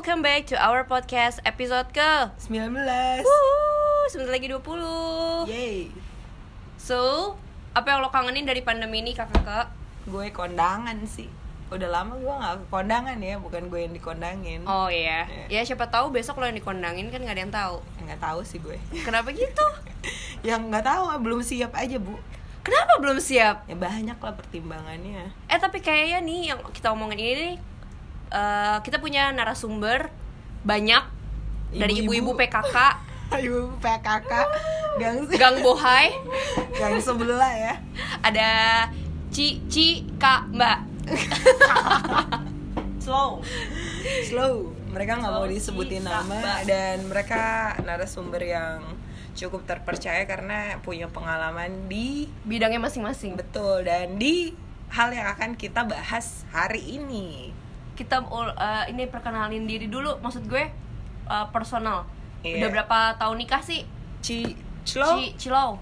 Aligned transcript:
welcome 0.00 0.24
back 0.24 0.48
to 0.48 0.56
our 0.56 0.80
podcast 0.88 1.44
episode 1.44 1.84
ke? 1.92 2.32
19 2.48 2.72
Wuhu, 3.20 3.52
sebentar 4.08 4.32
lagi 4.32 4.48
20 4.48 5.44
Yeay 5.44 5.92
So, 6.80 7.36
apa 7.76 7.92
yang 7.92 8.00
lo 8.00 8.08
kangenin 8.08 8.48
dari 8.48 8.64
pandemi 8.64 9.04
ini 9.04 9.12
kakak-kakak? 9.12 9.68
Gue 10.08 10.32
kondangan 10.32 11.04
sih. 11.04 11.28
Udah 11.68 11.92
lama 11.92 12.16
gue 12.16 12.32
gak 12.32 12.64
ke 12.64 12.66
kondangan 12.72 13.20
ya 13.20 13.36
Bukan 13.44 13.68
gue 13.68 13.76
yang 13.76 13.92
dikondangin. 13.92 14.64
Oh 14.64 14.88
iya, 14.88 15.28
Iya. 15.28 15.60
ya 15.60 15.68
siapa 15.68 15.92
tahu 15.92 16.16
besok 16.16 16.40
lo 16.40 16.48
yang 16.48 16.56
dikondangin 16.56 17.12
kan 17.12 17.20
gak 17.20 17.36
ada 17.36 17.42
yang 17.44 17.52
tahu. 17.52 17.84
Nggak 18.00 18.24
tahu 18.24 18.40
sih 18.40 18.56
gue. 18.56 18.80
Kenapa 19.04 19.28
gitu? 19.36 19.66
Yang 20.48 20.72
nggak 20.72 20.84
tahu 20.88 21.12
belum 21.20 21.44
siap 21.44 21.76
aja 21.76 22.00
bu. 22.00 22.16
Kenapa 22.64 22.96
belum 23.04 23.20
siap? 23.20 23.68
Ya 23.68 23.76
banyak 23.76 24.16
lah 24.16 24.32
pertimbangannya. 24.32 25.28
Eh 25.44 25.60
tapi 25.60 25.84
kayaknya 25.84 26.24
nih 26.24 26.40
yang 26.56 26.64
kita 26.72 26.88
omongin 26.88 27.20
ini 27.20 27.32
nih 27.36 27.56
eh, 28.30 28.76
Kita 28.80 29.02
punya 29.02 29.34
narasumber 29.34 30.08
banyak 30.62 31.04
Dari 31.74 32.02
ibu-ibu. 32.02 32.34
PKK 32.34 32.76
Ayo 33.30 33.70
PKK 33.78 34.32
Gang, 34.98 35.22
Gang 35.30 35.62
Bohai. 35.62 36.10
Gang 36.74 36.98
sebelah 36.98 37.52
ya. 37.54 37.74
Ada 38.26 38.50
Ci, 39.30 39.62
Ci, 39.70 40.02
Kak, 40.18 40.50
Mbak. 40.50 40.78
Slow. 43.04 43.38
Slow. 44.26 44.74
Mereka 44.90 45.22
nggak 45.22 45.30
mau 45.30 45.46
disebutin 45.46 46.02
nama 46.02 46.26
Mbak. 46.26 46.58
Dan 46.66 46.96
mereka 47.06 47.76
narasumber 47.86 48.42
yang 48.42 48.82
cukup 49.38 49.62
terpercaya 49.62 50.26
Karena 50.26 50.82
punya 50.82 51.06
pengalaman 51.06 51.86
di 51.86 52.26
Bidangnya 52.42 52.82
masing-masing. 52.82 53.38
Betul 53.38 53.86
dan 53.86 54.18
di 54.18 54.50
hal 54.90 55.14
yang 55.14 55.30
akan 55.38 55.54
kita 55.54 55.86
bahas 55.86 56.42
hari 56.50 56.98
ini. 56.98 57.54
Kita 58.00 58.24
eh, 58.24 58.84
ini 58.88 59.04
perkenalin 59.04 59.68
diri 59.68 59.92
dulu 59.92 60.16
maksud 60.24 60.48
gue 60.48 60.64
eh, 61.28 61.46
personal 61.52 62.08
Iya. 62.40 62.56
udah 62.56 62.68
berapa 62.72 62.98
tahun 63.20 63.36
nikah 63.36 63.60
sih 63.60 63.84
Ci 64.24 64.56
Clo 64.88 65.20
Ci 65.20 65.36
Cilau 65.36 65.76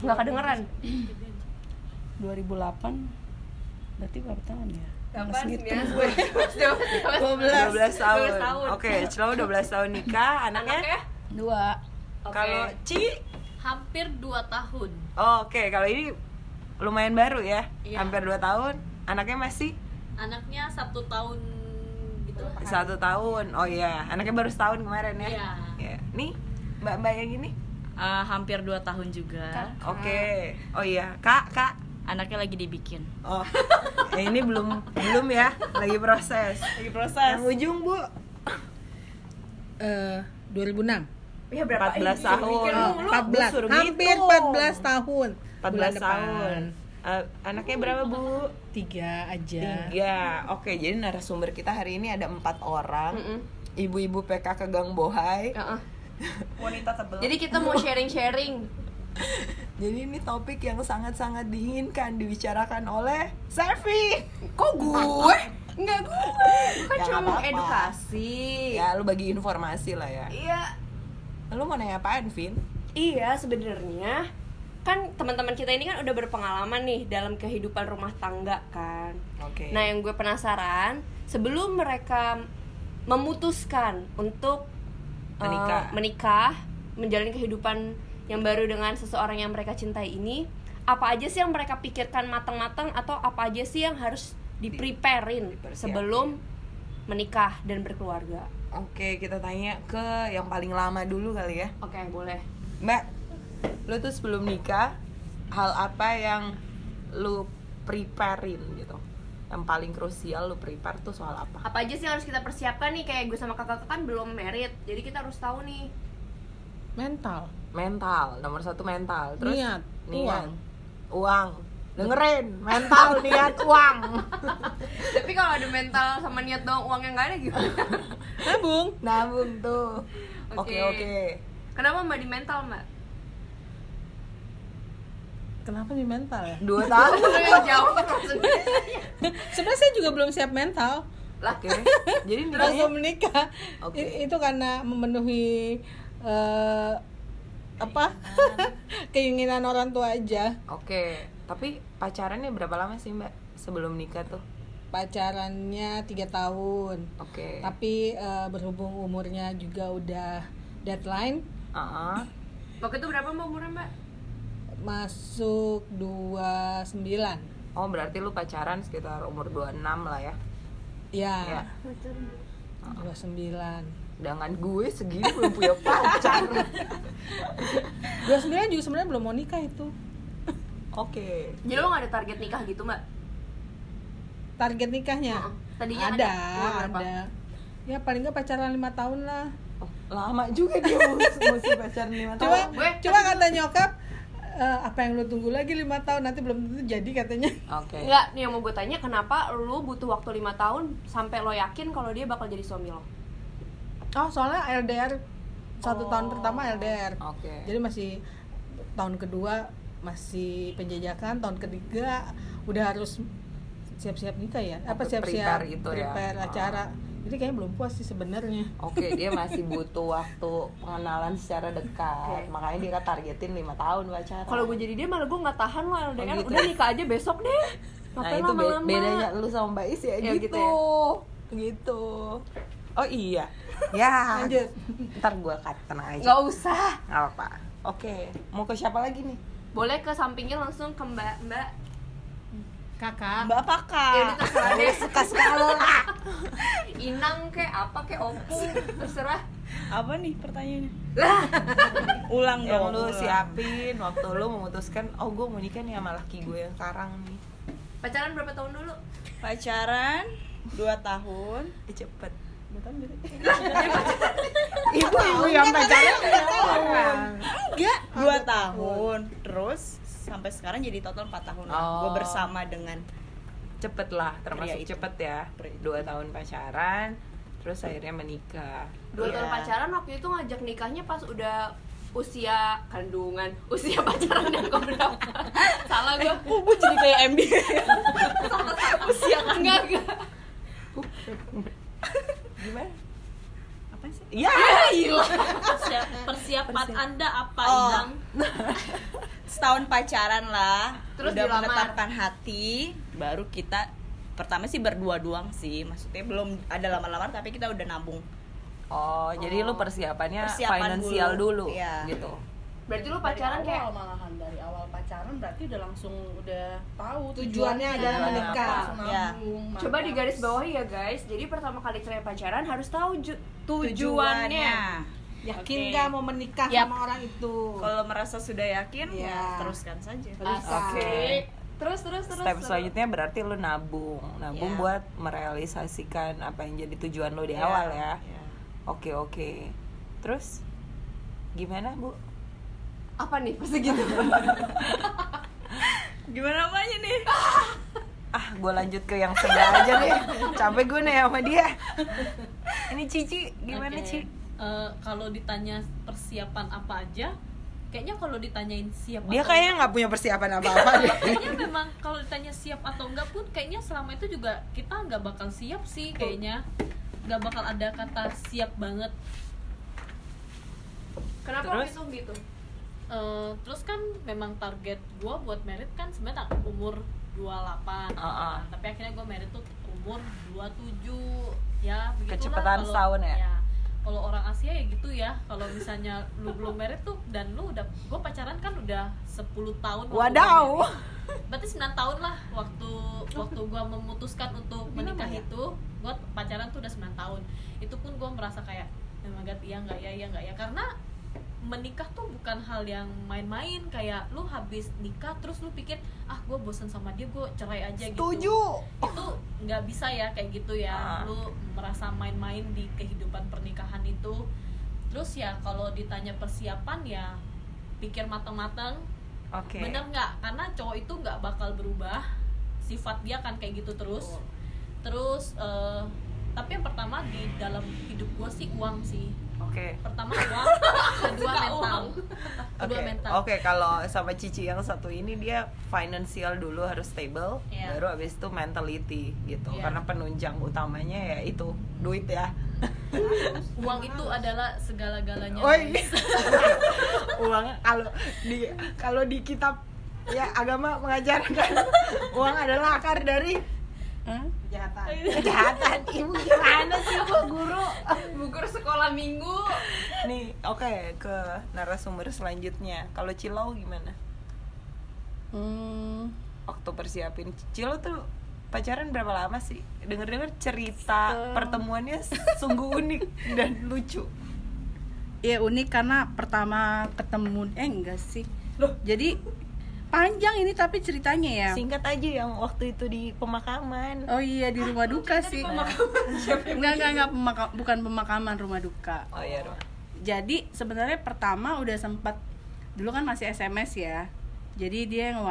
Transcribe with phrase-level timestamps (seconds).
[0.00, 0.58] nggak kedengeran
[2.22, 4.88] 2008 berarti berapa tahun ya?
[5.10, 5.42] Kapan?
[5.50, 5.66] gitu.
[5.66, 6.12] Sembilan, sepuluh.
[7.74, 8.28] 12 tahun.
[8.30, 8.66] 12 tahun.
[8.78, 10.78] Oke, Clo 12 tahun nikah, anaknya.
[10.78, 11.00] anaknya
[11.34, 11.66] Dua.
[12.22, 12.34] Oke.
[12.38, 13.02] Kalau Ci
[13.60, 16.14] hampir 2 tahun oh, Oke, kalau ini
[16.78, 17.66] lumayan baru ya.
[17.82, 18.00] Iya.
[18.00, 18.78] Hampir 2 tahun.
[19.04, 19.74] Anaknya masih
[20.20, 21.38] anaknya satu tahun
[22.28, 23.56] gitu lah satu tahun.
[23.56, 25.28] Oh iya, anaknya baru setahun kemarin ya.
[25.32, 25.48] Iya.
[25.80, 25.96] Ya.
[26.12, 26.36] Nih,
[26.84, 27.50] Mbak-mbak yang ini.
[28.00, 29.76] Uh, hampir 2 tahun juga.
[29.84, 30.56] Oke.
[30.72, 31.76] Oh iya, Kak, Kak.
[32.08, 33.04] Anaknya lagi dibikin.
[33.20, 33.44] Oh.
[34.16, 36.58] Eh, ini belum belum ya, lagi proses.
[36.58, 37.36] Lagi proses.
[37.36, 37.94] Yang ujung, Bu.
[39.80, 40.18] Eh,
[40.52, 41.04] 2006.
[41.50, 42.72] ya berapa 14 tahun.
[42.72, 43.50] Oh, Lu 14.
[43.50, 44.26] suruh Hampir gitu.
[44.26, 45.28] 14 tahun.
[45.60, 46.02] 14 Bulan depan.
[46.08, 46.62] tahun.
[47.00, 48.44] Eh, anaknya berapa, Bu?
[48.70, 49.88] Tiga aja.
[49.88, 50.18] Tiga.
[50.50, 53.16] Oke, jadi narasumber kita hari ini ada empat orang.
[53.16, 53.38] Mm-mm.
[53.72, 55.50] Ibu-ibu PKK Gang Bohai.
[55.50, 55.80] Heeh.
[56.58, 57.16] Wanita tebel.
[57.18, 58.68] jadi kita mau sharing sharing
[59.80, 64.20] Jadi ini topik yang sangat-sangat diinginkan dibicarakan oleh Sevi.
[64.52, 65.00] kok gue
[65.72, 66.18] nggak gue
[66.84, 70.26] kan Ya, cuma edukasi Ya, lu bagi informasi lah ya.
[70.28, 70.76] iya
[71.50, 72.52] Lu mau nanya apaan, Vin?
[72.92, 74.28] Iya sebenarnya
[74.80, 79.12] kan teman-teman kita ini kan udah berpengalaman nih dalam kehidupan rumah tangga kan.
[79.44, 79.68] Oke.
[79.70, 82.40] Nah yang gue penasaran sebelum mereka
[83.04, 84.64] memutuskan untuk
[85.36, 85.82] uh, Menikah.
[85.92, 86.52] menikah,
[86.96, 87.96] menjalani kehidupan
[88.30, 90.46] yang baru dengan seseorang yang mereka cintai ini,
[90.86, 96.38] apa aja sih yang mereka pikirkan matang-matang atau apa aja sih yang harus dipreparein sebelum
[97.08, 98.46] menikah dan berkeluarga?
[98.70, 101.68] Oke, kita tanya ke yang paling lama dulu kali ya.
[101.82, 102.38] Oke boleh.
[102.78, 103.19] Mbak,
[103.88, 104.94] lu tuh sebelum nikah
[105.50, 106.42] hal apa yang
[107.16, 107.48] lu
[107.84, 108.96] preparein gitu?
[109.50, 111.66] Yang paling krusial lu prepare tuh soal apa?
[111.66, 114.70] apa aja sih yang harus kita persiapkan nih kayak gue sama kakak kan belum merit
[114.86, 115.90] jadi kita harus tahu nih
[116.98, 117.46] Mental.
[117.70, 119.38] Mental, nomor satu mental.
[119.38, 120.50] Terus Niat, niat,
[121.14, 121.50] uang.
[121.94, 123.96] Dengerin, mental, niat, uang.
[125.14, 127.72] tapi kalau ada mental sama niat doang uangnya nggak ada gimana
[128.46, 128.88] Nabung.
[129.02, 130.02] Nabung tuh.
[130.58, 130.74] Oke.
[130.74, 131.14] Oke, oke.
[131.78, 132.82] kenapa mbak di mental mbak
[135.60, 136.56] Kenapa di mental ya?
[136.60, 137.20] Dua tahun.
[137.96, 138.52] Maksudnya
[139.54, 141.04] Sebenarnya saya juga belum siap mental.
[141.40, 141.68] lah Oke.
[142.24, 143.48] Jadi Langsung menikah.
[143.80, 143.96] Oke.
[143.96, 145.80] I- Itu karena memenuhi
[146.20, 146.92] eh,
[147.76, 148.06] apa?
[149.08, 150.52] Keinginan orang tua aja.
[150.66, 154.42] Oke, tapi pacarannya berapa lama sih Mbak sebelum nikah tuh?
[154.90, 157.08] Pacarannya tiga tahun.
[157.16, 157.60] Oke.
[157.60, 160.44] Tapi eh, berhubung umurnya juga udah
[160.80, 161.40] deadline,
[161.70, 162.24] Ah,
[162.80, 163.88] waktu itu berapa mbak umurnya mbak
[164.80, 166.88] masuk 29
[167.72, 170.34] Oh, berarti lu pacaran sekitar umur 26 lah ya.
[171.10, 171.62] ya, Ya.
[172.98, 173.54] 29
[174.18, 176.44] Dengan gue segini belum punya pacar.
[178.26, 178.36] 29
[178.68, 179.88] juga sebenarnya belum mau nikah itu
[180.92, 181.54] Oke.
[181.60, 183.00] jadi lo nggak ada target nikah gitu mbak
[184.56, 185.54] target nikahnya Heeh.
[185.78, 186.30] Tadinya ada
[186.84, 187.12] ada.
[187.86, 189.46] Ya paling nggak pacaran lima tahun lah
[189.78, 192.36] Oh, lama juga dia mesti, pacaran 5 tahun.
[192.38, 193.90] coba gue- coba kata nyokap
[194.52, 197.96] "Eh, apa yang lu tunggu lagi lima tahun nanti belum tentu jadi katanya Oke.
[197.98, 201.90] Enggak, nih yang mau gue tanya kenapa lu butuh waktu lima tahun sampai lo yakin
[201.90, 203.00] kalau dia bakal jadi suami lo?
[204.10, 205.22] oh soalnya LDR
[205.78, 206.30] satu tahun Oh.
[206.34, 207.62] pertama LDR Oke.
[207.64, 208.18] jadi masih
[208.92, 209.70] tahun kedua
[210.00, 213.22] masih penjajakan tahun ketiga udah harus
[213.96, 216.08] siap-siap nikah ya apa siap-siap prepare itu ya.
[216.08, 216.44] prepare Ah.
[216.44, 216.84] acara
[217.20, 222.40] jadi kayaknya belum puas sih sebenarnya Oke, dia masih butuh waktu pengenalan secara dekat.
[222.40, 222.48] Oke.
[222.48, 224.46] Makanya dia kan targetin 5 tahun pacaran.
[224.46, 226.66] Kalau gue jadi dia malah gue nggak tahan lo LDR, Oh, gitu udah ya?
[226.66, 227.52] nikah aja besok deh.
[227.52, 227.68] Nah,
[228.16, 228.88] Ngapain itu be- lama-lama?
[228.88, 230.40] bedanya lu sama Mbak Is ya, Ya, gitu.
[230.42, 230.72] gitu ya.
[231.52, 232.02] gitu
[232.92, 233.46] oh iya
[233.90, 234.66] ya Lanjut.
[235.16, 237.48] ntar gue cut tenang aja nggak usah nggak apa
[237.82, 238.14] oke
[238.50, 239.38] mau ke siapa lagi nih
[239.70, 241.68] boleh ke sampingnya langsung ke mbak mbak
[243.00, 244.12] kakak Mbak apa kak?
[244.12, 246.04] ya udah terserah deh suka sekali lah
[247.08, 249.40] inang kayak apa kayak opung terserah
[249.88, 250.90] Apa nih pertanyaannya?
[251.16, 251.42] lah
[252.28, 252.92] Ulang yang dong.
[252.92, 253.16] lu ulang.
[253.16, 257.38] siapin waktu lu memutuskan oh gue mau nikah nih sama laki gue yang sekarang nih
[257.98, 258.94] pacaran berapa tahun dulu
[259.40, 260.24] Pacaran
[260.70, 261.62] 2 tahun.
[261.86, 262.32] eh, cepet
[264.92, 269.18] ibu-ibu yang pacaran Enggak, 2 tahun.
[269.40, 269.82] Terus
[270.30, 271.74] sampai sekarang jadi total 4 tahun lah.
[271.74, 271.98] Oh.
[272.06, 273.02] Gue bersama dengan
[273.76, 274.92] cepet lah termasuk Pria itu.
[274.92, 275.38] cepet ya
[275.80, 277.16] dua tahun pacaran
[277.58, 279.34] terus akhirnya menikah dua Iya.
[279.34, 281.72] tahun pacaran waktu itu ngajak nikahnya pas udah
[282.12, 285.16] usia kandungan usia pacaran yang keberapa
[285.86, 287.40] salah gue Oh, gue jadi kayak MD.
[289.10, 290.06] usia kan enggak enggak
[292.60, 292.90] gimana
[294.00, 294.24] Apa sih?
[294.38, 294.48] ya
[295.60, 297.92] Persiap- persiapan anda apa Oh.
[299.46, 300.96] Setahun pacaran lah.
[301.14, 301.62] Terus udah dilamar.
[301.66, 303.90] menetapkan hati, baru kita
[304.32, 305.82] pertama sih berdua doang sih.
[305.82, 308.22] Maksudnya belum ada lamar-lamar tapi kita udah nabung.
[308.88, 311.66] oh jadi lu persiapannya Persiapan finansial dulu.
[311.66, 312.10] dulu, Iya.
[312.10, 312.26] gitu
[312.90, 316.66] berarti lu pacaran Dari kayak awal malahan dari awal pacaran berarti udah langsung udah
[316.98, 319.26] tahu Tujuannya adalah tujuannya langsung Ya.
[319.78, 324.74] coba di garis bawahi ya guys jadi pertama kali cerai pacaran harus tahu ju- tujuannya
[325.40, 325.88] yakin Oke.
[325.88, 326.84] nggak mau menikah Yap.
[326.84, 329.30] sama orang itu Kalau merasa sudah yakin, Iya.
[329.30, 330.30] ya teruskan saja.
[330.36, 331.48] Oke.
[331.78, 332.66] terus terus terus step terus.
[332.66, 334.76] selanjutnya berarti lu nabung nabung Iya.
[334.76, 338.40] buat merealisasikan apa yang jadi tujuan lu di Iya, awal ya iya.
[338.84, 339.72] oke oke
[340.20, 340.60] terus
[341.50, 342.12] gimana bu
[343.20, 343.54] apa nih?
[343.60, 344.00] Pasti gitu.
[346.34, 347.18] Gimana apanya nih?
[348.38, 350.14] ah gue lanjut ke yang sebelah aja deh.
[350.54, 351.66] Capek gue nih sama dia.
[352.94, 354.06] Ini Cici gimana Oke.
[354.06, 354.18] Ci?
[354.60, 357.34] Eh, kalau ditanya persiapan apa aja,
[357.90, 360.92] kayaknya kalau ditanyain siap dia atau kayaknya nggak punya persiapan apa-apa
[361.26, 365.48] kayaknya memang kalau ditanya siap atau enggak pun kayaknya selama itu juga kita nggak bakal
[365.50, 366.62] siap sih kayaknya.
[367.26, 369.10] Nggak bakal ada kata siap banget.
[371.42, 371.98] Kenapa Terus?
[371.98, 372.34] waktu itu gitu
[373.10, 377.02] Eh, terus kan memang target gua buat merit kan sebenarnya umur
[377.34, 378.14] 28 Uh-uh.
[378.14, 380.22] Nah, tapi akhirnya gua merit tuh umur
[380.54, 381.10] 27
[381.82, 383.50] ya begitulah Kecepatan kalau- setahun ya?
[384.00, 387.82] kalau orang Asia ya gitu ya kalau misalnya lu belum merit tuh dan lu udah
[388.06, 389.44] gua pacaran kan udah 10
[389.76, 390.66] tahun Wadaw.
[391.50, 392.90] berarti 9 tahun lah waktu
[393.34, 395.42] waktu gua memutuskan untuk menikah ya?
[395.42, 395.62] itu
[395.98, 397.40] gua pacaran tuh udah 9 tahun
[397.76, 398.86] itu pun gua merasa kayak
[399.20, 400.84] oh my god iya nggak ya iya nggak ya karena
[401.60, 406.56] menikah tuh bukan hal yang main-main kayak lu habis nikah terus lu pikir ah gue
[406.56, 408.16] bosan sama dia gue cerai aja gitu.
[408.16, 408.58] Setuju.
[409.04, 409.26] Itu
[409.68, 410.96] nggak bisa ya kayak gitu ya.
[410.96, 411.28] Ah.
[411.28, 414.48] lu merasa main-main di kehidupan pernikahan itu.
[415.12, 417.24] Terus ya kalau ditanya persiapan ya
[418.00, 418.96] pikir matang-matang
[419.52, 419.76] oke.
[419.76, 420.40] Bener nggak?
[420.40, 422.24] Karena cowok itu nggak bakal berubah.
[422.80, 424.40] Sifat dia kan kayak gitu terus.
[425.04, 426.02] Terus eh,
[426.56, 429.30] tapi yang pertama di dalam hidup gue sih uang sih
[429.70, 429.86] oke.
[430.02, 430.66] Pertama uang
[431.22, 432.02] kedua mental.
[432.10, 433.30] Kedua Oke, mental.
[433.38, 437.94] Oke kalau sama Cici yang satu ini dia financial dulu harus stable, Iya.
[437.96, 439.70] baru abis itu mentality gitu.
[439.70, 439.82] Iya.
[439.86, 441.70] Karena penunjang utamanya ya itu
[442.02, 442.50] duit ya.
[443.84, 445.60] uang itu adalah segala-galanya.
[447.44, 448.08] Uang kalau
[448.40, 448.64] di
[448.96, 449.84] kalau di kitab
[450.32, 451.84] ya agama mengajarkan
[452.32, 453.56] uang adalah akar dari
[454.22, 455.98] kejahatan kejahatan.
[456.20, 457.86] Ibu gimana sih bu guru?
[458.36, 459.56] gugur sekolah minggu
[460.24, 461.36] Nih, oke ke
[461.72, 463.08] narasumber selanjutnya.
[463.12, 464.12] Kalau Cilau gimana?
[465.50, 466.30] hmm,
[466.62, 468.22] waktu persiapin Cilo tuh
[468.70, 469.82] pacaran berapa lama sih?
[470.00, 471.54] Dengar-dengar cerita Setahun.
[471.56, 472.18] pertemuannya
[472.56, 473.22] sungguh unik
[473.56, 474.22] dan lucu.
[475.40, 478.44] ya unik karena pertama ketemu eh enggak sih
[478.76, 479.40] loh jadi
[480.10, 481.70] panjang ini tapi ceritanya ya?
[481.72, 484.26] Singkat aja yang waktu itu di pemakaman.
[484.26, 485.62] oh iya di rumah duka sih.
[485.62, 489.24] enggak enggak enggak pemaka- bukan pemakaman rumah duka.
[489.30, 489.78] Oh iya, Ruh.
[490.20, 492.36] jadi sebenarnya pertama udah sempat
[492.92, 494.26] dulu kan masih SMS ya.
[494.74, 495.44] Jadi dia nge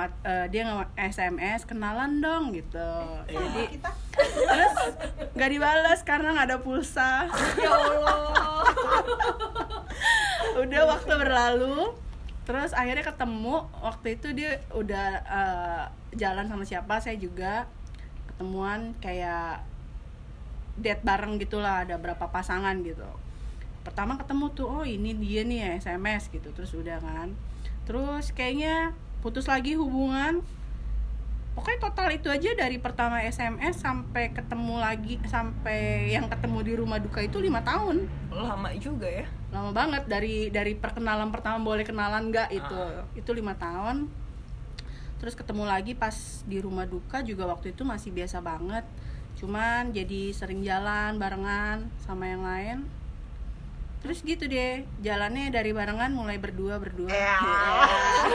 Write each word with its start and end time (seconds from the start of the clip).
dia 0.50 0.62
nge 0.66 0.76
SMS 1.14 1.64
kenalan 1.64 2.18
dong 2.18 2.50
gitu. 2.52 2.92
Jadi 3.28 3.78
terus 4.44 4.76
nggak 5.34 5.50
dibalas 5.50 6.00
karena 6.02 6.34
nggak 6.34 6.48
ada 6.50 6.60
pulsa. 6.60 7.30
Ya 7.56 7.70
allah. 7.70 8.66
Udah 10.60 10.82
waktu 10.88 11.14
berlalu 11.14 11.94
terus 12.50 12.74
akhirnya 12.74 13.06
ketemu 13.06 13.70
waktu 13.78 14.18
itu 14.18 14.34
dia 14.34 14.58
udah 14.74 15.08
eh, 15.22 15.84
jalan 16.18 16.50
sama 16.50 16.66
siapa 16.66 16.98
saya 16.98 17.14
juga 17.22 17.70
ketemuan 18.26 18.98
kayak 18.98 19.62
date 20.82 21.06
bareng 21.06 21.38
gitulah 21.38 21.86
ada 21.86 22.02
berapa 22.02 22.34
pasangan 22.34 22.74
gitu. 22.82 23.06
Pertama 23.86 24.18
ketemu 24.18 24.50
tuh 24.58 24.66
oh 24.66 24.86
ini 24.88 25.14
dia 25.14 25.46
nih 25.46 25.60
ya 25.62 25.70
SMS 25.78 26.34
gitu. 26.34 26.50
Terus 26.50 26.74
udah 26.74 26.98
kan. 26.98 27.38
Terus 27.86 28.34
kayaknya 28.34 28.98
putus 29.22 29.46
lagi 29.46 29.78
hubungan 29.78 30.42
pokoknya 31.60 31.92
total 31.92 32.08
itu 32.16 32.32
aja 32.32 32.56
dari 32.56 32.80
pertama 32.80 33.20
SMS 33.20 33.84
sampai 33.84 34.32
ketemu 34.32 34.80
lagi 34.80 35.20
sampai 35.28 36.08
yang 36.08 36.32
ketemu 36.32 36.60
di 36.64 36.74
rumah 36.80 37.04
duka 37.04 37.20
itu 37.20 37.36
lima 37.44 37.60
tahun. 37.60 38.08
Lama 38.32 38.72
juga 38.80 39.12
ya? 39.12 39.28
Lama 39.52 39.76
banget 39.76 40.08
dari 40.08 40.48
dari 40.48 40.80
perkenalan 40.80 41.36
pertama 41.36 41.60
boleh 41.60 41.84
kenalan 41.84 42.32
nggak 42.32 42.56
itu. 42.56 42.80
Ah. 42.80 43.04
itu 43.12 43.36
lima 43.36 43.60
tahun. 43.60 44.08
Terus 45.20 45.36
ketemu 45.36 45.68
lagi 45.68 46.00
pas 46.00 46.16
di 46.48 46.64
rumah 46.64 46.88
duka 46.88 47.20
juga 47.28 47.44
waktu 47.52 47.76
itu 47.76 47.84
masih 47.84 48.16
biasa 48.16 48.40
banget. 48.40 48.88
Cuman 49.36 49.92
jadi 49.92 50.32
sering 50.32 50.64
jalan 50.64 51.20
barengan 51.20 51.92
sama 52.00 52.32
yang 52.32 52.48
lain 52.48 52.88
terus 54.00 54.24
gitu 54.24 54.48
deh 54.48 54.88
jalannya 55.04 55.52
dari 55.52 55.76
barengan 55.76 56.16
mulai 56.16 56.40
berdua 56.40 56.80
berdua. 56.80 57.12
Ya. 57.12 57.36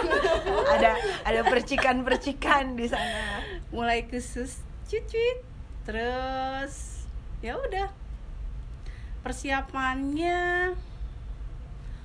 ada 0.76 0.90
ada 1.24 1.40
percikan 1.48 2.04
percikan 2.04 2.76
di 2.76 2.84
sana. 2.84 3.40
Mulai 3.72 4.04
khusus 4.04 4.60
cuit 4.84 5.40
terus 5.88 7.08
ya 7.40 7.56
udah. 7.56 7.88
Persiapannya 9.24 10.76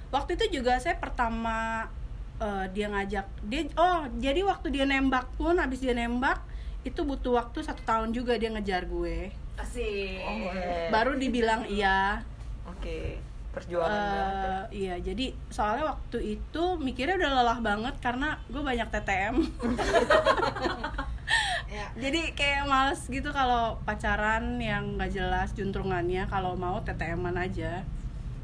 waktu 0.10 0.39
itu 0.39 0.63
juga 0.63 0.80
saya 0.80 0.96
pertama 0.96 1.92
eh, 2.39 2.66
dia 2.72 2.88
ngajak 2.88 3.28
dia 3.44 3.68
oh 3.75 4.08
jadi 4.24 4.39
waktu 4.48 4.72
dia 4.72 4.88
nembak 4.88 5.28
pun 5.36 5.60
habis 5.60 5.84
dia 5.84 5.92
nembak 5.92 6.39
itu 6.88 7.04
butuh 7.04 7.44
waktu 7.44 7.60
satu 7.60 7.84
tahun 7.84 8.16
juga 8.16 8.39
dia 8.39 8.56
ngejar 8.56 8.88
gue. 8.88 9.36
Asik. 9.60 10.24
oh, 10.24 10.56
baru 10.96 11.20
dibilang 11.20 11.68
iya. 11.68 12.24
Oke 12.63 13.28
perjuangan 13.50 13.89
ya. 13.89 14.22
Eh, 14.22 14.63
iya 14.72 14.96
jadi 15.01 15.34
soalnya 15.50 15.98
waktu 15.98 16.38
itu 16.38 16.63
mikirnya 16.77 17.18
udah 17.18 17.32
lelah 17.41 17.60
banget 17.60 17.96
karena 17.98 18.38
gue 18.48 18.62
banyak 18.62 18.88
TTM 18.94 19.36
jadi 22.00 22.34
kayak 22.34 22.63
males 22.65 23.01
gitu 23.06 23.29
kalau 23.29 23.77
pacaran 23.86 24.58
yang 24.58 24.98
nggak 24.98 25.12
jelas 25.13 25.53
juntrungannya 25.53 26.25
kalau 26.32 26.56
mau 26.56 26.82
TTM-an 26.82 27.38
aja. 27.38 27.86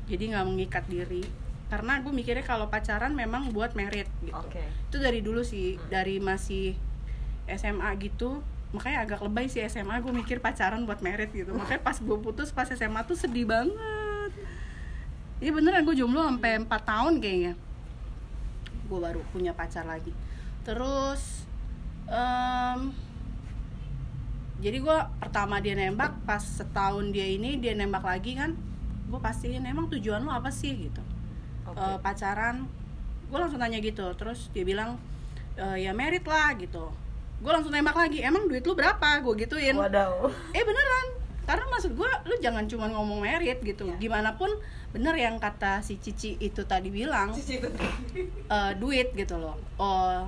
Jadi 0.05 0.23
nggak 0.33 0.45
mengikat 0.45 0.83
diri. 0.85 1.25
Karena 1.71 1.97
gue 2.03 2.13
mikirnya 2.13 2.45
kalau 2.45 2.69
pacaran 2.69 3.15
memang 3.15 3.49
buat 3.49 3.73
merit 3.73 4.05
gitu. 4.21 4.37
Oke. 4.37 4.61
Itu 4.91 5.01
dari 5.01 5.25
dulu 5.25 5.41
sih 5.41 5.81
dari 5.89 6.21
masih 6.21 6.77
SMA 7.49 7.89
gitu. 7.97 8.45
Makanya 8.75 9.07
agak 9.07 9.19
lebay 9.25 9.49
sih 9.49 9.65
SMA 9.65 10.03
gue 10.03 10.13
mikir 10.13 10.43
pacaran 10.43 10.85
buat 10.85 11.01
merit 11.01 11.33
gitu. 11.33 11.55
Makanya 11.57 11.81
pas 11.81 11.97
gue 11.97 12.17
putus 12.21 12.53
pas 12.53 12.69
SMA 12.69 13.01
tuh 13.09 13.17
sedih 13.17 13.49
banget 13.49 14.04
iya 15.45 15.53
beneran 15.53 15.85
gue 15.85 15.93
jomblo 15.93 16.25
sampai 16.25 16.57
4 16.57 16.65
tahun 16.65 17.13
kayaknya. 17.21 17.53
Gue 18.89 18.97
baru 18.97 19.21
punya 19.29 19.53
pacar 19.53 19.85
lagi. 19.85 20.09
Terus 20.65 21.45
em, 22.09 22.89
jadi 24.57 24.81
gue 24.81 24.97
pertama 25.21 25.61
dia 25.61 25.77
nembak 25.77 26.17
pas 26.25 26.41
setahun 26.41 27.13
dia 27.13 27.29
ini 27.29 27.61
dia 27.61 27.77
nembak 27.77 28.01
lagi 28.01 28.33
kan 28.33 28.57
gue 29.05 29.19
pastiin 29.21 29.61
emang 29.69 29.85
tujuan 29.93 30.25
lo 30.25 30.33
apa 30.33 30.49
sih? 30.49 30.89
gitu. 30.89 31.01
Oke. 31.69 31.77
Eh, 31.77 31.97
pacaran 32.01 32.65
gue 33.29 33.37
langsung 33.37 33.61
tanya 33.61 33.77
gitu. 33.77 34.17
Terus 34.17 34.49
dia 34.49 34.65
bilang 34.65 34.97
"Eh, 35.61 35.85
ya 35.85 35.93
merit 35.93 36.25
lah 36.25 36.57
gitu. 36.57 36.89
Gue 37.37 37.51
langsung 37.53 37.69
nembak 37.69 37.93
lagi 37.93 38.25
emang 38.25 38.49
duit 38.49 38.65
lu 38.65 38.73
berapa? 38.73 39.21
Gue 39.21 39.45
gituin. 39.45 39.77
Wadaw 39.77 40.25
eh 40.57 40.63
beneran 40.65 41.24
karena 41.45 41.65
maksud 41.69 41.93
gue 41.93 42.09
lu 42.25 42.35
jangan 42.41 42.65
cuma 42.65 42.89
ngomong 42.89 43.21
merit 43.21 43.61
gitu. 43.61 43.89
Gimana 44.01 44.35
pun 44.35 44.49
bener 44.91 45.13
yang 45.17 45.37
kata 45.37 45.85
si 45.85 46.01
Cici 46.01 46.35
itu 46.41 46.65
tadi 46.65 46.89
bilang 46.89 47.31
eh, 47.31 48.71
duit 48.77 49.13
gitu 49.13 49.37
loh. 49.37 49.55
Oh 49.77 50.25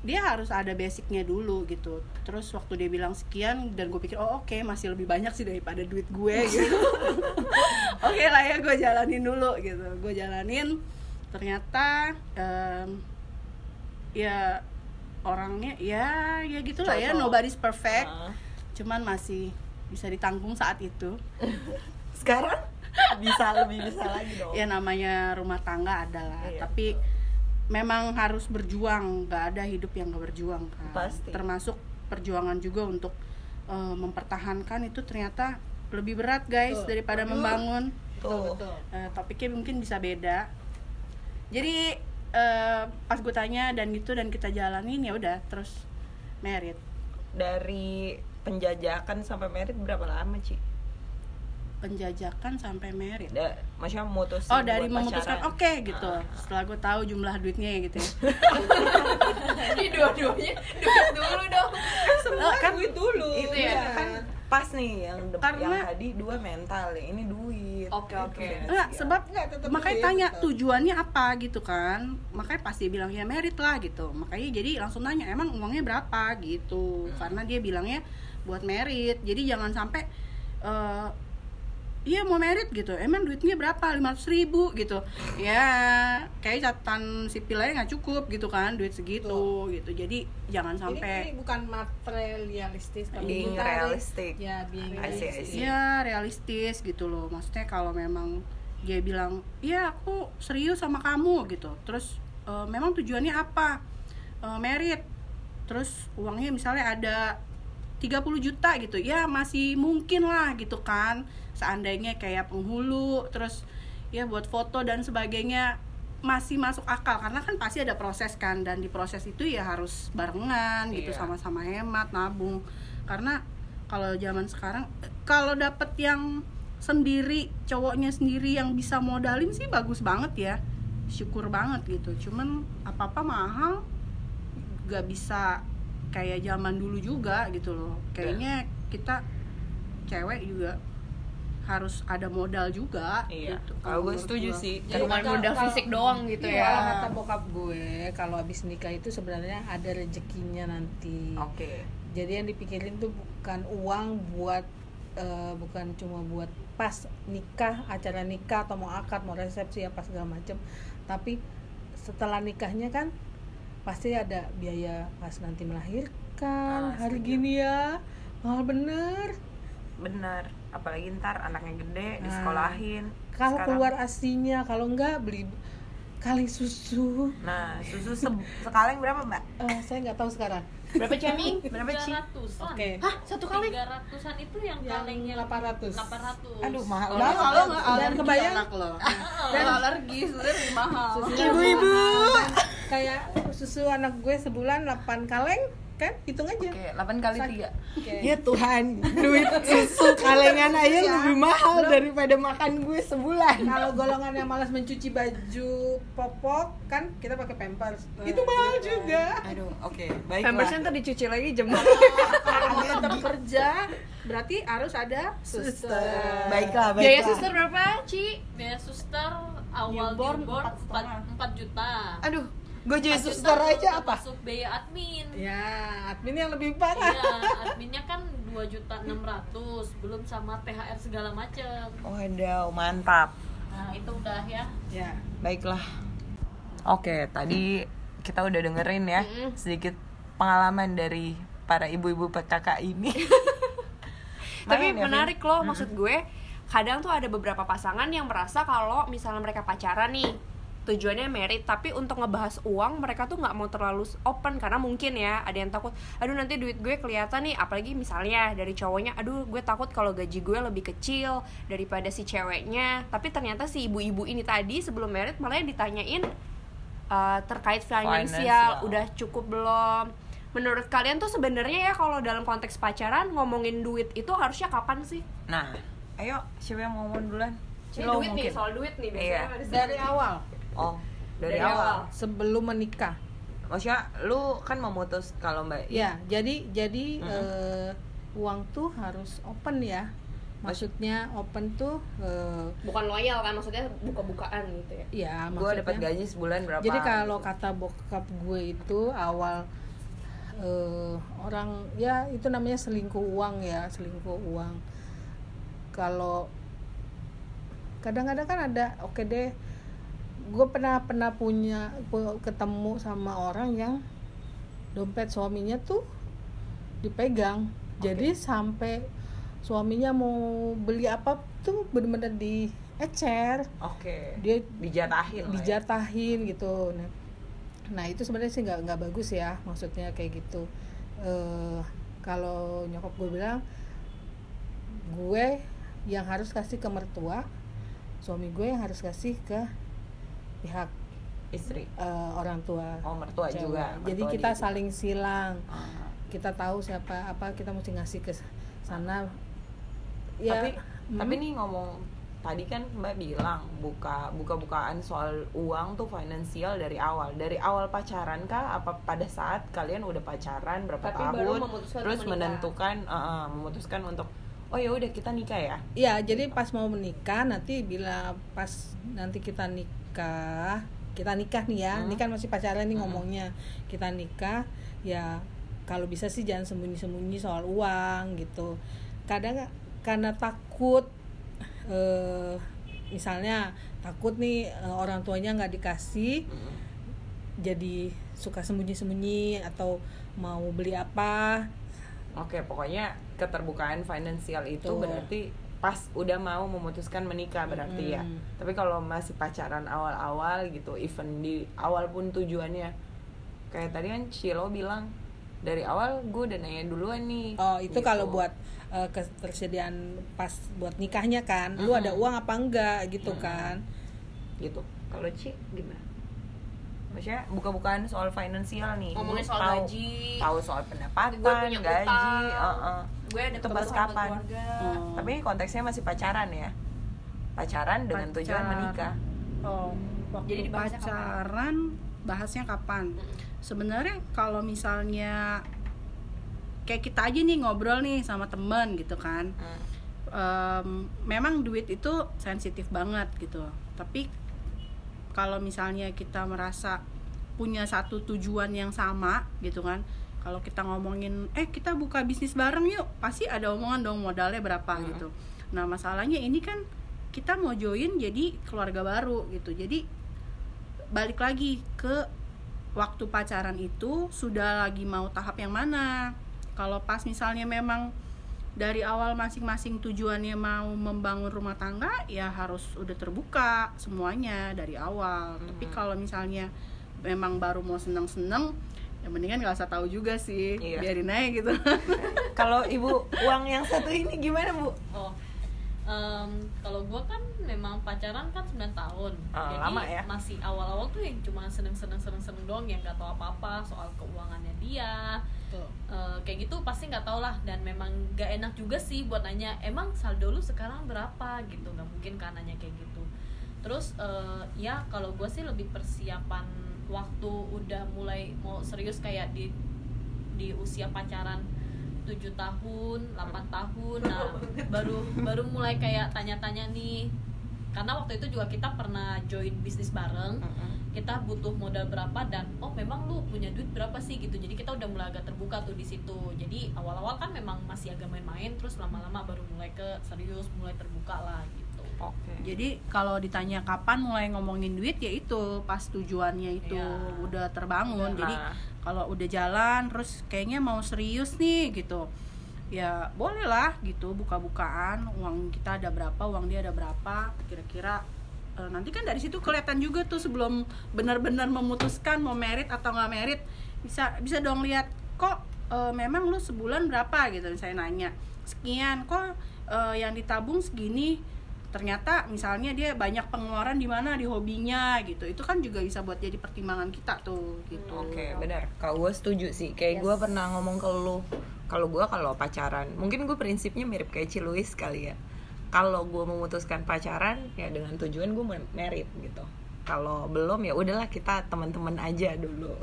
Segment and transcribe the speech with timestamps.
[0.00, 2.00] dia harus ada basicnya dulu gitu.
[2.24, 5.84] Terus waktu dia bilang sekian dan gue pikir oh oke masih lebih banyak sih daripada
[5.84, 6.78] duit gue gitu.
[8.00, 9.84] Oke lah ya gue jalanin dulu gitu.
[10.00, 10.80] Gue jalanin.
[11.30, 13.04] Ternyata em,
[14.16, 14.64] ya
[15.20, 18.08] orangnya ya ya gitulah ya nobody's perfect.
[18.08, 18.32] Ah.
[18.70, 19.52] cuman masih
[19.90, 21.18] bisa ditanggung saat itu.
[22.20, 22.58] Sekarang?
[23.18, 24.54] Bisa lebih bisa lagi dong.
[24.54, 26.94] Ya namanya rumah tangga adalah Iya, tapi
[27.70, 29.26] memang harus berjuang.
[29.30, 31.30] Nggak ada hidup yang nggak berjuang kan Pasti.
[31.30, 31.78] termasuk
[32.10, 33.14] perjuangan juga untuk
[33.70, 35.58] eh, mempertahankan itu ternyata
[35.90, 37.94] lebih berat guys daripada membangun.
[38.22, 38.54] Tuh
[38.90, 40.50] Eh, topiknya mungkin bisa beda.
[41.50, 41.94] Jadi
[42.30, 45.86] eh, pas gue tanya dan gitu dan kita jalanin ya udah terus
[46.42, 46.78] merit.
[47.34, 48.18] Dari
[48.50, 50.58] penjajakan sampai merit berapa lama Ci?
[51.80, 56.04] penjajakan sampai merit Da, maksudnya mutusin Oh dari buat memutuskan oke gitu.
[56.04, 56.20] Ah.
[56.36, 58.08] Setelah gue tahu jumlah duitnya ya gitu ya.
[59.80, 61.70] Ini dua-duanya duit dulu dong.
[62.20, 63.32] semua kan duit dulu.
[63.32, 63.84] Itu Iya, ya.
[63.96, 64.08] kan
[64.50, 68.36] pas nih yang Karena- yang tadi dua mental ya ini duit Oke, Itu oke.
[68.36, 68.66] finansial.
[68.68, 70.42] Enggak, sebab Enggak, tetep makanya duit, tanya betul.
[70.44, 72.00] tujuannya apa gitu kan.
[72.30, 74.12] Makanya pasti bilang ya merit lah gitu.
[74.12, 77.08] Makanya jadi langsung nanya emang uangnya berapa gitu.
[77.16, 78.04] Karena dia bilangnya
[78.42, 79.20] buat merit.
[79.20, 80.02] Jadi jangan sampai
[80.60, 81.08] eh
[82.00, 83.76] Iya mau merit gitu, emang duitnya berapa?
[83.92, 85.04] 500 ribu gitu
[85.36, 85.68] Ya
[86.40, 91.12] kayak catatan sipil aja nggak cukup gitu kan, duit segitu gitu Jadi jangan Ini, sampai
[91.28, 94.32] ini bukan materialistis tapi Being kita- realistic.
[94.38, 95.44] Ya, being I see, I realistic.
[95.44, 95.60] see.
[95.60, 98.40] Iya realistis gitu loh maksudnya kalau memang
[98.80, 103.84] dia bilang iya aku serius sama kamu gitu terus e, memang tujuannya apa
[104.40, 105.04] E, merit
[105.68, 107.16] terus uangnya misalnya ada
[108.00, 108.96] 30 juta gitu.
[108.96, 111.28] Ya masih mungkin lah gitu kan.
[111.52, 113.62] Seandainya kayak penghulu terus
[114.10, 115.76] ya buat foto dan sebagainya
[116.24, 117.20] masih masuk akal.
[117.20, 121.20] Karena kan pasti ada proses kan dan di proses itu ya harus barengan gitu Iya.
[121.20, 122.64] sama-sama hemat nabung.
[123.04, 123.44] Karena
[123.88, 124.88] kalau zaman sekarang
[125.28, 126.40] kalau dapet yang
[126.80, 130.54] sendiri cowoknya sendiri yang bisa modalin sih bagus banget ya.
[131.12, 132.30] Syukur banget gitu.
[132.30, 133.84] Cuman apa apa mahal
[134.88, 135.62] gak bisa
[136.10, 139.22] kayak zaman dulu juga gitu loh kayaknya kita
[140.06, 140.74] cewek juga
[141.60, 143.54] harus ada modal juga Iya.
[143.54, 143.78] gitu.
[143.78, 144.58] Kalau gue setuju gua.
[144.58, 144.74] sih.
[144.90, 146.66] Jadi Bukan modal fisik doang gitu Iya, ya.
[146.66, 151.38] Kalau kata bokap gue, kalau habis nikah itu sebenarnya ada rezekinya nanti.
[151.38, 151.86] Oke.
[152.10, 154.66] Jadi yang dipikirin tuh bukan uang buat
[155.14, 160.26] eh, bukan cuma buat pas nikah, acara nikah atau mau akad, mau resepsi apa segala
[160.26, 160.58] macem.
[161.06, 161.38] Tapi
[161.94, 163.14] setelah nikahnya kan
[163.80, 167.28] pasti ada biaya pas nanti melahirkan, Ah, hari setuju.
[167.30, 167.98] gini ya,
[168.40, 169.36] mahal bener.
[169.96, 170.44] Benar.
[170.70, 173.04] Apalagi ntar anaknya gede, Nah, disekolahin.
[173.30, 175.48] Kalau Sekarang- keluar aslinya, kalau enggak beli
[176.18, 178.28] kaleng susu Nah, susu se-
[178.60, 179.42] sekaleng berapa, Mbak?
[179.58, 180.60] Eh, saya nggak tahu sekarang
[180.92, 181.90] berapa ceming Berapa?
[181.92, 182.66] 300-an.
[182.66, 185.94] oke hah satu kaleng 300-an itu yang Yang kaleng yang 800.
[185.94, 186.66] 800.
[186.66, 187.38] Aduh, mahal Kalau banget.
[187.40, 188.90] kalau nggak Dan alergi kebayang- anak lo.
[189.54, 191.12] Dan alergi sebenarnya lebih mahal.
[191.30, 191.92] Ibu-ibu.
[192.88, 193.20] kayak
[193.52, 195.62] susu anak gue sebulan 8 kaleng
[196.00, 197.68] kan hitung aja Oke, 8 kali 3.
[198.00, 198.14] Oke.
[198.24, 203.56] Ya Tuhan, duit susu kalengan aja lebih mahal daripada makan gue sebulan.
[203.68, 205.72] kalau golongan yang malas mencuci baju
[206.16, 209.24] popok kan kita pakai pampers Itu mahal juga.
[209.44, 210.46] Aduh, oke, baiklah.
[210.48, 211.68] Pampersnya ntar dicuci lagi jam
[212.48, 213.66] Kalau tetap kerja,
[214.24, 216.48] berarti harus ada suster.
[216.48, 217.04] Baiklah, baiklah.
[217.04, 218.24] biaya suster berapa Ci
[218.56, 219.30] Biaya suster
[219.70, 221.20] awal Newborn newborn empat 4, setengah.
[221.36, 221.92] 4 juta.
[222.24, 222.44] Aduh,
[222.80, 224.14] gue jadi 4 juta suster aja apa?
[224.16, 225.26] Masuk biaya admin.
[225.36, 225.64] ya
[226.16, 227.32] admin yang lebih parah Iya,
[227.68, 231.92] adminnya kan 2 juta 600 belum sama THR segala macem.
[232.00, 233.36] Waduh, mantap.
[233.70, 234.64] Nah, itu udah ya.
[234.88, 235.12] ya
[235.44, 235.80] Baiklah.
[236.88, 237.84] Oke, tadi
[238.24, 239.22] kita udah dengerin ya
[239.56, 239.96] sedikit
[240.40, 241.36] pengalaman dari
[241.68, 243.12] para ibu-ibu PKK ini.
[244.70, 246.20] tapi ya, menarik loh maksud gue
[246.68, 250.30] kadang tuh ada beberapa pasangan yang merasa kalau misalnya mereka pacaran nih
[250.90, 255.46] tujuannya merit tapi untuk ngebahas uang mereka tuh nggak mau terlalu open karena mungkin ya
[255.46, 259.62] ada yang takut aduh nanti duit gue kelihatan nih apalagi misalnya dari cowoknya aduh gue
[259.62, 263.06] takut kalau gaji gue lebih kecil daripada si ceweknya.
[263.10, 266.22] Tapi ternyata si ibu-ibu ini tadi sebelum merit malah yang ditanyain
[267.10, 270.04] uh, terkait finansial udah cukup belum?
[270.50, 275.22] Menurut kalian tuh sebenarnya ya kalau dalam konteks pacaran ngomongin duit itu harusnya kapan sih?
[275.46, 275.70] Nah,
[276.18, 277.52] ayo siapa yang mau ngomong duluan?
[277.90, 279.18] Ini duit nih, soal duit nih Iya.
[279.18, 280.34] biasanya ada dari awal
[280.78, 280.96] Oh,
[281.42, 281.74] dari, Dari awal.
[281.74, 281.98] awal.
[282.12, 283.14] sebelum menikah
[283.70, 287.90] Maksudnya lu kan memutus kalau Mbak ya jadi jadi eh,
[288.34, 290.10] uang tuh harus open ya
[290.60, 296.24] maksudnya open tuh eh, bukan loyal kan maksudnya buka-bukaan gitu ya ya gue dapat gaji
[296.28, 296.84] sebulan berapa?
[296.84, 297.48] jadi kalau gitu.
[297.48, 299.64] kata bokap gue itu awal
[300.60, 304.76] eh, orang ya itu namanya selingkuh uang ya selingkuh uang
[305.96, 306.50] kalau
[308.04, 309.48] kadang-kadang kan ada oke deh
[310.50, 313.94] gue pernah pernah punya pu- ketemu sama orang yang
[314.92, 316.02] dompet suaminya tuh
[317.00, 317.70] dipegang.
[318.02, 319.04] Jadi sampai
[319.62, 324.40] suaminya mau beli apa tuh bener-bener diecer Oke.
[324.40, 325.52] dia Dijatahin ya.
[325.52, 326.96] dijatahin gitu.
[326.96, 327.08] Nah,
[327.92, 330.64] nah itu sebenarnya sih nggak nggak bagus ya maksudnya kayak gitu.
[331.20, 331.80] Eh
[332.24, 333.60] kalau nyokap gue bilang
[335.12, 335.46] gue
[336.08, 337.44] yang harus kasih ke mertua
[338.20, 339.64] suami gue yang harus kasih ke
[340.60, 340.88] pihak
[341.50, 341.82] Istri.
[341.90, 343.60] eh, orang tua Oh, mertua cewek.
[343.64, 343.86] juga.
[344.00, 344.62] jadi mertua kita dia juga.
[344.62, 346.06] saling silang Ah.
[346.28, 348.30] kita tahu siapa apa kita mesti ngasih ke
[348.80, 349.26] sana
[350.38, 351.18] ya tapi hmm.
[351.18, 351.98] tapi nih ngomong
[352.40, 357.84] tadi kan Mbak bilang buka buka bukaan soal uang tuh finansial dari awal dari awal
[357.86, 362.30] pacaran kah apa pada saat kalian udah pacaran berapa Tapi tahun terus menikah.
[362.30, 364.24] menentukan eh, memutuskan untuk
[364.70, 368.70] oh ya udah kita nikah ya Ya, jadi pas mau menikah nanti bila pas
[369.12, 371.94] nanti kita nikah, kita nikah nih ya.
[371.98, 372.06] Hmm.
[372.06, 373.02] Ini kan masih pacaran nih Hmm.
[373.04, 373.50] ngomongnya.
[373.86, 374.62] Kita nikah
[375.02, 375.42] ya
[375.84, 378.78] kalau bisa sih jangan sembunyi-sembunyi soal uang gitu.
[379.26, 379.66] Kadang
[380.00, 381.10] karena takut
[381.86, 382.54] eh
[383.10, 386.72] misalnya takut nih eh, orang tuanya nggak dikasih Mm.
[387.60, 387.96] jadi
[388.32, 389.98] suka sembunyi-sembunyi atau
[390.38, 391.66] mau beli apa
[392.32, 395.00] oke pokoknya keterbukaan finansial itu Betul.
[395.00, 395.40] berarti
[395.78, 398.36] pas udah mau memutuskan menikah berarti ya Mm.
[398.56, 402.92] tapi kalau masih pacaran awal-awal gitu even di awal pun tujuannya
[403.70, 405.08] kayak tadi kan Cilo bilang
[405.58, 408.00] dari awal gue udah nanya duluan nih Oh itu Gitu.
[408.02, 408.52] kalau buat
[408.90, 409.94] eh, ketersediaan
[410.34, 412.00] pas buat nikahnya kan, lu Mm-mm.
[412.00, 413.40] ada uang apa enggak gitu Mm-mm.
[413.40, 413.76] kan?
[414.58, 415.96] gitu kalau Ci gimana
[417.20, 420.08] maksudnya buka-bukaan soal finansial nih ngomongin soal tahu- gaji
[420.40, 423.00] tahu soal pendapatan gue punya gaji utang uh-uh.
[423.28, 424.30] gue ada buat kapan?
[424.80, 425.12] Oh.
[425.14, 426.70] tapi ini konteksnya masih pacaran ya
[427.52, 428.72] pacaran dengan tujuan Pacaran.
[428.72, 429.14] menikah
[429.60, 429.92] Oh,
[430.32, 431.12] waktu Jadi dibahasnya kapan?
[431.12, 431.76] pacaran
[432.22, 433.04] bahasnya kapan?
[433.60, 435.60] Sebenarnya kalau misalnya
[436.82, 439.80] kayak kita aja nih ngobrol nih sama temen gitu kan, Hmm.
[440.32, 440.88] em,
[441.22, 443.60] memang duit itu sensitif banget gitu.
[443.94, 444.32] Tapi
[445.30, 447.04] kalau misalnya kita merasa
[447.60, 450.00] punya satu tujuan yang sama gitu kan,
[450.40, 454.88] kalau kita ngomongin, eh kita buka bisnis bareng yuk, pasti ada omongan dong modalnya berapa
[454.96, 455.04] Hmm.
[455.12, 455.28] gitu.
[455.76, 456.80] Nah masalahnya ini kan
[457.36, 460.08] kita mau join jadi keluarga baru gitu, jadi
[461.12, 462.24] balik lagi ke
[462.96, 466.32] waktu pacaran itu sudah lagi mau tahap yang mana.
[466.72, 468.08] Kalau pas misalnya memang
[468.72, 475.60] dari awal masing-masing tujuannya mau membangun rumah tangga ya harus udah terbuka semuanya dari awal.
[475.60, 476.72] Tapi kalau misalnya
[477.20, 478.72] memang baru mau seneng-seneng
[479.20, 480.80] ya mendingan nggak usah tahu juga sih.
[480.80, 480.96] Iya.
[480.98, 481.72] biarin aja gitu.
[482.58, 484.88] Kalau ibu uang yang satu ini gimana bu?
[485.12, 485.28] Oh,
[486.04, 490.22] em, kalau gue kan memang pacaran kan 9 tahun, Ah, jadi lama ya?
[490.26, 495.38] masih awal-awal tuh yang cuma seneng-seneng seneng-seneng doang yang nggak tahu apa-apa soal keuangannya dia,
[496.10, 499.78] Eh, kayak gitu pasti nggak tau lah dan memang gak enak juga sih buat nanya
[499.80, 501.62] emang saldo lu sekarang berapa?
[501.70, 503.22] Gitu nggak mungkin kan nanya kayak gitu.
[503.78, 506.66] Terus eh, ya kalau gue sih lebih persiapan
[507.10, 509.74] waktu udah mulai mau serius kayak di
[510.54, 511.60] di usia pacaran
[512.24, 514.18] 7 tahun 8 tahun.
[514.22, 514.54] Nah
[514.86, 517.26] baru baru mulai kayak tanya-tanya nih.
[517.90, 520.62] Karena waktu itu juga kita pernah join bisnis bareng.
[521.10, 524.38] Kita butuh modal berapa dan oh memang lu punya duit berapa sih?
[524.38, 524.54] Gitu.
[524.62, 526.38] Jadi kita udah mulai agak terbuka tuh di situ.
[526.54, 531.34] Jadi awal-awal kan memang masih agak main-main terus lama-lama baru mulai ke serius mulai terbuka
[531.34, 531.89] lah gitu
[532.20, 532.52] Oke.
[532.60, 537.40] jadi kalau ditanya kapan mulai ngomongin duit ya itu pas tujuannya itu Iya.
[537.40, 538.76] udah terbangun jadi Nah.
[539.00, 542.28] kalau udah jalan terus kayaknya mau serius nih gitu
[542.90, 548.20] ya boleh lah gitu buka-bukaan uang kita ada berapa uang dia ada berapa kira-kira
[548.76, 553.30] eh, nanti kan dari situ kelihatan juga tuh sebelum benar-benar memutuskan mau merit atau nggak
[553.30, 553.60] merit
[554.00, 555.06] bisa bisa dong lihat
[555.36, 558.34] kok eh, memang lu sebulan berapa gitu saya nanya
[558.66, 559.54] sekian kok
[559.86, 561.38] eh, yang ditabung segini
[561.90, 566.38] ternyata misalnya dia banyak pengeluaran di mana di hobinya gitu itu kan juga bisa buat
[566.38, 568.86] jadi pertimbangan kita tuh gitu Oke, benar.
[569.02, 569.90] Kalau gue setuju sih.
[569.98, 571.42] Kayak gue pernah ngomong ke lu,
[571.90, 575.36] kalau gue kalau pacaran, mungkin gue prinsipnya mirip kayak Ciluis kali ya.
[575.90, 579.64] Kalau gue memutuskan pacaran, ya dengan tujuan gue merit gitu.
[580.06, 582.94] Kalau belum ya udahlah kita teman-teman aja dulu.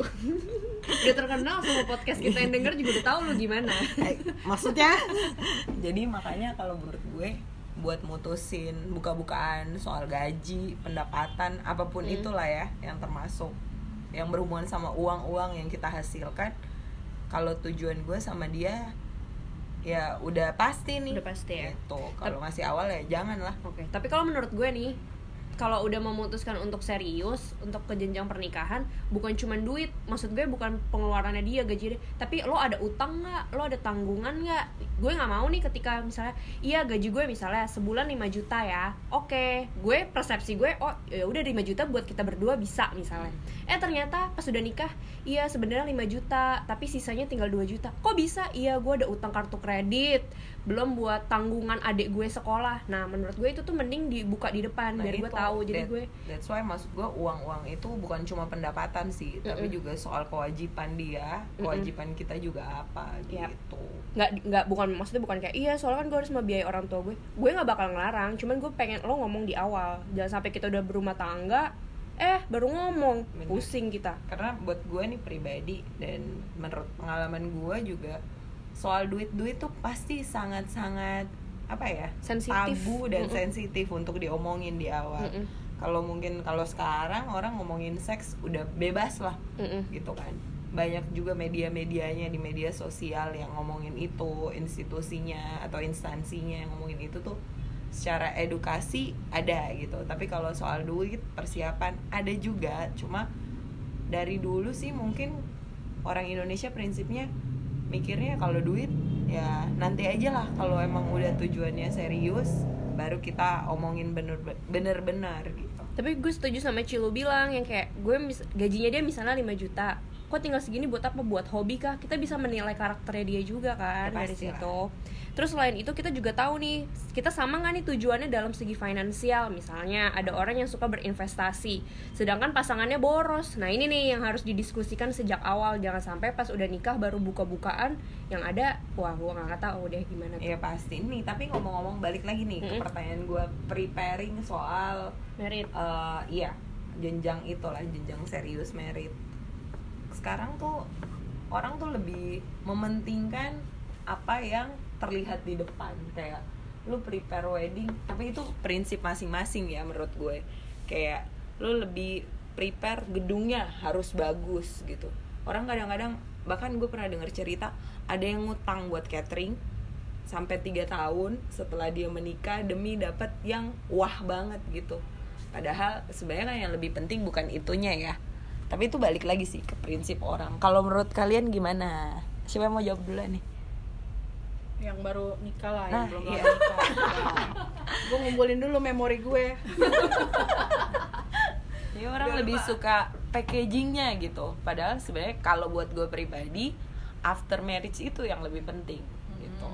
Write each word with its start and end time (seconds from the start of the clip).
udah 1.04 1.16
terkenal 1.16 1.60
sama 1.60 1.84
podcast 1.84 2.20
kita 2.24 2.40
yang 2.40 2.52
denger 2.56 2.74
juga 2.80 2.90
udah 2.96 3.06
tahu 3.06 3.20
lu 3.28 3.34
gimana 3.36 3.74
Eh, 4.00 4.16
Maksudnya? 4.50 4.96
Jadi 5.84 6.08
makanya 6.08 6.56
kalau 6.56 6.80
menurut 6.80 7.04
gue 7.16 7.30
buat 7.78 8.02
mutusin 8.02 8.74
buka-bukaan 8.90 9.78
soal 9.78 10.10
gaji, 10.10 10.74
pendapatan, 10.82 11.62
apa 11.62 11.86
pun 11.86 12.04
itulah 12.10 12.46
ya 12.46 12.66
yang 12.82 12.98
termasuk 12.98 13.54
yang 14.16 14.32
berhubungan 14.34 14.66
sama 14.66 14.90
uang-uang 14.96 15.60
yang 15.60 15.70
kita 15.70 15.86
hasilkan. 15.86 16.56
Kalau 17.28 17.54
tujuan 17.60 18.02
gue 18.08 18.18
sama 18.18 18.48
dia 18.48 18.96
ya 19.86 20.18
udah 20.24 20.56
pasti 20.58 21.00
nih. 21.04 21.20
Udah 21.20 21.28
pasti 21.28 21.54
ya. 21.54 21.70
Gitu. 21.76 22.02
Kalau 22.18 22.40
masih 22.42 22.64
awal 22.66 22.90
ya 22.90 23.02
jangan 23.20 23.40
lah. 23.40 23.56
Oke, 23.62 23.86
tapi 23.94 24.08
kalau 24.10 24.26
menurut 24.26 24.50
gue 24.50 24.68
nih, 24.74 24.92
kalau 25.58 25.82
udah 25.84 25.98
memutuskan 25.98 26.56
untuk 26.62 26.86
serius, 26.86 27.58
untuk 27.66 27.82
ke 27.90 27.98
jenjang 27.98 28.30
pernikahan, 28.30 28.86
bukan 29.10 29.34
cuma 29.34 29.58
duit, 29.58 29.90
maksud 30.06 30.38
gue 30.38 30.46
bukan 30.46 30.78
pengeluarannya 30.94 31.42
dia 31.42 31.66
gaji 31.66 31.98
dia, 31.98 32.00
tapi 32.22 32.46
lo 32.46 32.56
ada 32.56 32.78
utang 32.78 33.26
nggak, 33.26 33.58
lo 33.58 33.66
ada 33.66 33.78
tanggungan 33.82 34.46
nggak? 34.46 34.66
Gue 35.02 35.12
nggak 35.18 35.30
mau 35.30 35.46
nih 35.50 35.62
ketika 35.66 36.02
misalnya, 36.06 36.38
iya 36.62 36.86
gaji 36.86 37.10
gue 37.10 37.24
misalnya 37.26 37.66
sebulan 37.66 38.06
5 38.06 38.36
juta 38.38 38.58
ya, 38.62 38.94
oke, 39.10 39.68
gue 39.82 39.98
persepsi 40.14 40.54
gue, 40.56 40.78
oh 40.78 40.94
ya 41.10 41.26
udah 41.26 41.42
5 41.42 41.68
juta 41.68 41.90
buat 41.90 42.06
kita 42.06 42.22
berdua 42.22 42.54
bisa 42.56 42.94
misalnya. 42.94 43.34
Eh 43.66 43.82
ternyata 43.82 44.30
pas 44.38 44.46
udah 44.46 44.62
nikah, 44.62 44.92
iya 45.26 45.50
sebenarnya 45.50 45.90
5 45.90 46.14
juta, 46.14 46.62
tapi 46.70 46.86
sisanya 46.86 47.26
tinggal 47.26 47.50
2 47.50 47.66
juta. 47.66 47.90
Kok 48.06 48.14
bisa? 48.14 48.46
Iya 48.54 48.78
gue 48.78 49.04
ada 49.04 49.08
utang 49.10 49.34
kartu 49.34 49.58
kredit, 49.58 50.22
belum 50.68 51.00
buat 51.00 51.32
tanggungan 51.32 51.80
adik 51.80 52.12
gue 52.12 52.28
sekolah. 52.28 52.86
Nah 52.92 53.08
menurut 53.08 53.40
gue 53.40 53.50
itu 53.50 53.64
tuh 53.64 53.72
mending 53.72 54.12
dibuka 54.12 54.52
di 54.52 54.62
depan 54.68 55.00
Nah, 55.00 55.04
biar 55.06 55.16
gue 55.20 55.30
itu, 55.30 55.36
tahu. 55.48 55.58
Jadi 55.64 55.80
that- 55.80 55.90
gue 55.90 56.04
That's 56.28 56.48
why 56.48 56.60
maksud 56.60 56.90
gue 56.92 57.08
uang-uang 57.08 57.64
itu 57.66 57.88
bukan 57.98 58.22
cuma 58.24 58.44
pendapatan 58.46 59.08
sih, 59.08 59.40
tapi 59.40 59.68
juga 59.68 59.96
soal 59.96 60.28
kewajiban 60.28 60.94
dia, 60.94 61.42
kewajiban 61.56 62.12
kita 62.14 62.36
juga 62.38 62.84
apa 62.84 63.16
Yap. 63.28 63.50
gitu. 63.50 63.82
nggak 64.18 64.30
nggak 64.44 64.66
bukan 64.66 64.98
maksudnya 64.98 65.22
bukan 65.22 65.38
kayak 65.38 65.54
iya 65.54 65.78
soalnya 65.78 66.02
kan 66.02 66.08
gue 66.10 66.18
harus 66.18 66.34
membiayai 66.34 66.66
orang 66.66 66.86
tua 66.86 67.00
gue. 67.02 67.14
Gue 67.14 67.50
nggak 67.54 67.68
bakal 67.68 67.94
ngelarang, 67.94 68.34
cuman 68.36 68.56
gue 68.58 68.72
pengen 68.74 69.00
lo 69.02 69.14
ngomong 69.22 69.46
di 69.46 69.54
awal. 69.54 70.02
Jangan 70.12 70.42
sampai 70.42 70.50
kita 70.50 70.68
udah 70.68 70.82
berumah 70.82 71.14
tangga, 71.14 71.70
eh 72.18 72.42
baru 72.50 72.66
ngomong 72.68 73.18
Bener. 73.30 73.46
pusing 73.46 73.94
kita. 73.94 74.18
Karena 74.26 74.58
buat 74.58 74.82
gue 74.84 75.04
nih 75.06 75.22
pribadi 75.22 75.86
dan 76.02 76.26
menurut 76.58 76.90
pengalaman 76.98 77.46
gue 77.46 77.94
juga 77.94 78.18
soal 78.74 79.06
duit-duit 79.06 79.58
tuh 79.58 79.70
pasti 79.82 80.22
sangat-sangat 80.22 81.30
apa 81.68 81.86
ya 81.88 82.08
Sensitif. 82.24 82.56
tabu 82.80 83.12
dan 83.12 83.28
Mm-mm. 83.28 83.36
sensitif 83.36 83.92
untuk 83.92 84.18
diomongin 84.24 84.80
di 84.80 84.88
awal. 84.88 85.28
Mm-mm. 85.28 85.46
Kalau 85.78 86.02
mungkin 86.02 86.42
kalau 86.42 86.66
sekarang 86.66 87.30
orang 87.30 87.54
ngomongin 87.60 88.00
seks 88.02 88.34
udah 88.42 88.66
bebas 88.80 89.22
lah 89.22 89.38
Mm-mm. 89.62 89.86
gitu 89.94 90.16
kan 90.16 90.34
banyak 90.68 91.04
juga 91.16 91.32
media-medianya 91.32 92.28
di 92.28 92.36
media 92.38 92.70
sosial 92.76 93.32
yang 93.34 93.50
ngomongin 93.56 93.96
itu 93.96 94.52
institusinya 94.52 95.64
atau 95.64 95.80
instansinya 95.80 96.60
yang 96.66 96.70
ngomongin 96.76 97.08
itu 97.08 97.18
tuh 97.24 97.40
secara 97.88 98.36
edukasi 98.36 99.16
ada 99.32 99.72
gitu 99.74 99.96
tapi 100.04 100.28
kalau 100.28 100.52
soal 100.52 100.84
duit 100.84 101.24
persiapan 101.34 101.96
ada 102.12 102.30
juga 102.36 102.92
cuma 103.00 103.32
dari 104.12 104.38
dulu 104.44 104.76
sih 104.76 104.92
mungkin 104.92 105.40
orang 106.04 106.28
Indonesia 106.28 106.68
prinsipnya 106.70 107.32
mikirnya 107.88 108.36
kalau 108.36 108.60
duit 108.60 108.92
ya 109.28 109.68
nanti 109.76 110.08
aja 110.08 110.32
lah 110.32 110.48
kalau 110.56 110.80
emang 110.80 111.08
udah 111.12 111.36
tujuannya 111.40 111.92
serius 111.92 112.68
baru 112.98 113.22
kita 113.22 113.70
omongin 113.70 114.18
bener 114.18 114.42
bener-bener 114.68 115.44
gitu 115.54 115.84
Tapi 115.98 116.22
gue 116.22 116.30
setuju 116.30 116.62
sama 116.62 116.86
Cilu 116.86 117.10
bilang 117.10 117.50
yang 117.50 117.66
kayak 117.66 117.90
gue 118.06 118.18
gajinya 118.54 118.90
dia 118.94 119.02
misalnya 119.02 119.34
5 119.34 119.50
juta. 119.58 119.98
Kok 120.28 120.40
tinggal 120.40 120.60
segini 120.60 120.86
buat 120.86 121.00
apa? 121.00 121.20
Buat 121.20 121.48
hobi 121.50 121.76
kah? 121.76 121.96
Kita 121.96 122.16
bisa 122.16 122.36
menilai 122.36 122.74
karakternya 122.74 123.24
dia 123.26 123.42
juga 123.42 123.72
kan 123.74 124.12
Ya, 124.12 124.22
dari 124.22 124.32
lah. 124.32 124.40
situ. 124.54 124.78
Terus 125.32 125.54
selain 125.54 125.72
itu 125.74 125.88
kita 125.90 126.10
juga 126.10 126.34
tahu 126.34 126.58
nih, 126.58 126.84
kita 127.14 127.30
sama 127.30 127.58
nggak 127.58 127.72
nih 127.72 127.86
tujuannya 127.86 128.28
dalam 128.28 128.52
segi 128.52 128.74
finansial. 128.74 129.48
Misalnya 129.48 130.10
ada 130.10 130.34
orang 130.34 130.58
yang 130.58 130.66
suka 130.66 130.90
berinvestasi, 130.90 131.86
sedangkan 132.12 132.52
pasangannya 132.52 132.98
boros. 132.98 133.54
Nah 133.56 133.70
ini 133.70 133.86
nih 133.86 134.12
yang 134.12 134.26
harus 134.26 134.42
didiskusikan 134.42 135.10
sejak 135.10 135.38
awal. 135.40 135.78
Jangan 135.78 136.02
sampai 136.04 136.34
pas 136.34 136.50
udah 136.50 136.66
nikah 136.66 136.98
baru 136.98 137.22
buka-bukaan 137.22 137.96
yang 138.28 138.42
ada, 138.42 138.82
wah 138.94 139.14
gue 139.14 139.30
nggak 139.30 139.62
tahu 139.62 139.88
deh 139.88 140.04
gimana 140.04 140.36
tuh. 140.36 140.44
ya 140.44 140.58
pasti 140.58 141.00
nih 141.00 141.22
tapi 141.22 141.48
ngomong-ngomong 141.48 141.98
balik 141.98 142.26
lagi 142.26 142.44
nih 142.44 142.60
ke 142.60 142.68
Mm-mm. 142.68 142.82
pertanyaan 142.82 143.22
gue 143.24 143.44
preparing 143.70 144.36
soal 144.42 145.14
Merit. 145.38 145.64
eh 145.70 146.22
iya 146.28 146.52
jenjang 146.98 147.46
itulah 147.46 147.80
jenjang 147.80 148.20
serius 148.26 148.74
merit 148.74 149.14
sekarang 150.28 150.60
tuh 150.60 150.84
orang 151.56 151.80
tuh 151.80 151.88
lebih 151.88 152.44
mementingkan 152.68 153.64
apa 154.04 154.44
yang 154.44 154.76
terlihat 155.00 155.40
di 155.48 155.56
depan. 155.56 155.96
Kayak 156.20 156.44
lu 156.84 157.00
prepare 157.00 157.48
wedding 157.48 157.88
tapi 158.12 158.36
itu 158.36 158.44
prinsip 158.60 159.00
masing-masing 159.00 159.72
ya 159.72 159.88
menurut 159.88 160.12
gue. 160.20 160.44
Kayak 160.84 161.32
lu 161.64 161.80
lebih 161.80 162.28
prepare 162.60 163.08
gedungnya 163.08 163.72
harus 163.80 164.12
bagus 164.12 164.84
gitu. 164.84 165.08
Orang 165.48 165.64
kadang-kadang 165.64 166.20
bahkan 166.44 166.76
gue 166.76 166.92
pernah 166.92 167.08
dengar 167.08 167.32
cerita 167.32 167.72
ada 168.12 168.28
yang 168.28 168.52
ngutang 168.52 168.92
buat 168.92 169.08
catering 169.08 169.56
sampai 170.28 170.60
tiga 170.60 170.84
tahun 170.92 171.40
setelah 171.56 171.88
dia 171.88 172.12
menikah 172.12 172.68
demi 172.68 173.00
dapat 173.00 173.32
yang 173.48 173.72
wah 173.88 174.20
banget 174.28 174.60
gitu. 174.76 175.00
Padahal 175.56 176.04
sebenarnya 176.12 176.52
kan 176.52 176.58
yang 176.68 176.72
lebih 176.76 176.92
penting 176.92 177.24
bukan 177.24 177.48
itunya 177.48 177.96
ya 177.96 178.20
tapi 178.68 178.92
itu 178.92 179.00
balik 179.00 179.24
lagi 179.24 179.48
sih 179.48 179.64
ke 179.64 179.76
prinsip 179.80 180.20
orang. 180.24 180.60
Kalau 180.60 180.84
menurut 180.84 181.12
kalian 181.12 181.52
gimana? 181.52 182.20
Siapa 182.48 182.68
yang 182.68 182.76
mau 182.76 182.84
jawab 182.84 183.02
dulu 183.04 183.24
nih 183.28 183.44
yang 184.78 185.02
baru 185.02 185.34
nikah 185.42 185.72
lah 185.74 185.86
Nah, 185.90 186.06
yang 186.06 186.10
belum 186.14 186.24
iya. 186.30 186.44
nikah. 186.46 186.80
Gue 188.10 188.18
ngumpulin 188.24 188.60
dulu 188.62 188.78
memori 188.78 189.18
gue. 189.20 189.46
Jadi 191.98 192.06
orang 192.06 192.38
lebih 192.38 192.62
suka 192.62 193.10
packagingnya 193.34 194.22
gitu. 194.22 194.54
Padahal 194.62 195.02
sebenarnya 195.02 195.42
kalau 195.42 195.74
buat 195.74 195.90
gue 195.90 196.06
pribadi, 196.14 196.78
after 197.26 197.66
marriage 197.66 197.98
itu 197.98 198.22
yang 198.22 198.46
lebih 198.46 198.62
penting 198.70 199.02
gitu. 199.42 199.70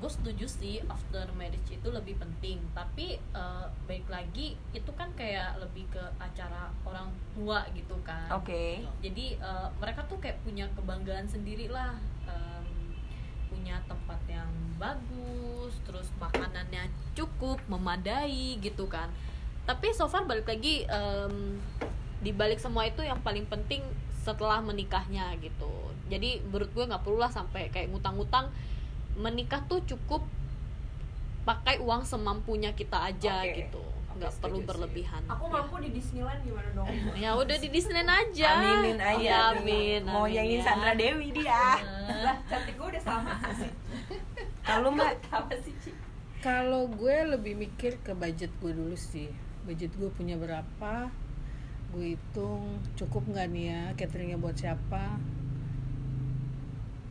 Gue 0.00 0.10
setuju 0.10 0.46
sih 0.46 0.76
after 0.90 1.24
marriage 1.38 1.70
itu 1.70 1.88
lebih 1.88 2.18
penting. 2.20 2.58
Tapi 2.76 3.16
eh, 3.16 3.66
baik 3.86 4.06
lagi 4.10 4.58
itu 4.76 4.90
kan 4.98 5.08
kayak 5.16 5.56
lebih 5.62 5.88
ke 5.88 6.02
acara 6.18 6.68
orang 6.84 7.08
tua 7.32 7.64
gitu 7.72 7.96
kan. 8.04 8.28
Oke. 8.34 8.84
jadi 9.00 9.40
eh, 9.40 9.68
mereka 9.78 10.04
tuh 10.10 10.18
kayak 10.18 10.42
punya 10.42 10.66
kebanggaan 10.76 11.26
sendiri 11.28 11.70
lah. 11.70 11.96
Em, 12.28 12.66
punya 13.50 13.82
tempat 13.90 14.20
yang 14.30 14.50
bagus 14.78 15.74
terus 15.82 16.06
makanannya 16.22 16.86
cukup 17.18 17.58
memadai 17.66 18.58
gitu 18.62 18.86
kan. 18.86 19.10
Tapi 19.66 19.92
so 19.94 20.10
far 20.10 20.26
balik 20.26 20.48
lagi 20.48 20.86
em, 20.86 21.58
di 22.20 22.30
balik 22.36 22.60
semua 22.60 22.84
itu 22.84 23.00
yang 23.00 23.20
paling 23.24 23.48
penting 23.48 23.80
setelah 24.20 24.60
menikahnya 24.60 25.32
gitu. 25.40 25.72
Jadi 26.12 26.44
menurut 26.44 26.68
gue 26.74 26.84
nggak 26.84 27.02
perlu 27.06 27.18
lah 27.22 27.32
sampai 27.32 27.72
kayak 27.72 27.88
ngutang-ngutang 27.94 28.52
menikah 29.14 29.62
tuh 29.64 29.82
cukup 29.84 30.22
pakai 31.42 31.78
uang 31.78 32.02
semampunya 32.02 32.70
kita 32.70 33.00
aja 33.06 33.42
Oke. 33.42 33.64
gitu 33.64 33.82
nggak 34.10 34.36
perlu 34.38 34.60
berlebihan 34.60 35.22
Aku 35.24 35.46
Ya. 35.46 35.52
mampu 35.54 35.74
di 35.78 35.90
Disneyland 35.90 36.40
gimana 36.42 36.68
dong? 36.72 36.86
ya 37.16 37.30
udah 37.32 37.56
di 37.56 37.68
Disneyland 37.68 38.10
aja 38.10 38.48
Aminin 38.54 38.98
aja. 38.98 39.16
ya, 39.16 39.38
amin 39.50 40.02
Mau 40.04 40.26
amin 40.26 40.34
nyanyiin 40.34 40.58
ya. 40.58 40.64
Sandra 40.66 40.92
Dewi 40.92 41.28
dia. 41.30 41.62
lah, 42.20 42.36
cantik 42.44 42.74
gue 42.74 42.86
udah 42.86 43.00
sama 43.00 43.32
sih. 43.54 43.72
Kalau 44.60 44.92
mbak, 44.92 45.14
Apa 45.30 45.54
sih, 45.56 45.72
Ci? 45.78 45.90
Kalau 46.40 46.90
gue 46.90 47.16
lebih 47.28 47.54
mikir 47.54 47.96
ke 48.00 48.12
budget 48.12 48.52
gue 48.58 48.72
dulu 48.72 48.92
sih. 48.92 49.30
Budget 49.62 49.94
gue 49.94 50.10
punya 50.10 50.36
berapa? 50.36 51.08
Gue 51.90 52.12
hitung 52.12 52.66
cukup 52.94 53.24
nggak 53.26 53.46
nih 53.48 53.64
ya 53.68 53.82
cateringnya 53.94 54.36
buat 54.36 54.54
siapa? 54.54 55.16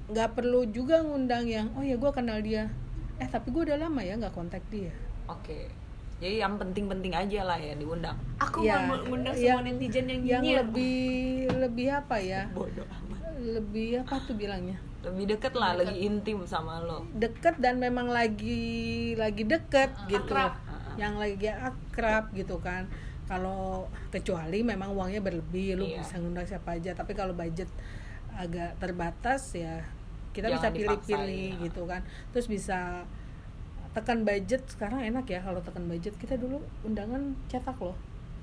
Nggak 0.09 0.29
perlu 0.33 0.65
juga 0.67 0.99
ngundang 0.99 1.45
yang 1.45 1.69
oh 1.73 1.81
ya 1.81 1.95
gue 1.95 2.11
kenal 2.11 2.39
dia. 2.39 2.67
Eh 3.17 3.25
tapi 3.25 3.49
gue 3.49 3.61
udah 3.63 3.77
lama 3.79 4.01
ya 4.01 4.15
nggak 4.15 4.31
kontak 4.31 4.61
dia. 4.67 4.89
oke. 5.25 5.69
Jadi 6.19 6.35
yang 6.37 6.57
penting-penting 6.57 7.13
aja 7.13 7.45
lah 7.45 7.55
ya 7.55 7.71
diundang. 7.73 8.17
Aku 8.37 8.59
Ya, 8.59 8.75
mau 8.81 8.99
ngundang 8.99 9.31
yang- 9.33 9.55
semua 9.55 9.63
netizen 9.63 10.03
yang 10.03 10.19
Yang 10.19 10.41
nyinyir. 10.41 10.57
lebih 10.59 10.99
lebih 11.61 11.87
apa 11.93 12.15
ya? 12.19 12.41
Bodoh 12.57 12.83
amat. 12.83 13.39
Lebih 13.39 14.03
apa 14.03 14.19
tuh 14.19 14.35
bilangnya? 14.35 14.75
Lebih 14.99 15.31
deket 15.31 15.53
lah, 15.53 15.79
lebih 15.79 15.95
intim 15.95 16.43
sama 16.43 16.81
lo. 16.81 17.07
Deket 17.13 17.55
dan 17.57 17.77
memang 17.77 18.11
lagi 18.11 18.59
lagi 19.15 19.47
deket 19.47 19.95
gitu. 20.07 20.27
Akrab. 20.27 20.59
Yang 20.97 21.13
lagi 21.15 21.47
akrab 21.47 22.23
gitu 22.33 22.59
kan. 22.59 22.83
Kalau 23.23 23.87
kecuali 24.09 24.59
memang 24.59 24.91
uangnya 24.91 25.21
berlebih, 25.21 25.77
lu 25.77 25.85
Iya. 25.85 26.01
bisa 26.01 26.19
ngundang 26.19 26.43
siapa 26.43 26.75
aja. 26.75 26.91
Tapi 26.91 27.13
kalau 27.13 27.31
budget 27.31 27.71
agak 28.33 28.75
terbatas 28.75 29.55
ya 29.55 29.87
kita 30.29 30.47
bisa 30.47 30.67
Jangan 30.67 30.75
pilih-pilih 30.75 31.25
dipaksain, 31.25 31.53
ya. 31.55 31.63
gitu 31.63 31.81
kan. 31.83 32.01
Terus 32.29 32.45
bisa 32.45 32.79
tekan 33.89 34.21
budget 34.21 34.61
sekarang 34.67 35.01
enak 35.03 35.25
ya 35.25 35.41
kalau 35.41 35.59
tekan 35.59 35.85
budget 35.85 36.13
kita 36.15 36.37
dulu 36.37 36.57
undangan 36.83 37.33
cetak 37.47 37.73
loh 37.79 37.97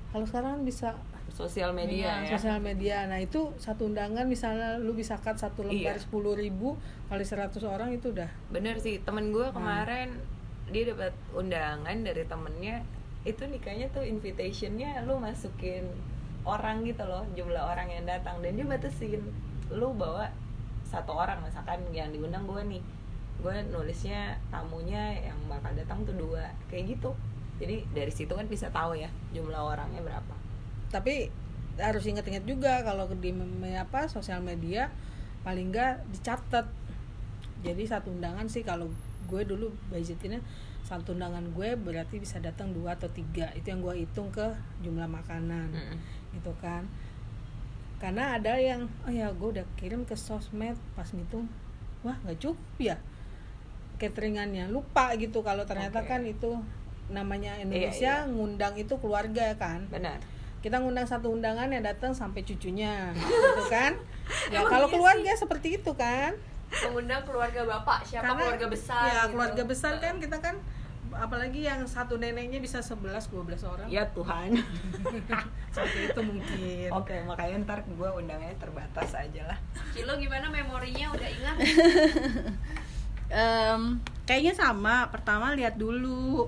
kalau 0.09 0.23
sekarang 0.23 0.63
bisa 0.63 0.91
Sosial 1.27 1.71
media 1.71 2.19
ya. 2.19 2.29
sosial 2.29 2.59
media 2.59 3.03
nah 3.03 3.15
itu 3.15 3.51
satu 3.55 3.87
undangan 3.87 4.23
misalnya 4.23 4.75
lu 4.75 4.91
bisa 4.91 5.15
cut 5.17 5.35
satu 5.35 5.63
lembar 5.63 5.95
Iya. 5.95 5.99
sepuluh 5.99 6.33
ribu 6.33 6.75
kali 7.07 7.23
100 7.23 7.63
orang 7.63 7.91
itu 7.91 8.11
udah 8.11 8.27
Bener 8.47 8.75
sih, 8.77 8.99
temen 8.99 9.31
gue 9.31 9.47
kemarin 9.49 10.19
dia 10.67 10.83
dapat 10.85 11.15
undangan 11.31 11.95
dari 11.95 12.23
temennya 12.23 12.83
itu 13.23 13.43
nikahnya 13.43 13.87
tuh 13.89 14.03
invitationnya 14.03 15.03
lu 15.03 15.15
masukin 15.15 15.87
orang 16.43 16.83
gitu 16.83 17.03
loh 17.03 17.23
jumlah 17.33 17.59
orang 17.61 17.87
yang 17.87 18.03
datang 18.03 18.39
dan 18.39 18.51
dia 18.51 18.63
batasin 18.63 19.23
lu 19.69 19.91
bawa 19.93 20.27
satu 20.87 21.11
orang. 21.11 21.43
Misalkan 21.43 21.83
yang 21.91 22.09
diundang 22.09 22.47
gue 22.47 22.63
nih 22.63 22.83
gue 23.37 23.55
nulisnya 23.69 24.33
tamunya 24.49 25.13
yang 25.21 25.37
bakal 25.45 25.69
datang 25.77 26.01
tuh 26.07 26.15
dua 26.15 26.49
kayak 26.71 26.97
gitu. 26.97 27.13
Jadi 27.61 27.85
dari 27.93 28.09
situ 28.09 28.33
kan 28.33 28.47
bisa 28.49 28.71
tahu 28.73 28.97
ya 28.97 29.11
jumlah 29.35 29.61
orangnya 29.61 30.01
berapa. 30.01 30.35
Tapi 30.89 31.29
harus 31.77 32.03
inget-inget 32.09 32.47
juga 32.49 32.81
kalau 32.81 33.05
di 33.13 33.29
apa 33.77 34.09
sosial 34.09 34.41
media 34.41 34.89
paling 35.45 35.69
enggak 35.69 36.01
dicatat. 36.09 36.65
Jadi 37.61 37.83
satu 37.85 38.13
undangan 38.13 38.47
sih 38.49 38.65
kalau 38.65 38.89
gue 39.27 39.41
dulu 39.43 39.73
budgetinnya 39.91 40.39
satu 40.87 41.11
undangan 41.11 41.43
gue 41.51 41.75
berarti 41.75 42.17
bisa 42.17 42.39
datang 42.39 42.71
dua 42.73 42.97
atau 42.97 43.11
tiga. 43.11 43.51
Itu 43.53 43.69
yang 43.75 43.83
gue 43.85 44.07
hitung 44.07 44.33
ke 44.33 44.55
jumlah 44.81 45.05
makanan 45.05 45.69
Mm-mm. 45.73 45.97
gitu 46.33 46.53
kan 46.63 46.85
karena 47.97 48.37
ada 48.37 48.53
yang 48.61 48.85
oh 49.05 49.11
ya 49.13 49.33
gue 49.33 49.49
udah 49.57 49.65
kirim 49.77 50.05
ke 50.05 50.13
sosmed. 50.13 50.77
Pas 50.93 51.09
ngitung 51.09 51.49
wah 52.05 52.17
nggak 52.25 52.37
cukup 52.37 52.57
ya 52.77 52.97
cateringannya. 53.97 54.69
Lupa 54.69 55.13
gitu 55.17 55.41
kalau 55.41 55.65
ternyata 55.65 56.05
Oke. 56.05 56.09
kan 56.09 56.21
itu 56.25 56.61
namanya 57.07 57.57
Indonesia 57.57 58.23
iya. 58.23 58.29
ngundang 58.29 58.77
itu 58.77 58.93
keluarga 59.01 59.57
kan. 59.57 59.89
Benar. 59.89 60.21
Kita 60.61 60.81
ngundang 60.81 61.07
satu 61.09 61.33
undangan 61.33 61.69
yang 61.69 61.81
datang 61.85 62.13
sampai 62.13 62.45
cucunya 62.45 63.09
gitu 63.17 63.65
kan? 63.69 63.97
Ya 64.53 64.61
kalau 64.65 64.85
keluarga 64.91 65.33
seperti 65.33 65.81
itu 65.81 65.91
kan. 65.97 66.37
Mengundang 66.67 67.23
keluarga 67.23 67.63
bapak, 67.63 68.03
siapa? 68.03 68.27
Karena- 68.27 68.43
keluarga 68.43 68.67
besar 68.67 69.07
ya 69.07 69.13
gitu. 69.23 69.31
keluarga 69.33 69.63
besar 69.63 69.93
kan 70.03 70.19
kita 70.19 70.37
kan 70.43 70.59
apalagi 71.13 71.63
yang 71.63 71.85
satu 71.87 72.19
neneknya 72.19 72.59
bisa 72.59 72.83
11 72.83 73.29
12 73.31 73.63
orang. 73.63 73.87
Ya 73.87 74.03
Tuhan. 74.11 74.57
Seperti 75.73 75.99
itu 76.11 76.21
mungkin. 76.23 76.87
Oke 76.91 77.15
makanya 77.23 77.55
ntar 77.63 77.79
gue 77.85 78.09
undangnya 78.11 78.53
terbatas 78.57 79.13
aja 79.13 79.53
lah. 79.53 79.57
Cilo 79.95 80.15
gimana 80.17 80.49
memorinya? 80.49 81.13
Udah 81.13 81.29
ingat? 81.29 81.55
Em, 83.27 83.99
kayaknya 84.23 84.53
sama. 84.55 85.11
Pertama 85.11 85.51
lihat 85.51 85.75
dulu 85.75 86.47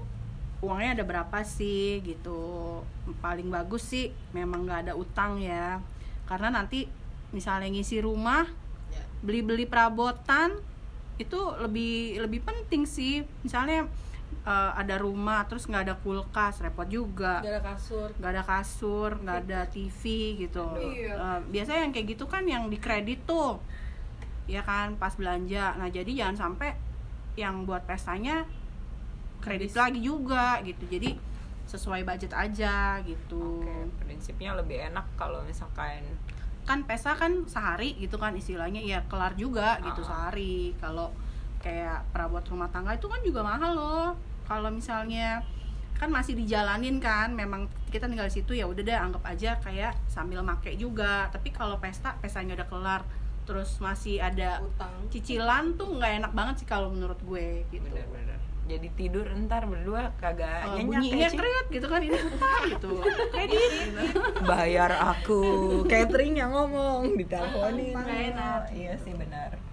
uangnya 0.60 1.00
ada 1.00 1.06
berapa 1.08 1.40
sih 1.44 2.04
gitu. 2.04 2.82
Paling 3.24 3.48
bagus 3.52 3.88
sih 3.88 4.12
memang 4.32 4.68
nggak 4.68 4.90
ada 4.90 4.94
utang 4.96 5.40
ya. 5.40 5.84
Karena 6.28 6.52
nanti 6.52 6.88
misalnya 7.36 7.70
ngisi 7.70 8.02
rumah 8.02 8.48
beli-beli 9.20 9.68
perabotan 9.68 10.56
itu 11.20 11.40
lebih 11.60 12.24
lebih 12.24 12.42
penting 12.48 12.88
sih. 12.88 13.28
Misalnya 13.44 13.88
eh, 14.40 14.72
ada 14.76 14.96
rumah 14.98 15.46
terus 15.46 15.66
nggak 15.66 15.84
ada 15.86 15.96
kulkas 15.98 16.60
repot 16.60 16.88
juga. 16.88 17.42
Gak 17.42 17.54
ada 17.54 17.64
kasur. 17.64 18.10
Nggak 18.18 18.32
ada 18.32 18.44
kasur 18.44 19.10
nggak 19.20 19.38
ada 19.46 19.60
TV 19.68 20.02
gitu. 20.40 20.66
Iya. 20.76 21.14
Eh, 21.14 21.40
biasanya 21.50 21.82
yang 21.86 21.94
kayak 21.94 22.08
gitu 22.14 22.26
kan 22.26 22.44
yang 22.46 22.68
dikredit 22.68 23.26
tuh 23.26 23.60
ya 24.50 24.66
kan 24.66 24.98
pas 24.98 25.14
belanja. 25.14 25.78
Nah 25.78 25.88
jadi 25.88 26.10
jangan 26.10 26.50
sampai 26.50 26.74
yang 27.38 27.64
buat 27.64 27.86
pestanya 27.86 28.44
kredit 29.40 29.72
lagi 29.74 30.02
juga 30.02 30.60
gitu. 30.66 30.84
Jadi 30.90 31.16
sesuai 31.70 32.02
budget 32.02 32.34
aja 32.34 32.98
gitu. 33.06 33.62
Oke, 33.62 34.02
prinsipnya 34.02 34.58
lebih 34.58 34.82
enak 34.90 35.06
kalau 35.14 35.46
misalkan 35.46 36.02
kan 36.66 36.86
pesta 36.86 37.14
kan 37.14 37.46
sehari 37.46 37.94
gitu 37.98 38.18
kan 38.18 38.34
istilahnya. 38.34 38.82
Ya 38.82 39.06
kelar 39.06 39.38
juga 39.38 39.78
gitu 39.80 40.02
Ah. 40.02 40.08
sehari. 40.08 40.74
Kalau 40.82 41.14
kayak 41.60 42.08
perabot 42.16 42.44
rumah 42.48 42.72
tangga 42.72 42.96
itu 42.96 43.08
kan 43.12 43.20
juga 43.22 43.44
mahal 43.44 43.72
loh. 43.76 44.10
Kalau 44.48 44.72
misalnya 44.72 45.44
kan 46.00 46.08
masih 46.08 46.32
dijalanin 46.32 47.04
kan 47.04 47.36
memang 47.36 47.68
kita 47.92 48.08
tinggal 48.08 48.32
di 48.32 48.40
situ 48.40 48.56
ya 48.56 48.64
udah 48.64 48.80
deh 48.80 48.96
anggap 48.96 49.24
aja 49.28 49.60
kayak 49.60 49.94
sambil 50.08 50.42
make 50.42 50.74
juga. 50.80 51.28
Tapi 51.30 51.52
kalau 51.52 51.78
pesta 51.78 52.16
pestanya 52.24 52.56
udah 52.56 52.68
kelar. 52.68 53.02
Terus 53.44 53.82
masih 53.82 54.22
ada 54.22 54.62
utang. 54.62 54.94
cicilan 55.10 55.74
tuh 55.74 55.98
nggak 55.98 56.22
enak 56.24 56.32
banget 56.38 56.64
sih 56.64 56.68
kalau 56.70 56.90
menurut 56.90 57.20
gue 57.26 57.68
gitu. 57.70 57.84
Bener-bener. 57.84 58.40
Jadi 58.70 58.88
tidur 58.94 59.26
ntar 59.50 59.66
berdua 59.66 60.14
kagak 60.22 60.70
Oh, 60.70 60.78
nyenyak 60.78 61.02
bunyinya 61.02 61.26
ya 61.26 61.30
kret 61.34 61.68
gitu 61.74 61.88
kan 61.90 62.02
ini 62.06 62.14
apa 62.14 62.52
gitu. 62.70 62.92
Kredit 63.34 63.72
gitu 63.90 64.02
bayar 64.46 64.94
aku. 64.94 65.42
Catering 65.90 66.38
yang 66.38 66.54
ngomong 66.54 67.18
diteleponin. 67.18 67.98
iya 68.70 68.94
sih 69.02 69.18
benar 69.18 69.69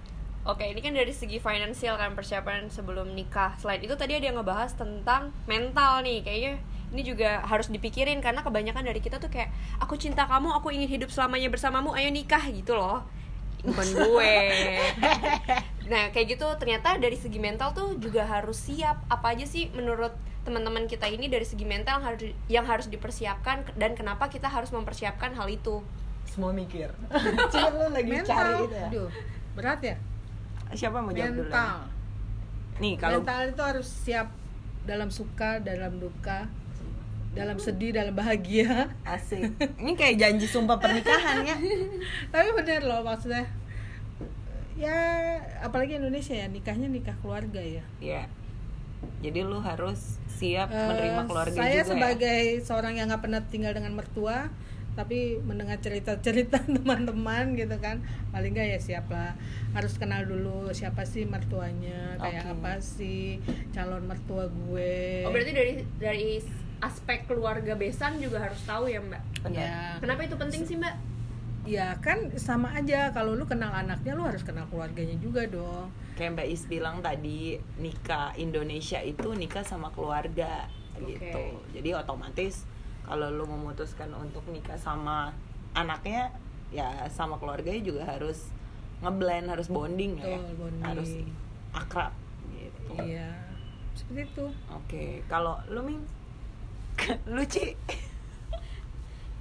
Oke, 0.46 0.62
ini 0.62 0.78
kan 0.78 0.94
dari 0.94 1.10
segi 1.10 1.42
finansial 1.42 1.98
kan 1.98 2.14
persiapan 2.14 2.70
sebelum 2.70 3.18
nikah. 3.18 3.58
Selain 3.58 3.82
itu 3.82 3.98
tadi 3.98 4.14
ada 4.14 4.30
yang 4.30 4.38
ngebahas 4.38 4.78
tentang 4.78 5.34
mental 5.50 6.06
nih. 6.06 6.22
Kayaknya 6.22 6.54
ini 6.94 7.02
juga 7.02 7.42
harus 7.42 7.66
dipikirin 7.66 8.22
karena 8.22 8.46
kebanyakan 8.46 8.86
dari 8.86 9.02
kita 9.02 9.18
tuh 9.18 9.26
kayak 9.26 9.50
aku 9.82 9.98
cinta 9.98 10.22
kamu, 10.30 10.54
aku 10.54 10.70
ingin 10.70 10.86
hidup 10.86 11.10
selamanya 11.10 11.50
bersamamu, 11.50 11.98
ayo 11.98 12.14
nikah 12.14 12.46
gitu 12.54 12.78
loh. 12.78 13.02
Bukan 13.66 13.86
gue. 13.94 14.34
Nah, 15.86 16.10
kayak 16.10 16.34
gitu 16.34 16.42
ternyata 16.58 16.98
dari 16.98 17.14
segi 17.14 17.38
mental 17.38 17.70
tuh 17.70 17.94
juga 18.02 18.26
harus 18.26 18.58
siap. 18.58 19.06
Apa 19.06 19.38
aja 19.38 19.46
sih 19.46 19.70
menurut 19.70 20.10
teman-teman 20.42 20.90
kita 20.90 21.06
ini 21.06 21.30
dari 21.30 21.46
segi 21.46 21.62
mental 21.62 22.02
yang 22.02 22.06
harus 22.10 22.22
yang 22.50 22.66
harus 22.66 22.86
dipersiapkan 22.90 23.62
dan 23.78 23.94
kenapa 23.94 24.26
kita 24.26 24.50
harus 24.50 24.74
mempersiapkan 24.74 25.38
hal 25.38 25.46
itu? 25.46 25.86
semua 26.26 26.50
mikir 26.52 26.90
Cuma 27.54 27.68
lu 27.70 27.86
lagi 27.94 28.10
mental 28.10 28.34
cari 28.34 28.52
itu 28.66 28.74
ya 28.74 28.86
Aduh, 28.90 29.08
berat 29.54 29.80
ya 29.80 29.96
siapa 30.74 30.98
mau 31.04 31.12
jawab 31.14 31.36
dulu 31.36 31.50
mental. 31.50 31.76
Nih 32.82 32.94
kalau 32.98 33.22
mental 33.22 33.40
itu 33.52 33.62
harus 33.62 33.88
siap 33.88 34.28
dalam 34.86 35.10
suka 35.10 35.62
dalam 35.62 35.98
duka 36.02 36.50
dalam 37.36 37.60
sedih 37.60 37.92
dalam 37.92 38.16
bahagia. 38.16 38.90
Asik. 39.04 39.52
Ini 39.82 39.92
kayak 39.92 40.16
janji 40.16 40.48
sumpah 40.48 40.80
pernikahan 40.80 41.44
ya. 41.44 41.56
Tapi 42.32 42.48
bener 42.56 42.82
loh 42.88 43.04
maksudnya. 43.04 43.44
Ya 44.76 44.96
apalagi 45.60 46.00
Indonesia 46.00 46.32
ya 46.32 46.48
nikahnya 46.48 46.88
nikah 46.88 47.16
keluarga 47.20 47.60
ya. 47.60 47.84
Ya 48.00 48.26
jadi 49.20 49.44
lu 49.44 49.58
harus 49.60 50.20
siap 50.36 50.68
menerima 50.68 51.22
keluarga 51.24 51.56
saya 51.56 51.80
juga 51.82 51.90
sebagai 51.96 52.42
seorang 52.64 53.00
yang 53.00 53.08
nggak 53.08 53.22
pernah 53.24 53.40
tinggal 53.48 53.72
dengan 53.72 53.96
mertua 53.96 54.52
tapi 54.96 55.36
mendengar 55.44 55.76
cerita-cerita 55.78 56.64
teman-teman 56.80 57.52
gitu 57.54 57.76
kan 57.78 58.00
paling 58.32 58.56
nggak 58.56 58.68
ya 58.74 58.80
siapa 58.80 59.36
harus 59.76 59.94
kenal 60.00 60.24
dulu 60.24 60.72
siapa 60.72 61.04
sih 61.04 61.28
mertuanya 61.28 62.16
kayak 62.16 62.56
apa 62.56 62.80
sih 62.80 63.36
calon 63.76 64.08
mertua 64.08 64.48
gue 64.48 65.22
Oh 65.28 65.30
berarti 65.30 65.52
dari 65.52 65.72
dari 66.00 66.40
aspek 66.80 67.28
keluarga 67.28 67.76
besan 67.76 68.20
juga 68.20 68.40
harus 68.44 68.60
tahu 68.68 68.88
ya 68.88 69.00
mbak. 69.00 69.22
Benar. 69.48 69.56
ya 69.56 69.78
Kenapa 70.00 70.20
itu 70.28 70.36
penting 70.36 70.64
sih 70.64 70.76
mbak? 70.76 70.96
ya 71.66 71.98
kan 71.98 72.30
sama 72.38 72.70
aja 72.78 73.10
kalau 73.10 73.34
lu 73.34 73.42
kenal 73.42 73.74
anaknya 73.74 74.14
lu 74.14 74.22
harus 74.22 74.46
kenal 74.46 74.70
keluarganya 74.70 75.18
juga 75.18 75.50
dong 75.50 75.90
kayak 76.14 76.38
Mbak 76.38 76.46
Is 76.46 76.62
bilang 76.70 77.02
tadi 77.02 77.58
nikah 77.82 78.30
Indonesia 78.38 79.02
itu 79.02 79.34
nikah 79.34 79.66
sama 79.66 79.90
keluarga 79.90 80.70
gitu 81.02 81.26
Oke. 81.26 81.74
jadi 81.74 81.98
otomatis 81.98 82.62
kalau 83.06 83.30
lu 83.30 83.46
memutuskan 83.46 84.10
untuk 84.18 84.42
nikah 84.50 84.76
sama 84.76 85.30
anaknya 85.72 86.34
ya 86.74 87.06
sama 87.06 87.38
keluarganya 87.38 87.80
juga 87.80 88.02
harus 88.02 88.50
ngeblend 89.00 89.46
harus 89.46 89.70
bonding 89.70 90.18
ya. 90.18 90.36
Betul, 90.36 90.54
bonding. 90.58 90.82
harus 90.82 91.10
akrab 91.70 92.12
gitu. 92.50 92.80
Iya 92.98 93.46
seperti 93.96 94.22
itu. 94.28 94.46
Oke 94.74 95.04
kalau 95.30 95.56
lu 95.72 95.80
Ming 95.86 96.02
lu 97.34 97.42
Ci 97.48 97.76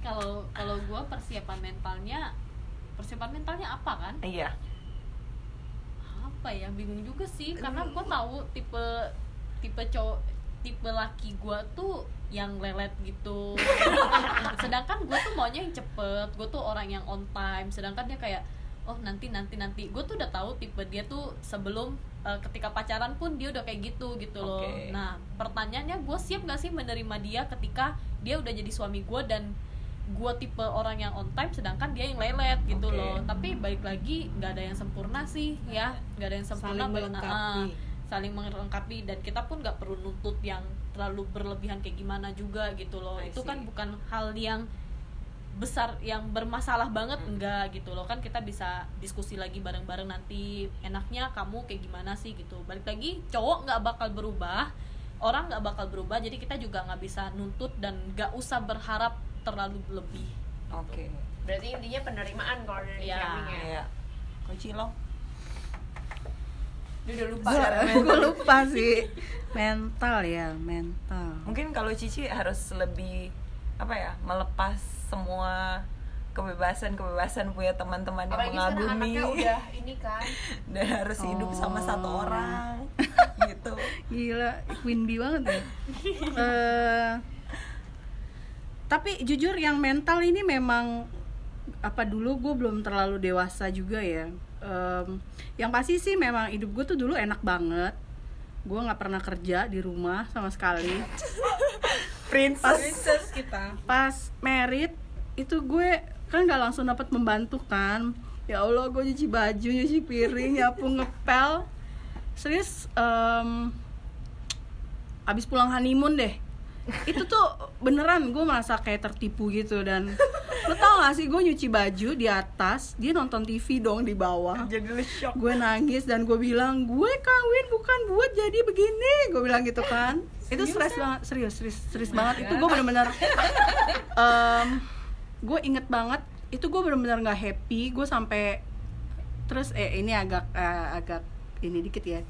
kalau 0.06 0.46
kalau 0.54 0.78
gue 0.78 1.00
persiapan 1.10 1.58
mentalnya 1.58 2.30
persiapan 2.94 3.30
mentalnya 3.36 3.68
apa 3.74 3.92
kan? 3.98 4.14
Iya. 4.22 4.54
Apa 6.22 6.48
ya 6.54 6.70
bingung 6.70 7.02
juga 7.02 7.26
sih 7.26 7.58
karena 7.58 7.82
gue 7.90 8.04
tahu 8.06 8.34
tipe 8.54 8.84
tipe 9.58 9.82
cowok 9.90 10.35
tipe 10.60 10.88
laki 10.88 11.36
gue 11.36 11.58
tuh 11.72 12.04
yang 12.28 12.58
lelet 12.58 12.90
gitu. 13.02 13.54
Sedangkan 14.62 14.98
gue 15.04 15.14
tuh 15.16 15.32
maunya 15.34 15.62
yang 15.62 15.74
cepet 15.74 16.28
gue 16.34 16.48
tuh 16.48 16.60
orang 16.60 16.88
yang 16.88 17.04
on 17.06 17.22
time. 17.30 17.68
Sedangkan 17.70 18.06
dia 18.06 18.18
kayak 18.18 18.42
oh 18.84 18.98
nanti 19.00 19.30
nanti 19.30 19.54
nanti. 19.54 19.88
Gue 19.88 20.02
tuh 20.02 20.14
udah 20.14 20.30
tahu 20.30 20.58
tipe 20.58 20.82
dia 20.86 21.06
tuh 21.06 21.34
sebelum 21.40 21.94
eh, 22.22 22.38
ketika 22.42 22.70
pacaran 22.70 23.14
pun 23.14 23.34
dia 23.34 23.50
udah 23.50 23.62
kayak 23.62 23.94
gitu 23.94 24.18
gitu 24.18 24.38
loh. 24.38 24.62
Oke. 24.62 24.90
nah 24.90 25.14
pertanyaannya 25.36 26.02
gue 26.02 26.18
siap 26.18 26.42
gak 26.44 26.58
sih 26.58 26.70
menerima 26.70 27.16
dia 27.22 27.46
ketika 27.46 27.94
dia 28.22 28.38
udah 28.38 28.50
jadi 28.50 28.70
suami 28.70 29.06
gue 29.06 29.20
dan 29.26 29.54
gue 30.06 30.32
tipe 30.38 30.62
orang 30.62 31.02
yang 31.02 31.10
on 31.14 31.26
time 31.34 31.50
sedangkan 31.50 31.90
dia 31.90 32.06
yang 32.06 32.18
lelet 32.18 32.58
gitu 32.64 32.90
Oke. 32.90 32.94
loh. 32.94 33.18
Tapi 33.22 33.54
balik 33.54 33.82
lagi 33.82 34.30
nggak 34.32 34.50
ada 34.54 34.62
yang 34.64 34.74
sempurna 34.74 35.22
sih 35.26 35.58
ya. 35.66 35.94
Nggak 36.14 36.26
ada 36.26 36.36
yang 36.38 36.48
sempurna 36.48 36.74
saling 36.76 36.90
baik- 36.90 37.04
melengkapi. 37.10 37.30
ah, 37.30 37.66
saling 38.06 38.30
melengkapi 38.30 39.02
dan 39.02 39.18
kita 39.20 39.42
pun 39.50 39.58
nggak 39.60 39.82
perlu 39.82 39.98
nuntut 39.98 40.38
yang 40.40 40.62
terlalu 40.94 41.26
berlebihan 41.34 41.82
kayak 41.82 41.98
gimana 41.98 42.30
juga 42.32 42.70
gitu 42.78 43.02
loh. 43.02 43.18
Itu 43.18 43.42
kan 43.42 43.66
bukan 43.66 43.98
hal 44.08 44.32
yang 44.38 44.64
besar 45.56 45.96
yang 46.04 46.36
bermasalah 46.36 46.92
banget 46.92 47.18
enggak 47.26 47.72
gitu 47.74 47.96
loh. 47.96 48.04
Kan 48.06 48.22
kita 48.22 48.44
bisa 48.44 48.86
diskusi 49.00 49.34
lagi 49.40 49.58
bareng-bareng 49.58 50.06
nanti 50.06 50.70
enaknya 50.84 51.32
kamu 51.34 51.64
kayak 51.66 51.82
gimana 51.82 52.12
sih? 52.14 52.36
gitu. 52.36 52.62
Balik 52.68 52.86
lagi 52.86 53.20
cowok 53.32 53.66
nggak 53.66 53.80
bakal 53.82 54.08
berubah 54.12 54.70
orang 55.16 55.48
nggak 55.48 55.64
bakal 55.64 55.88
berubah 55.88 56.20
jadi 56.20 56.36
kita 56.36 56.60
juga 56.60 56.84
nggak 56.84 57.00
bisa 57.00 57.32
nuntut 57.32 57.72
dan 57.80 57.96
nggak 58.12 58.36
usah 58.36 58.60
berharap 58.60 59.16
terlalu 59.42 59.80
lebih. 59.88 60.28
Oke. 60.70 61.08
Berarti 61.48 61.72
intinya 61.72 62.00
penerimaan 62.04 62.58
kalau 62.66 62.82
dari 62.84 63.06
Iya. 63.08 63.18
Kami 63.22 63.40
ya. 63.54 63.62
ya 63.80 63.84
Cilong 64.60 65.05
Dia 67.06 67.14
udah 67.16 67.28
lupa. 67.30 67.50
gue 67.86 68.16
lupa 68.26 68.56
sih 68.66 69.06
mental 69.52 70.20
ya 70.20 70.52
mental 70.52 71.38
mungkin 71.42 71.70
kalau 71.70 71.88
Cici 71.90 72.26
harus 72.26 72.58
lebih 72.72 73.30
apa 73.76 73.94
ya 73.94 74.12
melepas 74.20 74.76
semua 75.06 75.80
kebebasan 76.32 76.92
kebebasan 76.92 77.50
punya 77.50 77.72
teman-teman 77.72 78.28
yang 78.28 78.52
mengagumi 78.52 79.16
udah 79.16 79.62
ini 79.72 79.94
kan. 79.96 80.20
dan 80.74 80.84
harus 80.84 81.16
hidup 81.22 81.48
sama 81.50 81.80
satu 81.80 82.04
Oh. 82.04 82.20
orang 82.20 82.84
gitu 83.48 83.72
gila 84.08 84.52
Queen 84.76 85.04
Bee 85.04 85.16
banget 85.16 85.42
ya 85.48 85.60
Eh, 86.36 87.12
tapi 88.86 89.18
jujur 89.20 89.54
yang 89.54 89.76
mental 89.76 90.20
ini 90.20 90.42
memang 90.42 91.08
apa 91.80 92.02
dulu 92.02 92.38
gue 92.38 92.54
belum 92.56 92.76
terlalu 92.80 93.18
dewasa 93.20 93.66
juga 93.68 93.98
ya 93.98 94.30
Em, 94.62 95.20
yang 95.60 95.68
pasti 95.68 96.00
sih 96.00 96.16
memang 96.16 96.48
hidup 96.52 96.72
gue 96.72 96.84
tuh 96.94 96.98
dulu 96.98 97.12
enak 97.16 97.40
banget. 97.44 97.94
Gue 98.66 98.80
nggak 98.82 98.98
pernah 98.98 99.20
kerja 99.22 99.68
di 99.68 99.78
rumah 99.80 100.26
sama 100.32 100.48
sekali. 100.50 100.90
Princess. 102.32 103.30
Kita. 103.30 103.78
pas 103.86 104.34
merit 104.42 104.90
itu 105.38 105.62
gue 105.62 106.02
kan 106.26 106.42
nggak 106.42 106.60
langsung 106.68 106.88
dapat 106.88 107.06
membantu 107.12 107.62
kan. 107.68 108.16
Ya 108.50 108.62
allah 108.62 108.90
gue 108.90 109.02
nyuci 109.02 109.26
baju 109.28 109.68
nyuci 109.68 110.02
piring 110.02 110.58
nyapu 110.58 110.86
ngepel. 110.88 111.68
Serius 112.36 112.90
em, 112.96 113.70
abis 115.26 115.44
pulang 115.48 115.70
honeymoon 115.70 116.14
deh 116.14 116.45
itu 117.10 117.26
tuh 117.26 117.46
beneran 117.82 118.30
gue 118.30 118.44
merasa 118.46 118.78
kayak 118.78 119.10
tertipu 119.10 119.50
gitu 119.50 119.82
dan 119.82 120.14
lo 120.70 120.74
tau 120.78 121.02
gak 121.02 121.18
sih 121.18 121.26
gue 121.26 121.40
nyuci 121.50 121.66
baju 121.66 122.08
di 122.14 122.26
atas 122.30 122.94
dia 122.94 123.10
nonton 123.10 123.42
TV 123.42 123.82
dong 123.82 124.06
di 124.06 124.14
bawah. 124.14 124.66
Jadi 124.70 124.86
lu 124.86 125.02
shock. 125.02 125.34
Gue 125.34 125.58
nangis 125.58 126.06
dan 126.06 126.22
gue 126.22 126.38
bilang 126.38 126.86
gue 126.86 127.12
kawin 127.22 127.66
bukan 127.70 127.98
buat 128.10 128.30
jadi 128.34 128.58
begini. 128.62 129.34
Gue 129.34 129.42
bilang 129.42 129.66
gitu 129.66 129.82
kan. 129.82 130.22
Itu 130.46 130.62
stres 130.62 130.94
banget 130.94 131.20
serius 131.26 131.58
serius 131.58 131.78
serius 131.90 132.12
banget. 132.14 132.46
Itu 132.46 132.54
gue 132.54 132.68
bener-bener 132.70 133.10
em, 134.14 134.68
gue 135.42 135.58
inget 135.66 135.86
banget. 135.90 136.22
Itu 136.54 136.70
gue 136.70 136.80
bener-bener 136.86 137.18
nggak 137.18 137.38
happy. 137.38 137.90
Gue 137.90 138.06
sampai 138.06 138.62
terus 139.50 139.74
eh 139.74 139.98
ini 139.98 140.14
agak 140.14 140.50
eh, 140.54 140.86
agak 140.98 141.22
ini 141.62 141.82
dikit 141.82 142.02
ya 142.02 142.22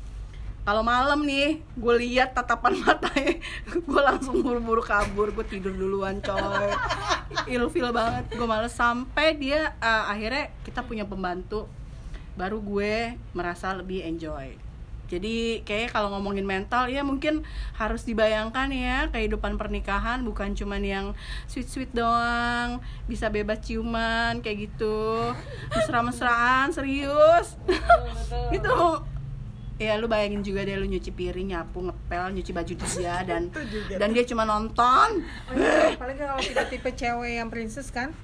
kalau 0.66 0.82
malam 0.82 1.22
nih 1.22 1.62
gue 1.78 1.94
lihat 2.02 2.34
tatapan 2.34 2.74
matanya 2.82 3.38
gue 3.70 4.00
langsung 4.02 4.42
buru-buru 4.42 4.82
kabur 4.82 5.30
gue 5.30 5.46
tidur 5.46 5.70
duluan 5.70 6.18
coy. 6.18 6.74
Ilfil 7.46 7.94
banget. 7.94 8.34
Gue 8.34 8.50
males. 8.50 8.74
Sampai 8.74 9.38
dia 9.38 9.78
eh, 9.78 10.04
akhirnya 10.10 10.50
kita 10.66 10.82
punya 10.82 11.06
pembantu 11.06 11.70
baru 12.34 12.58
gue 12.58 13.14
merasa 13.30 13.70
lebih 13.78 14.02
enjoy. 14.02 14.58
Jadi 15.06 15.62
kayak 15.62 15.94
kalau 15.94 16.10
ngomongin 16.18 16.42
mental 16.42 16.90
ya 16.90 17.06
mungkin 17.06 17.46
harus 17.78 18.02
dibayangkan 18.02 18.66
ya 18.74 19.06
kehidupan 19.14 19.54
pernikahan 19.54 20.26
bukan 20.26 20.58
cuman 20.58 20.82
yang 20.82 21.06
sweet 21.46 21.70
sweet 21.70 21.94
doang 21.94 22.82
bisa 23.06 23.30
bebas 23.30 23.62
ciuman 23.62 24.42
kayak 24.42 24.66
gitu. 24.66 25.30
Mesra-mesraan 25.70 26.74
serius. 26.74 27.54
Gitu 28.54 28.66
ya 29.76 30.00
lu 30.00 30.08
bayangin 30.08 30.40
juga 30.40 30.64
deh 30.64 30.76
lu 30.80 30.88
nyuci 30.88 31.12
piring 31.12 31.52
nyapu 31.52 31.84
ngepel 31.84 32.32
nyuci 32.32 32.52
baju 32.56 32.72
dia 32.72 33.20
dan 33.28 33.52
dan 34.00 34.08
dia 34.12 34.24
cuma 34.24 34.48
nonton. 34.48 35.20
Paling 36.00 36.16
kalau 36.16 36.36
kita 36.40 36.64
tipe 36.72 36.90
cewek 36.96 37.36
yang 37.36 37.52
princess 37.52 37.92
kan 37.92 38.16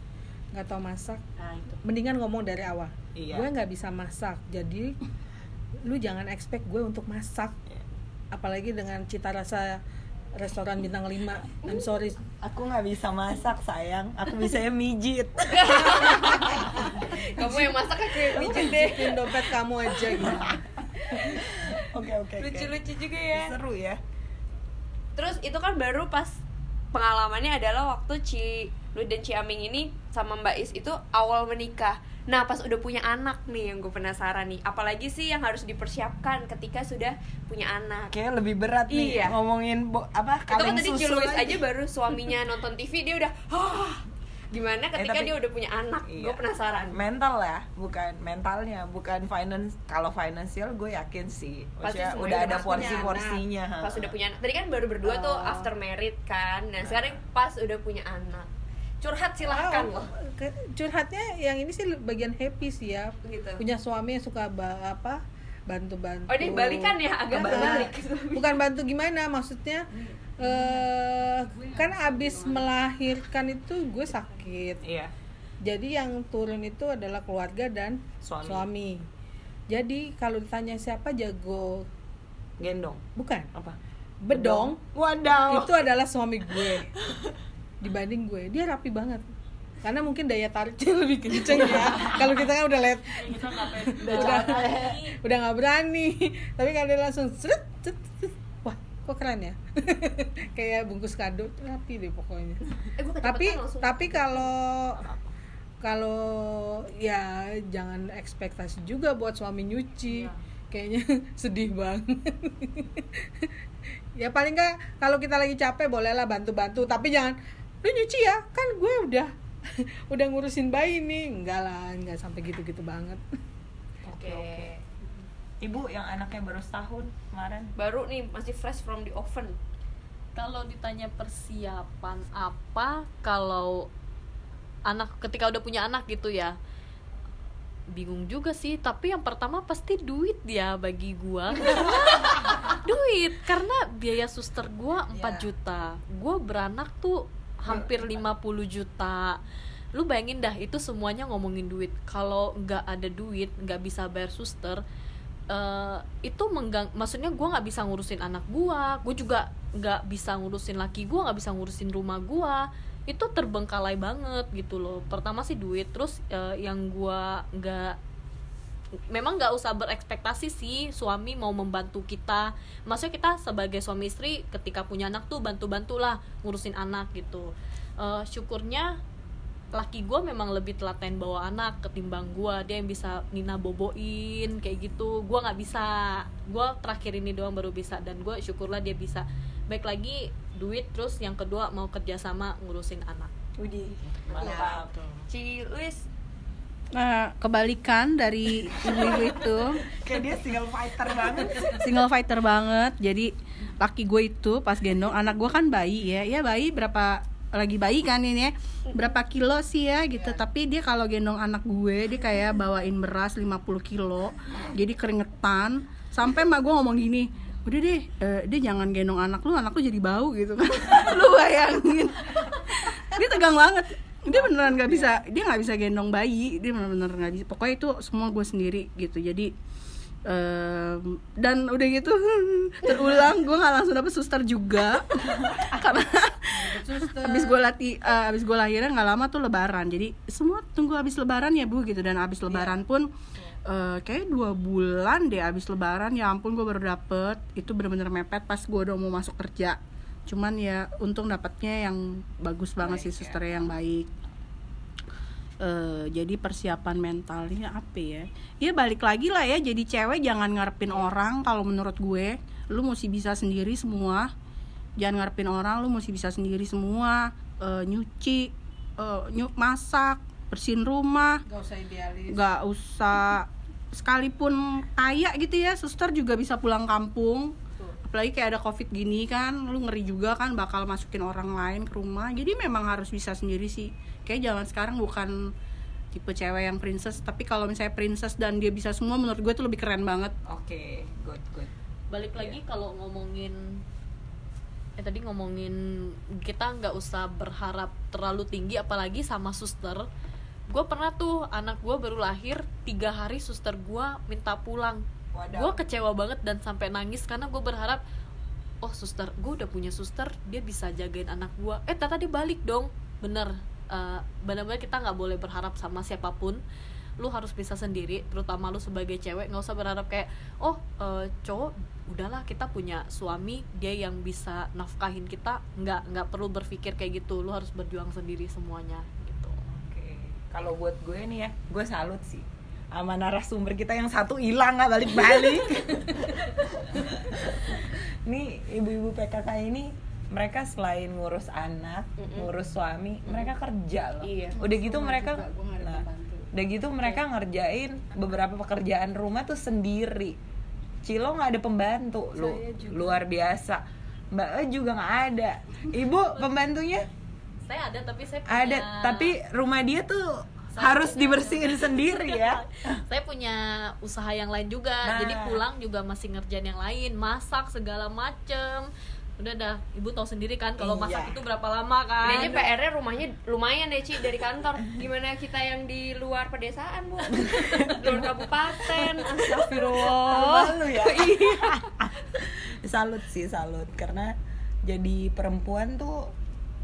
nggak 0.57 0.69
tahu 0.69 0.81
masak. 0.81 1.21
Nah 1.37 1.57
itu. 1.57 1.75
Mendingan 1.85 2.17
ngomong 2.21 2.45
dari 2.45 2.65
awal. 2.65 2.89
Iya. 3.13 3.37
gue 3.37 3.45
nggak 3.45 3.69
bisa 3.69 3.93
masak 3.93 4.41
jadi 4.49 4.97
lu 5.89 6.01
jangan 6.01 6.25
expect 6.33 6.65
gue 6.73 6.81
untuk 6.81 7.05
masak. 7.05 7.53
Apalagi 8.33 8.73
dengan 8.73 9.05
cita 9.05 9.29
rasa 9.29 9.85
restoran 10.33 10.81
bintang 10.81 11.05
5 11.05 11.69
I'm 11.69 11.81
sorry. 11.85 12.17
Aku 12.41 12.65
nggak 12.65 12.89
bisa 12.89 13.13
masak 13.13 13.61
sayang. 13.61 14.17
Aku 14.17 14.41
bisa 14.41 14.57
mijit. 14.73 15.29
Kamu 17.37 17.57
yang 17.61 17.77
masak 17.77 18.01
kayak 18.09 18.41
mijit 18.41 18.73
deh. 18.73 18.89
Pijitin 18.97 19.13
dompet 19.13 19.45
kamu 19.53 19.85
aja 19.85 20.09
gitu 20.17 20.37
oke 21.93 22.13
oke. 22.19 22.35
Lucu-lucu 22.39 22.93
juga 22.97 23.19
ya. 23.19 23.43
seru 23.49 23.73
ya 23.73 23.95
Terus 25.13 25.37
itu 25.41 25.55
kan 25.55 25.77
baru 25.77 26.09
pas 26.09 26.29
pengalamannya 26.89 27.53
adalah 27.55 27.97
waktu 27.97 28.21
Ci 28.23 28.45
Lu 28.93 29.01
dan 29.03 29.21
Ci 29.21 29.33
Aming 29.33 29.61
ini 29.63 29.83
sama 30.09 30.37
Mbak 30.37 30.57
Is 30.59 30.71
itu 30.71 30.93
awal 31.11 31.45
menikah. 31.47 31.97
Nah 32.23 32.45
pas 32.45 32.61
udah 32.61 32.77
punya 32.77 33.01
anak 33.01 33.41
nih 33.47 33.73
yang 33.73 33.81
gue 33.81 33.89
penasaran 33.89 34.47
nih, 34.47 34.61
apalagi 34.63 35.09
sih 35.09 35.27
yang 35.27 35.41
harus 35.41 35.65
dipersiapkan 35.65 36.45
ketika 36.47 36.81
sudah 36.83 37.17
punya 37.45 37.67
anak. 37.73 38.09
kayak 38.11 38.37
lebih 38.37 38.55
berat 38.55 38.87
nih 38.87 39.17
Iya. 39.19 39.33
ngomongin 39.33 39.89
bo- 39.89 40.07
apa 40.11 40.39
Itu 40.39 40.55
kan 40.55 40.57
kaleng 40.63 40.77
tadi 40.77 40.91
susu 40.93 41.17
aja. 41.19 41.35
aja 41.35 41.57
baru 41.59 41.85
suaminya 41.85 42.45
nonton 42.45 42.73
TV 42.75 43.03
dia 43.03 43.17
udah, 43.17 43.33
ah 43.51 43.97
gimana 44.53 44.85
ketika 44.87 45.17
tapi- 45.17 45.27
dia 45.27 45.35
udah 45.35 45.51
punya 45.51 45.71
anak? 45.73 46.03
Iya. 46.05 46.23
gue 46.23 46.35
penasaran. 46.37 46.87
Mental 46.93 47.35
ya 47.41 47.59
bukan 47.75 48.13
mentalnya 48.21 48.81
bukan 48.87 49.25
finance. 49.25 49.81
Kalau 49.85 50.13
financial 50.13 50.71
gue 50.73 50.93
yakin 50.93 51.27
sih. 51.27 51.65
Pasti 51.75 51.99
udah 51.99 52.13
udah 52.21 52.39
ada 52.45 52.57
porsi 52.61 52.95
porsinya 52.95 53.65
pas 53.81 53.91
udah 53.91 54.09
punya 54.09 54.29
anak. 54.29 54.39
Tadi 54.39 54.53
kan 54.53 54.67
baru 54.69 54.87
berdua 54.87 55.15
tuh 55.19 55.33
Oh. 55.33 55.41
after 55.43 55.73
married 55.75 56.15
kan. 56.23 56.69
Nah 56.69 56.85
sekarang 56.85 57.17
pas 57.33 57.57
udah 57.57 57.81
punya 57.81 58.05
anak. 58.05 58.45
Curhat 59.01 59.35
silahkan 59.35 59.83
Oh, 59.89 59.99
loh. 59.99 60.07
curhatnya 60.73 61.35
yang 61.35 61.59
ini 61.59 61.75
sih 61.75 61.83
bagian 61.99 62.31
happy 62.33 62.71
sih 62.71 62.95
ya. 62.95 63.11
Gitu. 63.25 63.49
Punya 63.57 63.75
suami 63.75 64.15
yang 64.15 64.23
suka 64.23 64.47
apa 64.47 65.25
bantu-bantu. 65.63 66.27
Oh 66.27 66.35
ini 66.35 66.51
balikan 66.51 66.99
ya? 66.99 67.23
Agak 67.23 67.39
Kebalik. 67.43 67.91
kebalik 67.95 68.35
bukan 68.35 68.55
bantu 68.59 68.81
gimana 68.83 69.31
maksudnya 69.31 69.87
eh 70.43 71.41
kan 71.79 71.91
abis 72.11 72.43
melahirkan 72.47 73.55
itu 73.55 73.75
gue 73.95 74.07
sakit. 74.07 74.83
Iya. 74.83 75.07
Jadi 75.63 75.95
yang 75.95 76.27
turun 76.27 76.67
itu 76.67 76.91
adalah 76.91 77.23
keluarga 77.23 77.71
dan 77.71 78.03
Suami. 78.19 78.47
suami, 78.51 78.91
jadi 79.71 80.11
kalau 80.19 80.43
ditanya 80.43 80.75
siapa 80.75 81.15
jago. 81.15 81.87
Gendong. 82.59 82.99
Bukan. 83.15 83.43
Apa? 83.55 83.79
Bedong. 84.23 84.75
Wadaw 84.95 85.63
itu 85.63 85.73
adalah 85.75 86.03
suami 86.03 86.43
gue. 86.43 86.73
Dibanding 87.85 88.27
gue. 88.27 88.51
Dia 88.51 88.67
rapi 88.67 88.91
banget 88.91 89.23
karena 89.83 90.01
mungkin 90.01 90.31
daya 90.31 90.47
tariknya 90.49 90.95
lebih 91.03 91.19
kenceng 91.27 91.59
ya. 91.59 91.83
Kalau 92.17 92.35
kita 92.39 92.55
kan 92.55 92.65
udah 92.71 92.81
let 92.81 93.01
udah 94.07 94.39
udah 95.27 95.37
nggak 95.43 95.57
berani. 95.59 96.09
Tapi 96.55 96.71
kalau 96.71 96.87
dia 96.87 96.99
langsung 97.03 97.27
seret, 97.35 97.67
seret, 97.83 97.99
seret. 98.23 98.35
wah 98.63 98.79
kok 98.79 99.19
keren 99.19 99.43
ya? 99.43 99.55
Kayak 100.57 100.87
bungkus 100.87 101.19
kado. 101.19 101.51
Rapi 101.67 101.99
deh 101.99 102.15
pokoknya. 102.15 102.55
Eh, 102.95 103.03
gua 103.03 103.19
tapi 103.19 103.51
tapi 103.83 104.07
kalau 104.07 104.95
kalau 105.83 106.23
ya 107.03 107.51
jangan 107.75 108.07
ekspektasi 108.15 108.87
juga 108.87 109.19
buat 109.19 109.35
suami 109.35 109.67
nyuci. 109.67 110.31
Iya. 110.31 110.51
kayaknya 110.73 111.05
sedih 111.43 111.77
banget. 111.77 112.17
Ya 114.17 114.33
paling 114.33 114.57
nggak 114.57 114.97
kalau 114.97 115.21
kita 115.21 115.37
lagi 115.37 115.59
capek 115.59 115.91
bolehlah 115.91 116.25
bantu-bantu. 116.25 116.87
Tapi 116.89 117.13
jangan 117.13 117.37
lu 117.83 117.89
nyuci 117.91 118.19
ya? 118.25 118.41
Kan 118.55 118.81
gue 118.81 118.95
udah 119.11 119.43
udah 120.13 120.27
ngurusin 120.29 120.69
bayi 120.69 120.99
nih. 121.01 121.31
Enggak 121.31 121.61
lah 121.65 121.93
enggak 121.93 122.19
sampai 122.19 122.41
gitu-gitu 122.43 122.83
banget. 122.83 123.19
Oke. 124.09 124.79
Ibu 125.63 125.87
yang 125.89 126.03
anaknya 126.03 126.43
baru 126.43 126.59
setahun 126.59 127.07
kemarin? 127.31 127.63
Baru 127.79 128.07
nih 128.11 128.27
masih 128.29 128.51
fresh 128.53 128.83
from 128.83 129.07
the 129.07 129.15
oven. 129.15 129.47
Kalau 130.33 130.65
ditanya 130.65 131.07
persiapan 131.13 132.19
apa 132.33 133.05
kalau 133.21 133.87
anak 134.83 135.15
ketika 135.23 135.47
udah 135.47 135.63
punya 135.63 135.87
anak 135.87 136.09
gitu 136.11 136.33
ya 136.33 136.59
bingung 137.93 138.27
juga 138.27 138.55
sih. 138.55 138.79
Tapi 138.79 139.11
yang 139.13 139.23
pertama 139.23 139.63
pasti 139.63 139.99
duit 139.99 140.39
ya 140.47 140.75
bagi 140.79 141.15
gua. 141.15 141.53
Duit 142.89 143.39
karena 143.47 143.87
biaya 143.95 144.27
suster 144.27 144.67
gua 144.73 145.07
4 145.07 145.19
Ya. 145.19 145.31
juta. 145.39 145.83
Gua 146.19 146.39
beranak 146.43 146.91
tuh 146.99 147.27
hampir 147.63 148.03
50 148.03 148.67
juta. 148.67 149.39
Lu 149.93 150.09
bayangin 150.09 150.41
dah 150.41 150.55
itu 150.57 150.81
semuanya 150.83 151.29
ngomongin 151.29 151.69
duit. 151.69 151.93
Kalau 152.09 152.57
nggak 152.59 152.85
ada 152.85 153.09
duit 153.09 153.51
nggak 153.61 153.81
bisa 153.83 154.09
bayar 154.09 154.31
suster 154.33 154.83
eh, 155.51 155.99
itu 156.23 156.45
menggang 156.55 156.89
maksudnya 156.95 157.31
gua 157.35 157.59
nggak 157.59 157.67
bisa 157.67 157.83
ngurusin 157.83 158.23
anak 158.23 158.47
gua 158.47 159.03
gue 159.03 159.15
juga 159.19 159.51
nggak 159.75 160.07
bisa 160.07 160.39
ngurusin 160.39 160.79
laki 160.79 161.11
gua 161.11 161.29
nggak 161.29 161.39
bisa 161.39 161.51
ngurusin 161.55 161.91
rumah 161.91 162.19
gua. 162.23 162.71
Itu 163.03 163.35
terbengkalai 163.35 163.99
banget 163.99 164.47
gitu 164.55 164.79
loh. 164.79 165.03
Pertama 165.11 165.43
sih 165.43 165.59
duit 165.59 165.91
terus 165.91 166.23
eh, 166.31 166.63
yang 166.63 166.91
gua 166.91 167.47
nggak 167.55 168.12
memang 169.09 169.41
nggak 169.41 169.53
usah 169.57 169.73
berekspektasi 169.77 170.49
sih 170.53 170.79
suami 170.93 171.37
mau 171.39 171.53
membantu 171.53 172.05
kita. 172.05 172.53
Maksudnya 172.85 173.13
kita 173.13 173.31
sebagai 173.41 173.81
suami 173.81 174.09
istri 174.09 174.45
ketika 174.53 174.85
punya 174.85 175.09
anak 175.09 175.29
tuh 175.29 175.41
bantu 175.41 175.69
bantulah 175.69 176.21
ngurusin 176.45 176.77
anak 176.77 177.13
gitu. 177.17 177.57
Eh, 177.97 178.23
syukurnya 178.29 179.01
laki 179.73 180.05
gue 180.05 180.21
memang 180.21 180.53
lebih 180.53 180.77
telaten 180.77 181.17
bawa 181.17 181.49
anak 181.49 181.81
ketimbang 181.81 182.29
gue 182.37 182.53
dia 182.69 182.77
yang 182.77 182.85
bisa 182.85 183.25
Nina 183.33 183.57
boboin 183.57 184.61
kayak 184.61 184.93
gitu. 184.93 185.25
Gue 185.25 185.39
nggak 185.41 185.57
bisa. 185.57 185.85
Gue 186.53 186.67
terakhir 186.85 187.17
ini 187.17 187.33
doang 187.33 187.57
baru 187.57 187.73
bisa. 187.73 188.01
Dan 188.05 188.21
gue 188.21 188.37
syukurlah 188.45 188.85
dia 188.85 188.93
bisa. 188.93 189.25
Baik 189.69 189.89
lagi 189.89 190.29
duit 190.61 190.85
terus 190.93 191.17
yang 191.25 191.33
kedua 191.35 191.73
mau 191.73 191.89
kerjasama 191.89 192.61
ngurusin 192.61 193.01
anak. 193.09 193.33
Widih. 193.57 193.89
Mantap. 194.33 194.93
Ci 195.29 195.65
Luis 195.69 196.09
Nah, 196.93 197.33
kebalikan 197.41 198.21
dari 198.21 198.69
ibu-ibu 198.69 199.23
itu. 199.25 199.59
Kayak 200.07 200.21
dia 200.21 200.35
single 200.45 200.69
fighter 200.69 201.09
banget. 201.17 201.47
Single 201.81 202.09
fighter 202.13 202.39
banget. 202.45 202.93
Jadi 203.01 203.27
laki 203.81 204.05
gue 204.05 204.29
itu 204.29 204.61
pas 204.61 204.77
gendong 204.77 205.11
anak 205.11 205.41
gue 205.41 205.51
kan 205.51 205.67
bayi 205.73 206.13
ya, 206.13 206.23
ya 206.23 206.45
bayi 206.45 206.71
berapa 206.71 207.25
lagi 207.53 207.77
bayi 207.81 208.05
kan 208.05 208.21
ini 208.21 208.49
ya. 208.49 208.53
Berapa 208.93 209.25
kilo 209.25 209.57
sih 209.65 209.89
ya 209.89 210.05
gitu. 210.05 210.37
Tapi 210.37 210.69
dia 210.69 210.85
kalau 210.85 211.09
gendong 211.09 211.41
anak 211.41 211.65
gue 211.65 212.13
dia 212.13 212.21
kayak 212.21 212.61
bawain 212.61 213.01
beras 213.01 213.41
50 213.41 213.49
kilo. 213.81 214.37
Jadi 214.77 214.93
keringetan. 214.93 215.89
Sampai 216.13 216.45
mak 216.45 216.61
gue 216.61 216.73
ngomong 216.73 216.97
gini 217.01 217.33
udah 217.63 217.79
deh 217.79 218.03
eh, 218.03 218.43
dia 218.51 218.59
jangan 218.59 218.91
gendong 218.91 219.23
anak 219.23 219.39
lu 219.47 219.55
anak 219.55 219.71
lu 219.71 219.81
jadi 219.81 219.97
bau 219.97 220.37
gitu 220.37 220.59
kan. 220.59 220.67
Lu 221.19 221.27
bayangin. 221.33 222.11
Dia 223.17 223.29
tegang 223.33 223.57
banget 223.57 224.12
dia 224.23 224.39
beneran 224.39 224.79
nggak 224.79 224.91
bisa 224.91 225.27
dia 225.27 225.43
nggak 225.43 225.61
bisa 225.67 225.75
gendong 225.75 226.15
bayi 226.15 226.63
dia 226.63 226.71
bener-bener 226.71 227.11
nggak 227.11 227.33
bisa. 227.35 227.45
Pokoknya 227.51 227.75
itu 227.75 227.89
semua 227.99 228.31
gue 228.31 228.45
sendiri 228.47 228.83
gitu. 228.95 229.19
Jadi 229.19 229.51
em, 230.23 231.19
dan 231.35 231.67
udah 231.67 231.87
gitu 231.91 232.13
terulang 232.87 233.43
gue 233.43 233.57
nggak 233.59 233.75
langsung 233.83 233.95
dapet 233.99 234.13
suster 234.15 234.47
juga. 234.47 235.03
Karena 235.85 236.07
abis 237.27 237.43
gue 237.51 237.59
latih 237.59 237.93
eh, 237.99 238.31
abis 238.31 238.47
gue 238.47 238.55
lahiran 238.55 238.95
nggak 238.95 239.09
lama 239.11 239.25
tuh 239.27 239.43
lebaran. 239.43 239.91
Jadi 239.91 240.15
semua 240.31 240.63
tunggu 240.79 240.95
abis 240.95 241.19
lebaran 241.19 241.51
ya 241.59 241.67
bu 241.67 241.83
gitu. 241.83 241.99
Dan 241.99 242.23
abis 242.23 242.39
lebaran 242.47 242.87
pun 242.87 243.11
eh, 243.67 243.99
kayak 244.07 244.31
dua 244.31 244.55
bulan 244.55 245.27
deh 245.27 245.43
abis 245.43 245.67
lebaran. 245.67 246.15
Ya 246.15 246.31
ampun 246.31 246.55
gue 246.55 246.63
baru 246.63 246.79
dapet. 246.79 247.43
Itu 247.59 247.75
bener-bener 247.75 248.07
mepet 248.07 248.47
pas 248.47 248.63
gue 248.63 248.81
udah 248.87 248.95
mau 248.95 249.11
masuk 249.11 249.35
kerja 249.35 249.83
cuman 250.23 250.55
ya 250.55 250.87
untung 251.03 251.27
dapatnya 251.27 251.91
yang 251.91 252.23
bagus 252.39 252.73
banget 252.79 253.09
sih 253.09 253.13
susternya 253.15 253.59
yang 253.59 253.69
baik. 253.69 254.07
Eh, 255.63 256.11
jadi 256.11 256.35
persiapan 256.43 256.99
mentalnya 256.99 257.71
apa 257.71 257.99
ya? 257.99 258.25
Ya 258.59 258.71
balik 258.75 259.03
lagi 259.03 259.31
lah 259.31 259.47
ya 259.47 259.63
jadi 259.63 259.83
cewek 259.87 260.19
jangan 260.19 260.51
ngarepin 260.51 260.91
orang 260.91 261.47
kalau 261.47 261.63
menurut 261.63 261.95
gue 261.99 262.39
lu 262.67 262.83
mesti 262.83 263.07
bisa 263.07 263.35
sendiri 263.39 263.75
semua. 263.79 264.35
Jangan 264.99 265.23
ngarepin 265.23 265.49
orang 265.49 265.83
lu 265.83 265.89
mesti 265.91 266.11
bisa 266.11 266.35
sendiri 266.35 266.67
semua. 266.67 267.31
Eh, 267.63 267.87
nyuci 267.87 268.51
eh, 268.99 269.23
nyu 269.35 269.51
masak 269.55 270.19
bersihin 270.51 270.83
rumah. 270.83 271.41
Gak 271.47 271.63
usah 271.63 271.79
idealis. 271.79 272.35
Nggak 272.35 272.59
usah. 272.67 273.31
Sekalipun 273.93 274.83
kaya 274.97 275.37
gitu 275.37 275.63
ya 275.63 275.77
suster 275.77 276.11
juga 276.17 276.33
bisa 276.33 276.57
pulang 276.57 276.89
kampung 276.89 277.53
apalagi 278.13 278.37
kayak 278.37 278.49
ada 278.53 278.61
covid 278.61 278.93
gini 278.93 279.25
kan 279.25 279.73
lu 279.73 279.89
ngeri 279.89 280.05
juga 280.05 280.37
kan 280.37 280.53
bakal 280.53 280.85
masukin 280.85 281.25
orang 281.25 281.57
lain 281.57 281.89
ke 281.89 281.97
rumah. 281.97 282.29
Jadi 282.29 282.61
memang 282.61 282.85
harus 282.85 283.09
bisa 283.09 283.33
sendiri 283.33 283.73
sih. 283.73 283.89
Kayak 284.29 284.53
zaman 284.53 284.65
sekarang 284.69 284.95
bukan 285.01 285.57
tipe 286.13 286.29
cewek 286.29 286.69
yang 286.69 286.77
princess 286.77 287.25
tapi 287.25 287.49
kalau 287.49 287.65
misalnya 287.65 287.97
princess 287.97 288.37
dan 288.37 288.61
dia 288.61 288.69
bisa 288.69 288.93
semua 288.93 289.17
menurut 289.17 289.41
gue 289.41 289.57
tuh 289.57 289.65
lebih 289.65 289.81
keren 289.81 290.05
banget. 290.05 290.29
Oke 290.45 291.09
good 291.25 291.41
good. 291.57 291.65
Balik 292.13 292.37
lagi 292.37 292.61
kalau 292.69 292.93
ngomongin 293.01 293.81
eh 294.93 295.01
tadi 295.01 295.25
ngomongin 295.25 295.73
kita 296.45 296.69
nggak 296.85 296.93
usah 296.93 297.33
berharap 297.33 297.97
terlalu 298.13 298.45
tinggi 298.45 298.77
apalagi 298.77 299.25
sama 299.25 299.57
suster. 299.57 300.05
Gue 300.69 300.85
pernah 300.85 301.17
tuh 301.17 301.49
anak 301.49 301.81
gue 301.81 301.97
baru 301.97 302.21
lahir 302.21 302.61
tiga 302.85 303.09
hari 303.09 303.41
suster 303.41 303.73
gue 303.73 304.07
minta 304.29 304.61
pulang. 304.61 305.01
Gue 305.33 305.73
kecewa 305.81 306.13
banget 306.13 306.45
dan 306.45 306.61
sampai 306.61 306.93
nangis 306.93 307.25
karena 307.25 307.49
gue 307.49 307.63
berharap 307.65 308.05
oh 308.85 308.93
suster 308.93 309.33
gue 309.41 309.63
udah 309.63 309.69
punya 309.71 309.89
suster 309.89 310.29
dia 310.51 310.61
bisa 310.61 310.93
jagain 310.93 311.31
anak 311.31 311.49
gue 311.57 311.77
eh 311.89 311.97
ternyata 311.97 312.21
dia 312.21 312.31
balik 312.31 312.61
dong. 312.67 312.93
Bener 313.23 313.55
Eh, 313.93 314.21
benar-benar 314.49 314.81
kita 314.81 315.05
nggak 315.05 315.17
boleh 315.21 315.37
berharap 315.37 315.77
sama 315.77 316.01
siapa 316.01 316.33
pun. 316.33 316.57
Lu 317.21 317.29
harus 317.29 317.53
bisa 317.53 317.77
sendiri 317.77 318.25
terutama 318.33 318.73
lu 318.73 318.81
sebagai 318.81 319.21
cewek. 319.21 319.53
Nggak 319.53 319.63
usah 319.69 319.77
berharap 319.77 320.09
kayak 320.09 320.33
oh 320.65 320.81
eh, 320.97 321.29
cowok 321.45 321.77
udahlah 322.09 322.43
kita 322.49 322.73
punya 322.73 323.05
suami 323.13 323.61
dia 323.77 323.93
yang 323.93 324.25
bisa 324.25 324.73
nafkahin 324.73 325.29
kita. 325.29 325.61
Nggak 325.77 326.09
nggak 326.09 326.27
perlu 326.33 326.49
berpikir 326.49 326.97
kayak 326.97 327.21
gitu. 327.21 327.45
Lu 327.45 327.53
harus 327.53 327.69
berjuang 327.77 328.09
sendiri 328.17 328.49
semuanya 328.49 329.05
gitu. 329.29 329.53
Oke, 329.93 330.17
kalau 330.49 330.73
buat 330.73 330.97
gue 331.05 331.21
nih 331.29 331.39
ya, 331.45 331.51
gue 331.69 331.85
salut 331.85 332.25
sih 332.25 332.41
sama 332.93 333.17
narasumber 333.17 333.73
kita 333.73 333.93
yang 333.93 334.07
satu 334.07 334.37
hilang 334.37 334.77
nggak 334.77 334.91
balik-balik. 334.91 335.63
nih 338.25 338.47
ibu-ibu 338.71 339.11
PKK 339.13 339.49
ini 339.65 339.91
mereka 340.31 340.65
selain 340.65 341.11
ngurus 341.11 341.51
anak 341.51 342.07
Mm-mm. 342.15 342.39
ngurus 342.39 342.71
suami 342.71 343.21
mereka 343.27 343.59
kerja 343.59 344.15
loh 344.15 344.25
Iya. 344.25 344.49
udah 344.57 344.77
gitu 344.79 344.97
Gua 344.97 345.07
mereka 345.07 345.31
juga, 345.37 345.77
nah, 345.83 346.03
udah 346.49 346.65
gitu 346.65 346.87
mereka 346.89 347.21
ngerjain 347.29 347.91
beberapa 348.15 348.55
pekerjaan 348.57 349.13
rumah 349.13 349.43
tuh 349.43 349.59
sendiri 349.59 350.39
Cilo 351.03 351.35
nggak 351.35 351.51
ada 351.51 351.61
pembantu 351.61 352.31
lu 352.33 352.55
Saya 352.55 352.71
juga. 352.79 352.93
luar 352.95 353.23
biasa 353.27 353.77
Mbak 354.31 354.49
E 354.49 354.63
juga 354.71 354.91
nggak 354.95 355.15
ada 355.29 355.53
ibu 355.91 356.21
pembantunya 356.39 357.01
saya 357.63 357.81
ada 357.89 357.99
tapi 358.03 358.23
saya 358.23 358.41
punya 358.41 358.55
ada 358.55 358.79
tapi 359.03 359.29
rumah 359.51 359.83
dia 359.83 360.01
tuh 360.03 360.47
Saya 360.73 360.83
harus 360.91 361.11
punya- 361.11 361.21
dibersihin 361.23 361.75
sendiri 361.75 362.29
ya 362.33 362.65
saya 363.09 363.21
punya 363.23 363.55
usaha 363.99 364.31
yang 364.31 364.49
lain 364.49 364.67
juga 364.67 364.93
Nah. 364.95 365.19
jadi 365.21 365.35
pulang 365.45 365.77
juga 365.77 366.01
masih 366.01 366.33
ngerjain 366.33 366.65
yang 366.65 366.77
lain 366.77 367.13
masak 367.13 367.69
segala 367.69 368.09
macem 368.09 368.89
udah 369.35 369.55
dah 369.55 369.75
ibu 369.93 370.07
tahu 370.09 370.23
sendiri 370.25 370.55
kan 370.55 370.73
kalau 370.73 370.95
Iya. 370.95 371.03
masak 371.03 371.25
itu 371.29 371.41
berapa 371.41 371.67
lama 371.67 371.99
kan 372.05 372.31
Ini 372.33 372.47
aja 372.47 372.49
PR-nya 372.53 372.91
rumahnya 372.93 373.27
lumayan 373.45 373.89
deh 373.89 373.99
Ci 374.01 374.15
dari 374.17 374.37
kantor. 374.37 374.79
Gimana 374.95 375.35
kita 375.35 375.59
yang 375.59 375.85
di 375.85 376.15
luar 376.15 376.47
pedesaan, 376.47 377.05
Bu? 377.07 377.19
Luar 378.05 378.21
kabupaten. 378.23 379.13
Astagfirullah. 379.19 380.63
malu 380.69 380.87
ya 380.87 381.05
iya 381.19 381.75
salut 382.93 383.25
sih 383.27 383.47
salut 383.47 383.89
karena 383.95 384.37
jadi 384.83 385.31
perempuan 385.31 385.95
tuh 385.97 386.29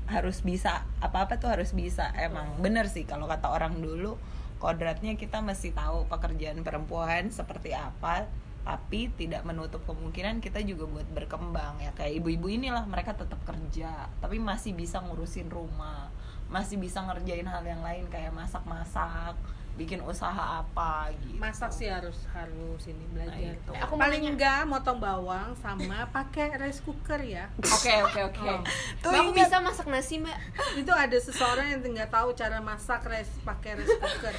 harus 0.08 0.40
bisa 0.40 0.88
apa 1.04 1.28
apa 1.28 1.36
tuh 1.36 1.52
harus 1.52 1.76
bisa. 1.76 2.10
Emang 2.16 2.58
bener 2.58 2.88
sih 2.88 3.04
kalau 3.04 3.28
kata 3.28 3.52
orang 3.52 3.78
dulu 3.78 4.16
kodratnya 4.58 5.14
kita 5.14 5.38
mesti 5.44 5.70
tahu 5.70 6.10
pekerjaan 6.10 6.66
perempuan 6.66 7.30
seperti 7.30 7.76
apa 7.76 8.26
tapi 8.66 9.08
tidak 9.16 9.46
menutup 9.48 9.80
kemungkinan 9.88 10.42
kita 10.44 10.60
juga 10.64 10.88
buat 10.88 11.08
berkembang 11.12 11.84
ya. 11.84 11.92
Kayak 11.94 12.24
ibu-ibu 12.24 12.48
inilah 12.48 12.84
mereka 12.88 13.14
tetap 13.14 13.38
kerja 13.44 14.08
tapi 14.18 14.40
masih 14.40 14.72
bisa 14.74 14.98
ngurusin 15.04 15.52
rumah 15.52 16.10
masih 16.48 16.80
bisa 16.80 17.04
ngerjain 17.04 17.44
hal 17.44 17.60
yang 17.60 17.84
lain 17.84 18.08
kayak 18.08 18.32
masak-masak 18.32 19.36
bikin 19.78 20.02
usaha 20.02 20.58
apa 20.58 21.14
gitu 21.14 21.38
masak 21.38 21.70
sih 21.70 21.86
harus 21.86 22.26
harus 22.34 22.82
ini 22.90 23.06
belajar 23.14 23.54
itu. 23.54 23.70
Eh, 23.70 23.78
aku 23.78 23.94
paling 23.94 24.26
enggak 24.26 24.66
motong 24.66 24.98
bawang 24.98 25.54
sama 25.62 26.02
pakai 26.16 26.58
rice 26.58 26.82
cooker 26.82 27.22
ya 27.22 27.46
Oke, 27.62 27.94
oke, 28.02 28.20
oke. 28.34 28.50
Tuh 28.98 29.08
Mbak, 29.14 29.20
aku 29.22 29.30
ingat. 29.30 29.46
bisa 29.46 29.56
masak 29.62 29.86
nasi, 29.86 30.18
Mbak. 30.18 30.38
itu 30.82 30.92
ada 30.92 31.16
seseorang 31.16 31.66
yang 31.70 31.80
nggak 31.80 32.10
tahu 32.10 32.34
cara 32.34 32.58
masak 32.58 33.06
rice 33.06 33.30
pakai 33.46 33.78
rice 33.78 33.94
cooker 33.94 34.34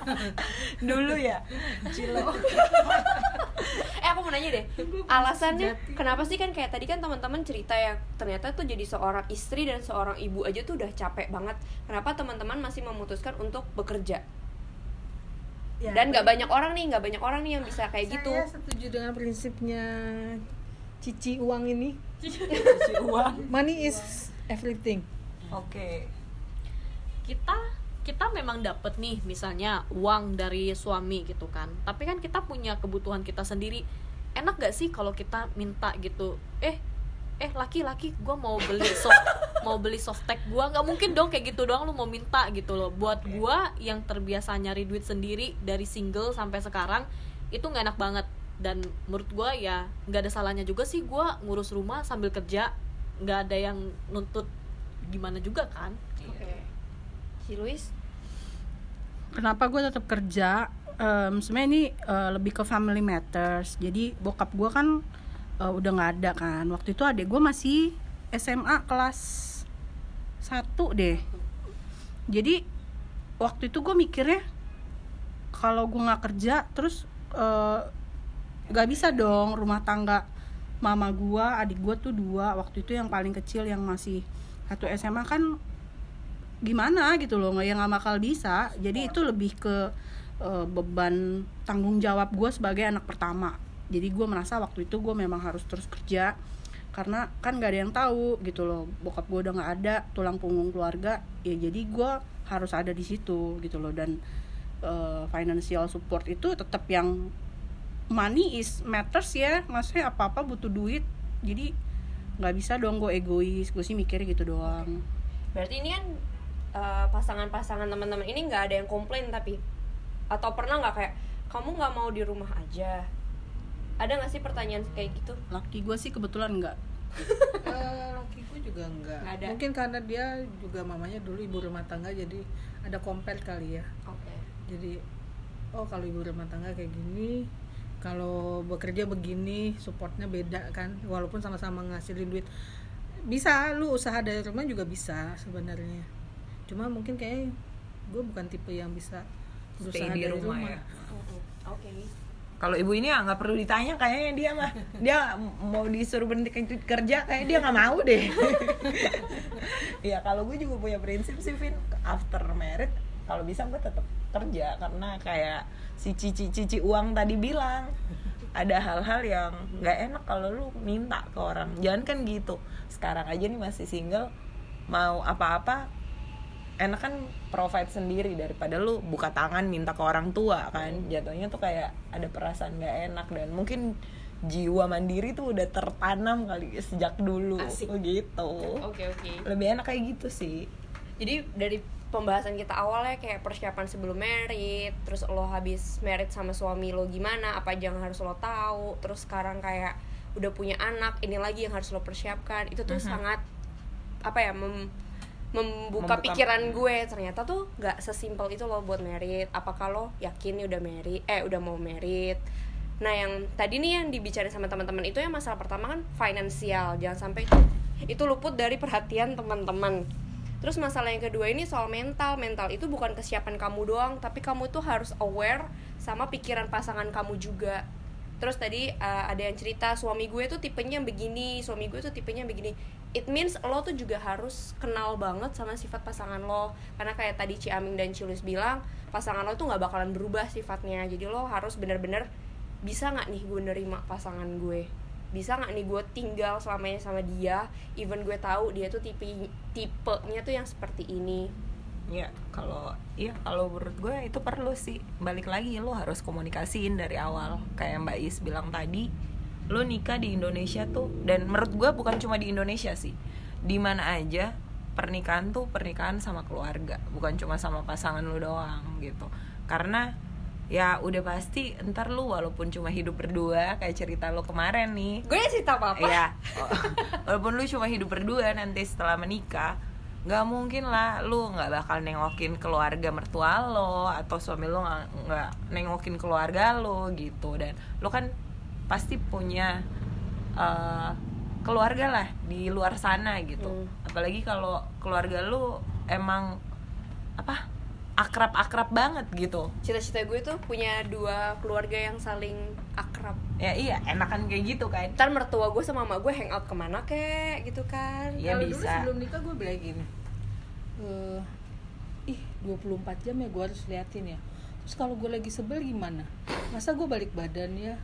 dulu 0.88 1.14
ya 1.20 1.44
Cilo 1.92 2.32
Eh, 4.00 4.08
aku 4.08 4.24
mau 4.24 4.32
nanya 4.32 4.48
deh. 4.50 4.64
Alasannya 5.04 5.76
kenapa 5.92 6.24
sih 6.24 6.40
kan 6.40 6.50
kayak 6.50 6.72
tadi 6.72 6.88
kan 6.88 6.98
teman-teman 6.98 7.44
cerita 7.44 7.76
ya, 7.76 8.00
ternyata 8.16 8.56
tuh 8.56 8.64
jadi 8.64 8.82
seorang 8.88 9.28
istri 9.28 9.68
dan 9.68 9.84
seorang 9.84 10.16
ibu 10.16 10.48
aja 10.48 10.64
tuh 10.64 10.80
udah 10.80 10.88
capek 10.96 11.28
banget. 11.28 11.60
Kenapa 11.84 12.16
teman-teman 12.16 12.58
masih 12.64 12.80
memutuskan 12.80 13.36
untuk 13.36 13.68
bekerja? 13.76 14.24
Ya, 15.80 15.96
Dan 15.96 16.12
nggak 16.12 16.28
banyak 16.28 16.50
orang 16.52 16.76
nih, 16.76 16.92
nggak 16.92 17.02
banyak 17.08 17.22
orang 17.24 17.40
nih 17.40 17.52
yang 17.56 17.64
bisa 17.64 17.88
kayak 17.88 18.12
gitu. 18.20 18.28
saya 18.28 18.52
setuju 18.52 18.86
dengan 18.92 19.16
prinsipnya 19.16 19.84
cici 21.00 21.40
uang 21.40 21.64
ini. 21.72 21.96
Cuci 22.20 23.00
uang. 23.00 23.34
Money 23.54 23.88
is 23.88 24.28
everything. 24.52 25.00
Oke. 25.48 26.04
Kita 27.24 27.56
kita 28.04 28.28
memang 28.36 28.60
dapat 28.60 29.00
nih 29.00 29.24
misalnya 29.24 29.88
uang 29.88 30.36
dari 30.36 30.68
suami 30.76 31.24
gitu 31.24 31.48
kan. 31.48 31.72
Tapi 31.88 32.04
kan 32.04 32.20
kita 32.20 32.44
punya 32.44 32.76
kebutuhan 32.76 33.24
kita 33.24 33.40
sendiri. 33.40 33.80
Enak 34.36 34.60
gak 34.60 34.76
sih 34.76 34.92
kalau 34.92 35.16
kita 35.16 35.48
minta 35.56 35.96
gitu? 35.96 36.36
Eh 36.60 36.76
eh 37.40 37.50
laki 37.56 37.80
laki 37.80 38.12
gue 38.20 38.36
mau 38.36 38.60
beli 38.60 38.84
soft 38.92 39.16
mau 39.62 39.76
beli 39.76 40.00
softtek 40.00 40.40
gue 40.48 40.64
nggak 40.64 40.84
mungkin 40.84 41.12
dong 41.12 41.28
kayak 41.28 41.54
gitu 41.54 41.68
doang 41.68 41.84
lu 41.86 41.92
mau 41.92 42.08
minta 42.08 42.48
gitu 42.52 42.76
loh. 42.76 42.90
Buat 42.90 43.24
gue 43.24 43.56
yang 43.80 44.02
terbiasa 44.04 44.56
nyari 44.56 44.84
duit 44.88 45.04
sendiri 45.04 45.56
dari 45.60 45.84
single 45.84 46.32
sampai 46.32 46.60
sekarang 46.64 47.04
itu 47.52 47.62
nggak 47.62 47.84
enak 47.90 47.98
banget. 47.98 48.26
Dan 48.60 48.84
menurut 49.08 49.28
gue 49.32 49.50
ya 49.64 49.88
nggak 50.08 50.28
ada 50.28 50.32
salahnya 50.32 50.64
juga 50.68 50.84
sih 50.84 51.04
gue 51.04 51.26
ngurus 51.44 51.72
rumah 51.72 52.04
sambil 52.04 52.28
kerja. 52.32 52.72
Nggak 53.20 53.38
ada 53.48 53.56
yang 53.56 53.78
nuntut 54.08 54.48
gimana 55.08 55.40
juga 55.40 55.68
kan? 55.68 55.96
Oke. 56.24 56.64
Si 57.48 57.54
Luis? 57.56 58.00
kenapa 59.30 59.70
gue 59.70 59.80
tetap 59.86 60.04
kerja? 60.10 60.68
Em, 61.00 61.40
sebenarnya 61.40 61.68
ini 61.70 61.82
eh, 61.94 62.30
lebih 62.34 62.52
ke 62.60 62.62
family 62.66 63.00
matters. 63.00 63.78
Jadi 63.80 64.12
bokap 64.18 64.52
gue 64.52 64.68
kan 64.68 65.00
eh, 65.62 65.72
udah 65.72 65.90
nggak 65.94 66.10
ada 66.20 66.30
kan. 66.36 66.64
Waktu 66.68 66.92
itu 66.92 67.02
adik 67.06 67.26
gue 67.30 67.40
masih 67.40 67.94
SMA 68.34 68.86
kelas 68.86 69.49
1 70.40 70.64
deh. 70.96 71.18
Jadi 72.30 72.64
waktu 73.40 73.72
itu 73.72 73.80
gue 73.80 73.94
mikirnya 73.96 74.40
kalau 75.50 75.88
gue 75.88 76.00
nggak 76.00 76.22
kerja 76.30 76.68
terus 76.76 77.04
eh, 77.34 77.80
nggak 78.70 78.86
bisa 78.86 79.10
dong 79.10 79.58
rumah 79.58 79.82
tangga 79.82 80.28
mama 80.80 81.12
gue 81.12 81.42
adik 81.42 81.78
gue 81.82 81.94
tuh 82.00 82.12
dua 82.14 82.56
waktu 82.56 82.80
itu 82.80 82.96
yang 82.96 83.12
paling 83.12 83.36
kecil 83.36 83.68
yang 83.68 83.82
masih 83.84 84.24
satu 84.70 84.88
SMA 84.96 85.26
kan 85.26 85.58
gimana 86.62 87.18
gitu 87.18 87.36
loh 87.36 87.52
nggak 87.56 87.66
yang 87.66 87.78
nggak 87.80 87.92
bakal 88.00 88.14
bisa. 88.20 88.70
Jadi 88.78 89.10
itu 89.10 89.20
lebih 89.24 89.56
ke 89.58 89.90
eh, 90.40 90.64
beban 90.68 91.44
tanggung 91.68 91.98
jawab 91.98 92.32
gue 92.32 92.50
sebagai 92.52 92.84
anak 92.86 93.04
pertama. 93.04 93.56
Jadi 93.90 94.06
gue 94.06 94.26
merasa 94.28 94.62
waktu 94.62 94.86
itu 94.86 95.02
gue 95.02 95.14
memang 95.16 95.42
harus 95.42 95.66
terus 95.66 95.90
kerja 95.90 96.38
karena 96.90 97.30
kan 97.38 97.62
nggak 97.62 97.70
ada 97.70 97.80
yang 97.86 97.92
tahu 97.94 98.38
gitu 98.42 98.66
loh. 98.66 98.90
Bokap 99.02 99.30
gue 99.30 99.46
udah 99.46 99.54
nggak 99.54 99.70
ada 99.80 99.94
tulang 100.10 100.42
punggung 100.42 100.74
keluarga 100.74 101.22
ya 101.46 101.54
jadi 101.54 101.80
gue 101.86 102.10
harus 102.50 102.74
ada 102.74 102.90
di 102.90 103.04
situ 103.06 103.58
gitu 103.62 103.78
loh. 103.78 103.94
Dan 103.94 104.18
eh, 104.82 105.24
financial 105.30 105.86
support 105.86 106.26
itu 106.26 106.54
tetap 106.58 106.82
yang 106.90 107.30
money 108.10 108.58
is 108.58 108.82
matters 108.82 109.30
ya. 109.38 109.62
Maksudnya 109.70 110.10
apa 110.10 110.34
apa 110.34 110.42
butuh 110.42 110.70
duit 110.70 111.06
jadi 111.46 111.70
nggak 112.42 112.54
bisa 112.58 112.74
dong 112.82 112.98
gue 112.98 113.14
egois. 113.14 113.70
Gue 113.70 113.86
sih 113.86 113.94
mikirnya 113.94 114.26
gitu 114.34 114.50
doang. 114.50 114.98
Berarti 115.54 115.78
ini 115.78 115.94
kan 115.94 116.04
eh, 116.74 117.06
pasangan-pasangan 117.14 117.86
teman-teman 117.86 118.26
ini 118.26 118.50
nggak 118.50 118.70
ada 118.70 118.74
yang 118.82 118.88
komplain 118.90 119.30
tapi 119.30 119.62
atau 120.30 120.54
pernah 120.54 120.78
nggak 120.82 120.94
kayak 120.94 121.14
kamu 121.50 121.74
nggak 121.74 121.92
mau 121.94 122.10
di 122.10 122.22
rumah 122.26 122.50
aja? 122.54 123.02
Ada 124.00 124.16
nggak 124.16 124.30
sih 124.30 124.40
pertanyaan 124.40 124.82
kayak 124.90 125.12
gitu? 125.14 125.32
laki 125.48 125.78
gue 125.80 125.96
sih 125.96 126.08
kebetulan 126.08 126.56
nggak 126.56 126.76
Eh, 127.66 128.08
lakiku 128.12 128.54
juga 128.60 128.86
enggak 128.86 129.20
Nggak 129.20 129.34
ada. 129.36 129.46
mungkin 129.50 129.70
karena 129.70 129.98
dia 130.00 130.24
juga 130.56 130.80
mamanya 130.80 131.18
dulu 131.20 131.38
ibu 131.38 131.58
rumah 131.60 131.82
tangga 131.84 132.08
jadi 132.08 132.40
ada 132.80 132.96
compare 132.98 133.38
kali 133.40 133.76
ya 133.76 133.84
Oke. 134.06 134.32
jadi 134.66 135.02
oh 135.70 135.84
kalau 135.84 136.02
ibu 136.02 136.22
rumah 136.22 136.46
tangga 136.46 136.70
kayak 136.72 136.88
gini 136.88 137.44
kalau 137.98 138.64
bekerja 138.64 139.04
begini 139.04 139.76
supportnya 139.76 140.24
beda 140.24 140.72
kan 140.72 140.96
walaupun 141.04 141.38
sama-sama 141.38 141.84
ngasilin 141.84 142.30
duit 142.30 142.46
bisa 143.20 143.76
lu 143.76 143.92
usaha 143.92 144.16
dari 144.24 144.40
rumah 144.40 144.64
juga 144.64 144.86
bisa 144.86 145.36
sebenarnya 145.36 146.00
cuma 146.64 146.88
mungkin 146.88 147.18
kayak 147.18 147.52
gue 148.08 148.22
bukan 148.24 148.46
tipe 148.48 148.70
yang 148.70 148.90
bisa 148.90 149.20
berusaha 149.76 150.08
Stay 150.08 150.14
di 150.14 150.22
dari 150.22 150.32
rumah 150.32 150.56
rumah, 150.56 150.70
ya. 150.70 150.80
Oke. 151.68 151.90
Kalau 152.60 152.76
ibu 152.76 152.92
ini 152.92 153.08
ya 153.08 153.24
nggak 153.24 153.40
perlu 153.40 153.56
ditanya 153.56 153.96
kayaknya 153.96 154.32
dia 154.36 154.50
mah 154.52 154.70
dia 155.00 155.18
mau 155.64 155.88
disuruh 155.88 156.28
berhenti 156.28 156.52
ke- 156.52 156.84
kerja 156.84 157.24
kayak 157.24 157.48
dia 157.48 157.58
nggak 157.58 157.76
mau 157.76 157.96
deh. 158.04 158.28
Ya 160.00 160.20
kalau 160.24 160.48
gue 160.48 160.56
juga 160.56 160.80
punya 160.80 160.96
prinsip 161.00 161.36
sih 161.40 161.52
Vin. 161.56 161.76
After 162.04 162.40
married 162.52 162.92
kalau 163.24 163.44
bisa 163.44 163.64
gue 163.68 163.80
tetap 163.80 164.04
kerja 164.30 164.76
karena 164.76 165.16
kayak 165.20 165.68
si 165.96 166.12
cici 166.12 166.48
cici 166.48 166.78
uang 166.80 167.12
tadi 167.12 167.36
bilang 167.36 167.88
ada 168.50 168.76
hal-hal 168.82 169.20
yang 169.22 169.52
nggak 169.78 169.98
enak 170.10 170.22
kalau 170.24 170.48
lu 170.48 170.66
minta 170.80 171.24
ke 171.30 171.38
orang. 171.40 171.72
Jangan 171.80 172.02
kan 172.04 172.18
gitu. 172.24 172.56
Sekarang 172.88 173.24
aja 173.24 173.44
nih 173.44 173.60
masih 173.60 173.84
single 173.84 174.28
mau 174.88 175.22
apa-apa 175.22 175.86
enak 176.80 176.96
kan 176.98 177.14
provide 177.48 177.86
sendiri 177.86 178.32
daripada 178.32 178.80
lu 178.80 178.98
buka 178.98 179.28
tangan 179.30 179.68
minta 179.68 179.92
ke 179.92 180.00
orang 180.00 180.32
tua 180.32 180.72
kan 180.72 180.90
jatuhnya 181.06 181.46
tuh 181.46 181.60
kayak 181.60 181.92
ada 182.08 182.24
perasaan 182.26 182.80
nggak 182.80 182.96
enak 183.12 183.26
dan 183.28 183.52
mungkin 183.52 183.94
jiwa 184.40 184.88
mandiri 184.88 185.36
tuh 185.36 185.52
udah 185.52 185.68
tertanam 185.68 186.48
kali 186.48 186.72
sejak 186.80 187.20
dulu 187.20 187.60
Asik. 187.60 187.92
gitu 188.00 188.80
Oke 188.80 189.04
oke. 189.06 189.44
lebih 189.44 189.76
enak 189.76 189.84
kayak 189.84 190.16
gitu 190.16 190.32
sih 190.32 190.64
Jadi 191.20 191.44
dari 191.52 191.76
pembahasan 192.08 192.56
kita 192.56 192.72
awalnya 192.72 193.20
kayak 193.20 193.44
persiapan 193.44 193.84
sebelum 193.84 194.16
merit, 194.16 194.96
terus 195.04 195.20
lo 195.28 195.44
habis 195.44 196.00
merit 196.00 196.32
sama 196.32 196.50
suami 196.50 196.90
lo 196.90 197.04
gimana, 197.06 197.54
apa 197.54 197.70
aja 197.70 197.92
yang 197.92 198.00
harus 198.00 198.18
lo 198.18 198.32
tahu, 198.34 198.96
terus 198.98 199.28
sekarang 199.28 199.60
kayak 199.60 199.94
udah 200.32 200.48
punya 200.50 200.80
anak, 200.80 201.20
ini 201.20 201.36
lagi 201.36 201.68
yang 201.68 201.76
harus 201.76 201.92
lo 201.92 202.00
persiapkan. 202.00 202.66
Itu 202.66 202.82
tuh 202.82 202.96
Mhm. 202.96 203.04
sangat 203.04 203.40
apa 204.24 204.38
ya 204.40 204.50
mem- 204.50 204.88
membuka, 205.50 206.16
Membuka- 206.16 206.24
pikiran 206.30 206.62
gue. 206.70 206.96
Ternyata 207.06 207.42
tuh 207.42 207.66
nggak 207.78 207.98
sesimpel 207.98 208.54
itu 208.54 208.64
lo 208.66 208.82
buat 208.82 209.02
merit. 209.02 209.50
Apakah 209.50 209.90
lo 209.90 210.04
yakin 210.22 210.62
nih 210.62 210.66
udah 210.70 210.80
merit? 210.82 211.22
Eh 211.26 211.42
udah 211.42 211.58
mau 211.58 211.74
merit. 211.76 212.38
Nah 213.00 213.12
yang 213.16 213.48
tadi 213.56 213.80
nih 213.80 214.00
yang 214.00 214.06
dibicarain 214.12 214.52
sama 214.52 214.68
teman-teman 214.68 215.02
itu 215.08 215.18
yang 215.18 215.32
masalah 215.32 215.58
pertama 215.58 215.90
kan 215.90 216.00
finansial. 216.14 217.00
Jangan 217.00 217.30
sampai 217.30 217.48
itu 217.48 217.58
itu 218.08 218.22
luput 218.24 218.54
dari 218.54 218.78
perhatian 218.78 219.34
teman-teman. 219.34 220.06
Terus 220.60 220.76
masalah 220.76 221.08
yang 221.08 221.24
kedua 221.24 221.48
ini 221.48 221.64
soal 221.64 221.88
mental. 221.88 222.36
Mental 222.36 222.68
itu 222.68 222.86
bukan 222.86 223.16
kesiapan 223.16 223.56
kamu 223.56 223.88
doang 223.88 224.12
tapi 224.20 224.44
kamu 224.44 224.68
tuh 224.68 224.84
harus 224.84 225.16
aware 225.18 225.66
sama 225.96 226.28
pikiran 226.28 226.68
pasangan 226.68 227.08
kamu 227.10 227.40
juga. 227.40 227.88
Terus 228.40 228.56
tadi 228.56 228.88
uh, 228.88 229.24
ada 229.28 229.40
yang 229.44 229.56
cerita 229.56 229.92
suami 229.96 230.28
gue 230.28 230.48
tuh 230.48 230.56
tipenya 230.56 230.96
begini 231.04 231.60
suami 231.60 231.92
gue 231.92 232.00
tuh 232.00 232.08
tipenya 232.08 232.48
begini 232.48 232.72
it 233.10 233.26
means 233.26 233.58
lo 233.66 233.82
tuh 233.82 233.94
juga 233.98 234.22
harus 234.22 234.78
kenal 234.78 235.18
banget 235.18 235.50
sama 235.58 235.74
sifat 235.74 236.06
pasangan 236.06 236.38
lo. 236.42 236.74
Karena 236.94 237.18
kayak 237.18 237.42
tadi 237.42 237.58
Ci 237.58 237.68
Aming 237.74 237.98
dan 237.98 238.14
Cilis 238.14 238.46
bilang 238.46 238.82
pasangan 239.10 239.42
lo 239.42 239.58
tuh 239.58 239.66
nggak 239.66 239.82
bakalan 239.82 240.14
berubah 240.14 240.46
sifatnya. 240.46 241.06
Jadi 241.10 241.26
lo 241.26 241.46
harus 241.50 241.74
bener-bener 241.74 242.30
bisa 242.80 243.10
nggak 243.10 243.28
nih 243.28 243.42
gue 243.42 243.60
nerima 243.66 243.98
pasangan 244.06 244.46
gue? 244.62 244.86
Bisa 245.34 245.58
nggak 245.58 245.74
nih 245.74 245.86
gue 245.86 246.02
tinggal 246.14 246.62
selamanya 246.62 247.02
sama 247.02 247.22
dia? 247.26 247.66
Even 247.98 248.22
gue 248.22 248.38
tahu 248.38 248.70
dia 248.70 248.86
tuh 248.86 249.02
tipe 249.02 249.26
tipenya 249.74 250.40
tuh 250.46 250.54
yang 250.54 250.66
seperti 250.66 251.02
ini. 251.10 251.50
Ya 252.10 252.30
kalau 252.50 252.94
iya 253.14 253.34
kalau 253.42 253.70
menurut 253.70 253.94
gue 253.98 254.16
itu 254.30 254.38
perlu 254.38 254.74
sih. 254.78 255.02
Balik 255.18 255.50
lagi 255.50 255.82
lo 255.82 255.98
harus 255.98 256.22
komunikasiin 256.22 256.94
dari 256.94 257.18
awal. 257.18 257.58
Kayak 257.74 258.06
Mbak 258.06 258.18
Is 258.22 258.38
bilang 258.38 258.70
tadi 258.70 259.29
lo 259.70 259.86
nikah 259.86 260.18
di 260.18 260.34
Indonesia 260.34 260.82
tuh 260.90 261.08
dan 261.22 261.46
menurut 261.46 261.72
gue 261.72 261.90
bukan 261.94 262.18
cuma 262.18 262.36
di 262.36 262.50
Indonesia 262.50 262.92
sih 262.98 263.14
di 263.62 263.78
mana 263.78 264.18
aja 264.18 264.52
pernikahan 264.98 265.54
tuh 265.54 265.70
pernikahan 265.70 266.18
sama 266.18 266.42
keluarga 266.42 266.98
bukan 267.14 267.38
cuma 267.38 267.56
sama 267.56 267.86
pasangan 267.86 268.20
lo 268.26 268.36
doang 268.36 268.82
gitu. 268.98 269.30
Karena 269.70 270.12
ya 270.70 271.02
udah 271.02 271.22
pasti 271.26 271.74
ntar 271.82 272.14
lu 272.14 272.30
walaupun 272.30 272.70
cuma 272.70 272.94
hidup 272.94 273.18
berdua 273.18 273.78
kayak 273.82 273.94
cerita 273.94 274.34
lo 274.34 274.42
kemarin 274.42 274.94
nih. 274.94 275.26
Gue 275.26 275.38
cerita 275.50 275.78
apa 275.78 275.98
apa 275.98 276.06
Iya. 276.06 276.26
Walaupun 277.26 277.58
lu 277.58 277.64
cuma 277.66 277.86
hidup 277.90 278.10
berdua 278.10 278.54
nanti 278.54 278.82
setelah 278.86 279.18
menikah, 279.18 279.78
nggak 280.26 280.44
mungkin 280.46 280.86
lah 280.86 281.26
lu 281.26 281.50
nggak 281.54 281.70
bakal 281.70 281.98
nengokin 282.02 282.58
keluarga 282.58 283.10
mertua 283.10 283.66
lo 283.66 284.06
atau 284.10 284.38
suami 284.38 284.66
lo 284.70 284.82
nggak 284.82 285.02
nggak 285.26 285.50
nengokin 285.74 286.18
keluarga 286.18 286.74
lo 286.78 287.10
gitu. 287.14 287.58
Dan 287.58 287.74
lo 287.98 288.10
kan 288.10 288.30
pasti 288.90 289.14
punya 289.16 289.80
eh, 290.52 291.10
keluarga 291.62 292.10
lah 292.10 292.28
di 292.44 292.66
luar 292.68 292.98
sana 292.98 293.38
gitu. 293.40 293.70
Hmm. 293.70 293.86
Apalagi 294.04 294.42
kalau 294.42 294.82
keluarga 294.98 295.40
lu 295.40 295.78
emang 296.04 296.58
apa 297.38 297.70
akrab-akrab 298.12 298.92
banget 298.92 299.24
gitu. 299.32 299.72
cita-cita 299.80 300.20
gue 300.28 300.44
tuh 300.44 300.60
punya 300.60 301.00
dua 301.08 301.56
keluarga 301.64 301.96
yang 301.96 302.20
saling 302.20 302.52
akrab 302.92 303.32
Ya 303.56 303.72
iya, 303.72 303.96
enakan 304.04 304.44
kayak 304.44 304.76
gitu 304.76 304.92
kan. 304.92 305.08
ntar 305.16 305.32
mertua 305.32 305.72
gue 305.72 305.80
sama 305.80 306.04
mama 306.04 306.20
gue 306.20 306.28
hangout 306.28 306.68
ke 306.68 306.74
mana 306.74 307.00
kek 307.08 307.64
gitu 307.64 307.80
kan 307.86 308.36
Iya 308.36 308.56
Kalau 308.56 308.66
dulu 308.66 308.76
bisa. 308.76 308.92
sebelum 308.92 309.16
nikah 309.16 309.40
gue 309.40 309.54
bilang 309.56 309.78
gini 309.80 310.04
eh 311.00 311.40
ih 312.28 312.40
24 312.60 313.24
jam 313.24 313.36
ya 313.40 313.48
gue 313.48 313.62
harus 313.64 313.80
liatin 313.88 314.36
ya 314.36 314.38
terus 314.84 314.94
kalau 314.94 315.16
gue 315.16 315.30
lagi 315.30 315.48
sebel 315.48 315.80
gimana 315.80 316.28
masa 316.70 316.92
gue 316.92 317.08
balik 317.08 317.32
badan 317.32 317.72
ya 317.72 317.96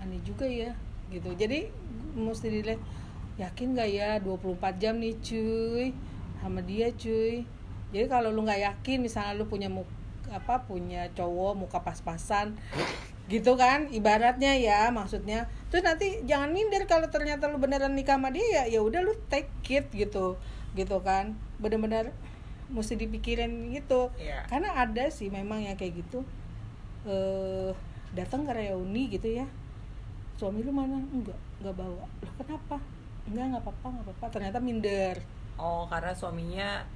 aneh 0.00 0.20
juga 0.24 0.48
ya 0.48 0.72
gitu. 1.12 1.30
Jadi 1.36 1.70
mesti 2.16 2.46
dilihat 2.50 2.80
yakin 3.38 3.76
gak 3.78 3.90
ya 3.90 4.10
24 4.20 4.80
jam 4.82 4.98
nih 4.98 5.16
cuy. 5.20 5.94
Sama 6.40 6.60
dia 6.64 6.88
cuy. 6.92 7.44
Jadi 7.90 8.06
kalau 8.06 8.30
lu 8.30 8.46
nggak 8.46 8.62
yakin 8.62 9.02
misalnya 9.02 9.34
lu 9.34 9.50
punya 9.50 9.66
muka 9.66 9.90
apa 10.30 10.62
punya 10.62 11.10
cowok 11.18 11.58
muka 11.58 11.82
pas-pasan 11.82 12.54
gitu 13.26 13.58
kan 13.58 13.90
ibaratnya 13.90 14.54
ya 14.54 14.94
maksudnya. 14.94 15.50
Terus 15.74 15.82
nanti 15.82 16.22
jangan 16.22 16.54
minder 16.54 16.86
kalau 16.86 17.10
ternyata 17.10 17.50
lu 17.50 17.58
beneran 17.58 17.98
nikah 17.98 18.14
sama 18.14 18.30
dia 18.30 18.46
ya 18.62 18.78
ya 18.78 18.80
udah 18.82 19.02
lu 19.02 19.14
take 19.26 19.50
it 19.70 19.86
gitu. 19.90 20.38
Gitu 20.78 20.96
kan. 21.02 21.34
Bener-bener 21.58 22.14
mesti 22.70 22.94
dipikirin 22.94 23.74
gitu. 23.74 24.14
Iya. 24.14 24.46
karena 24.46 24.78
ada 24.78 25.10
sih 25.10 25.26
memang 25.26 25.66
yang 25.66 25.74
kayak 25.74 26.06
gitu 26.06 26.22
eh 27.02 27.74
datang 28.14 28.46
ke 28.46 28.52
reuni 28.54 29.10
gitu 29.10 29.42
ya 29.42 29.46
suami 30.40 30.60
lu 30.62 30.72
mana 30.72 30.96
enggak 31.06 31.36
enggak 31.58 31.74
bawa 31.76 32.04
loh 32.16 32.32
kenapa 32.34 32.76
enggak 33.26 33.44
nggak 33.46 33.62
apa-apa 33.62 33.86
nggak 33.90 34.04
apa-apa 34.06 34.26
ternyata 34.30 34.58
minder 34.58 35.16
Oh, 35.54 35.84
karena 35.84 36.16
suaminya 36.16 36.88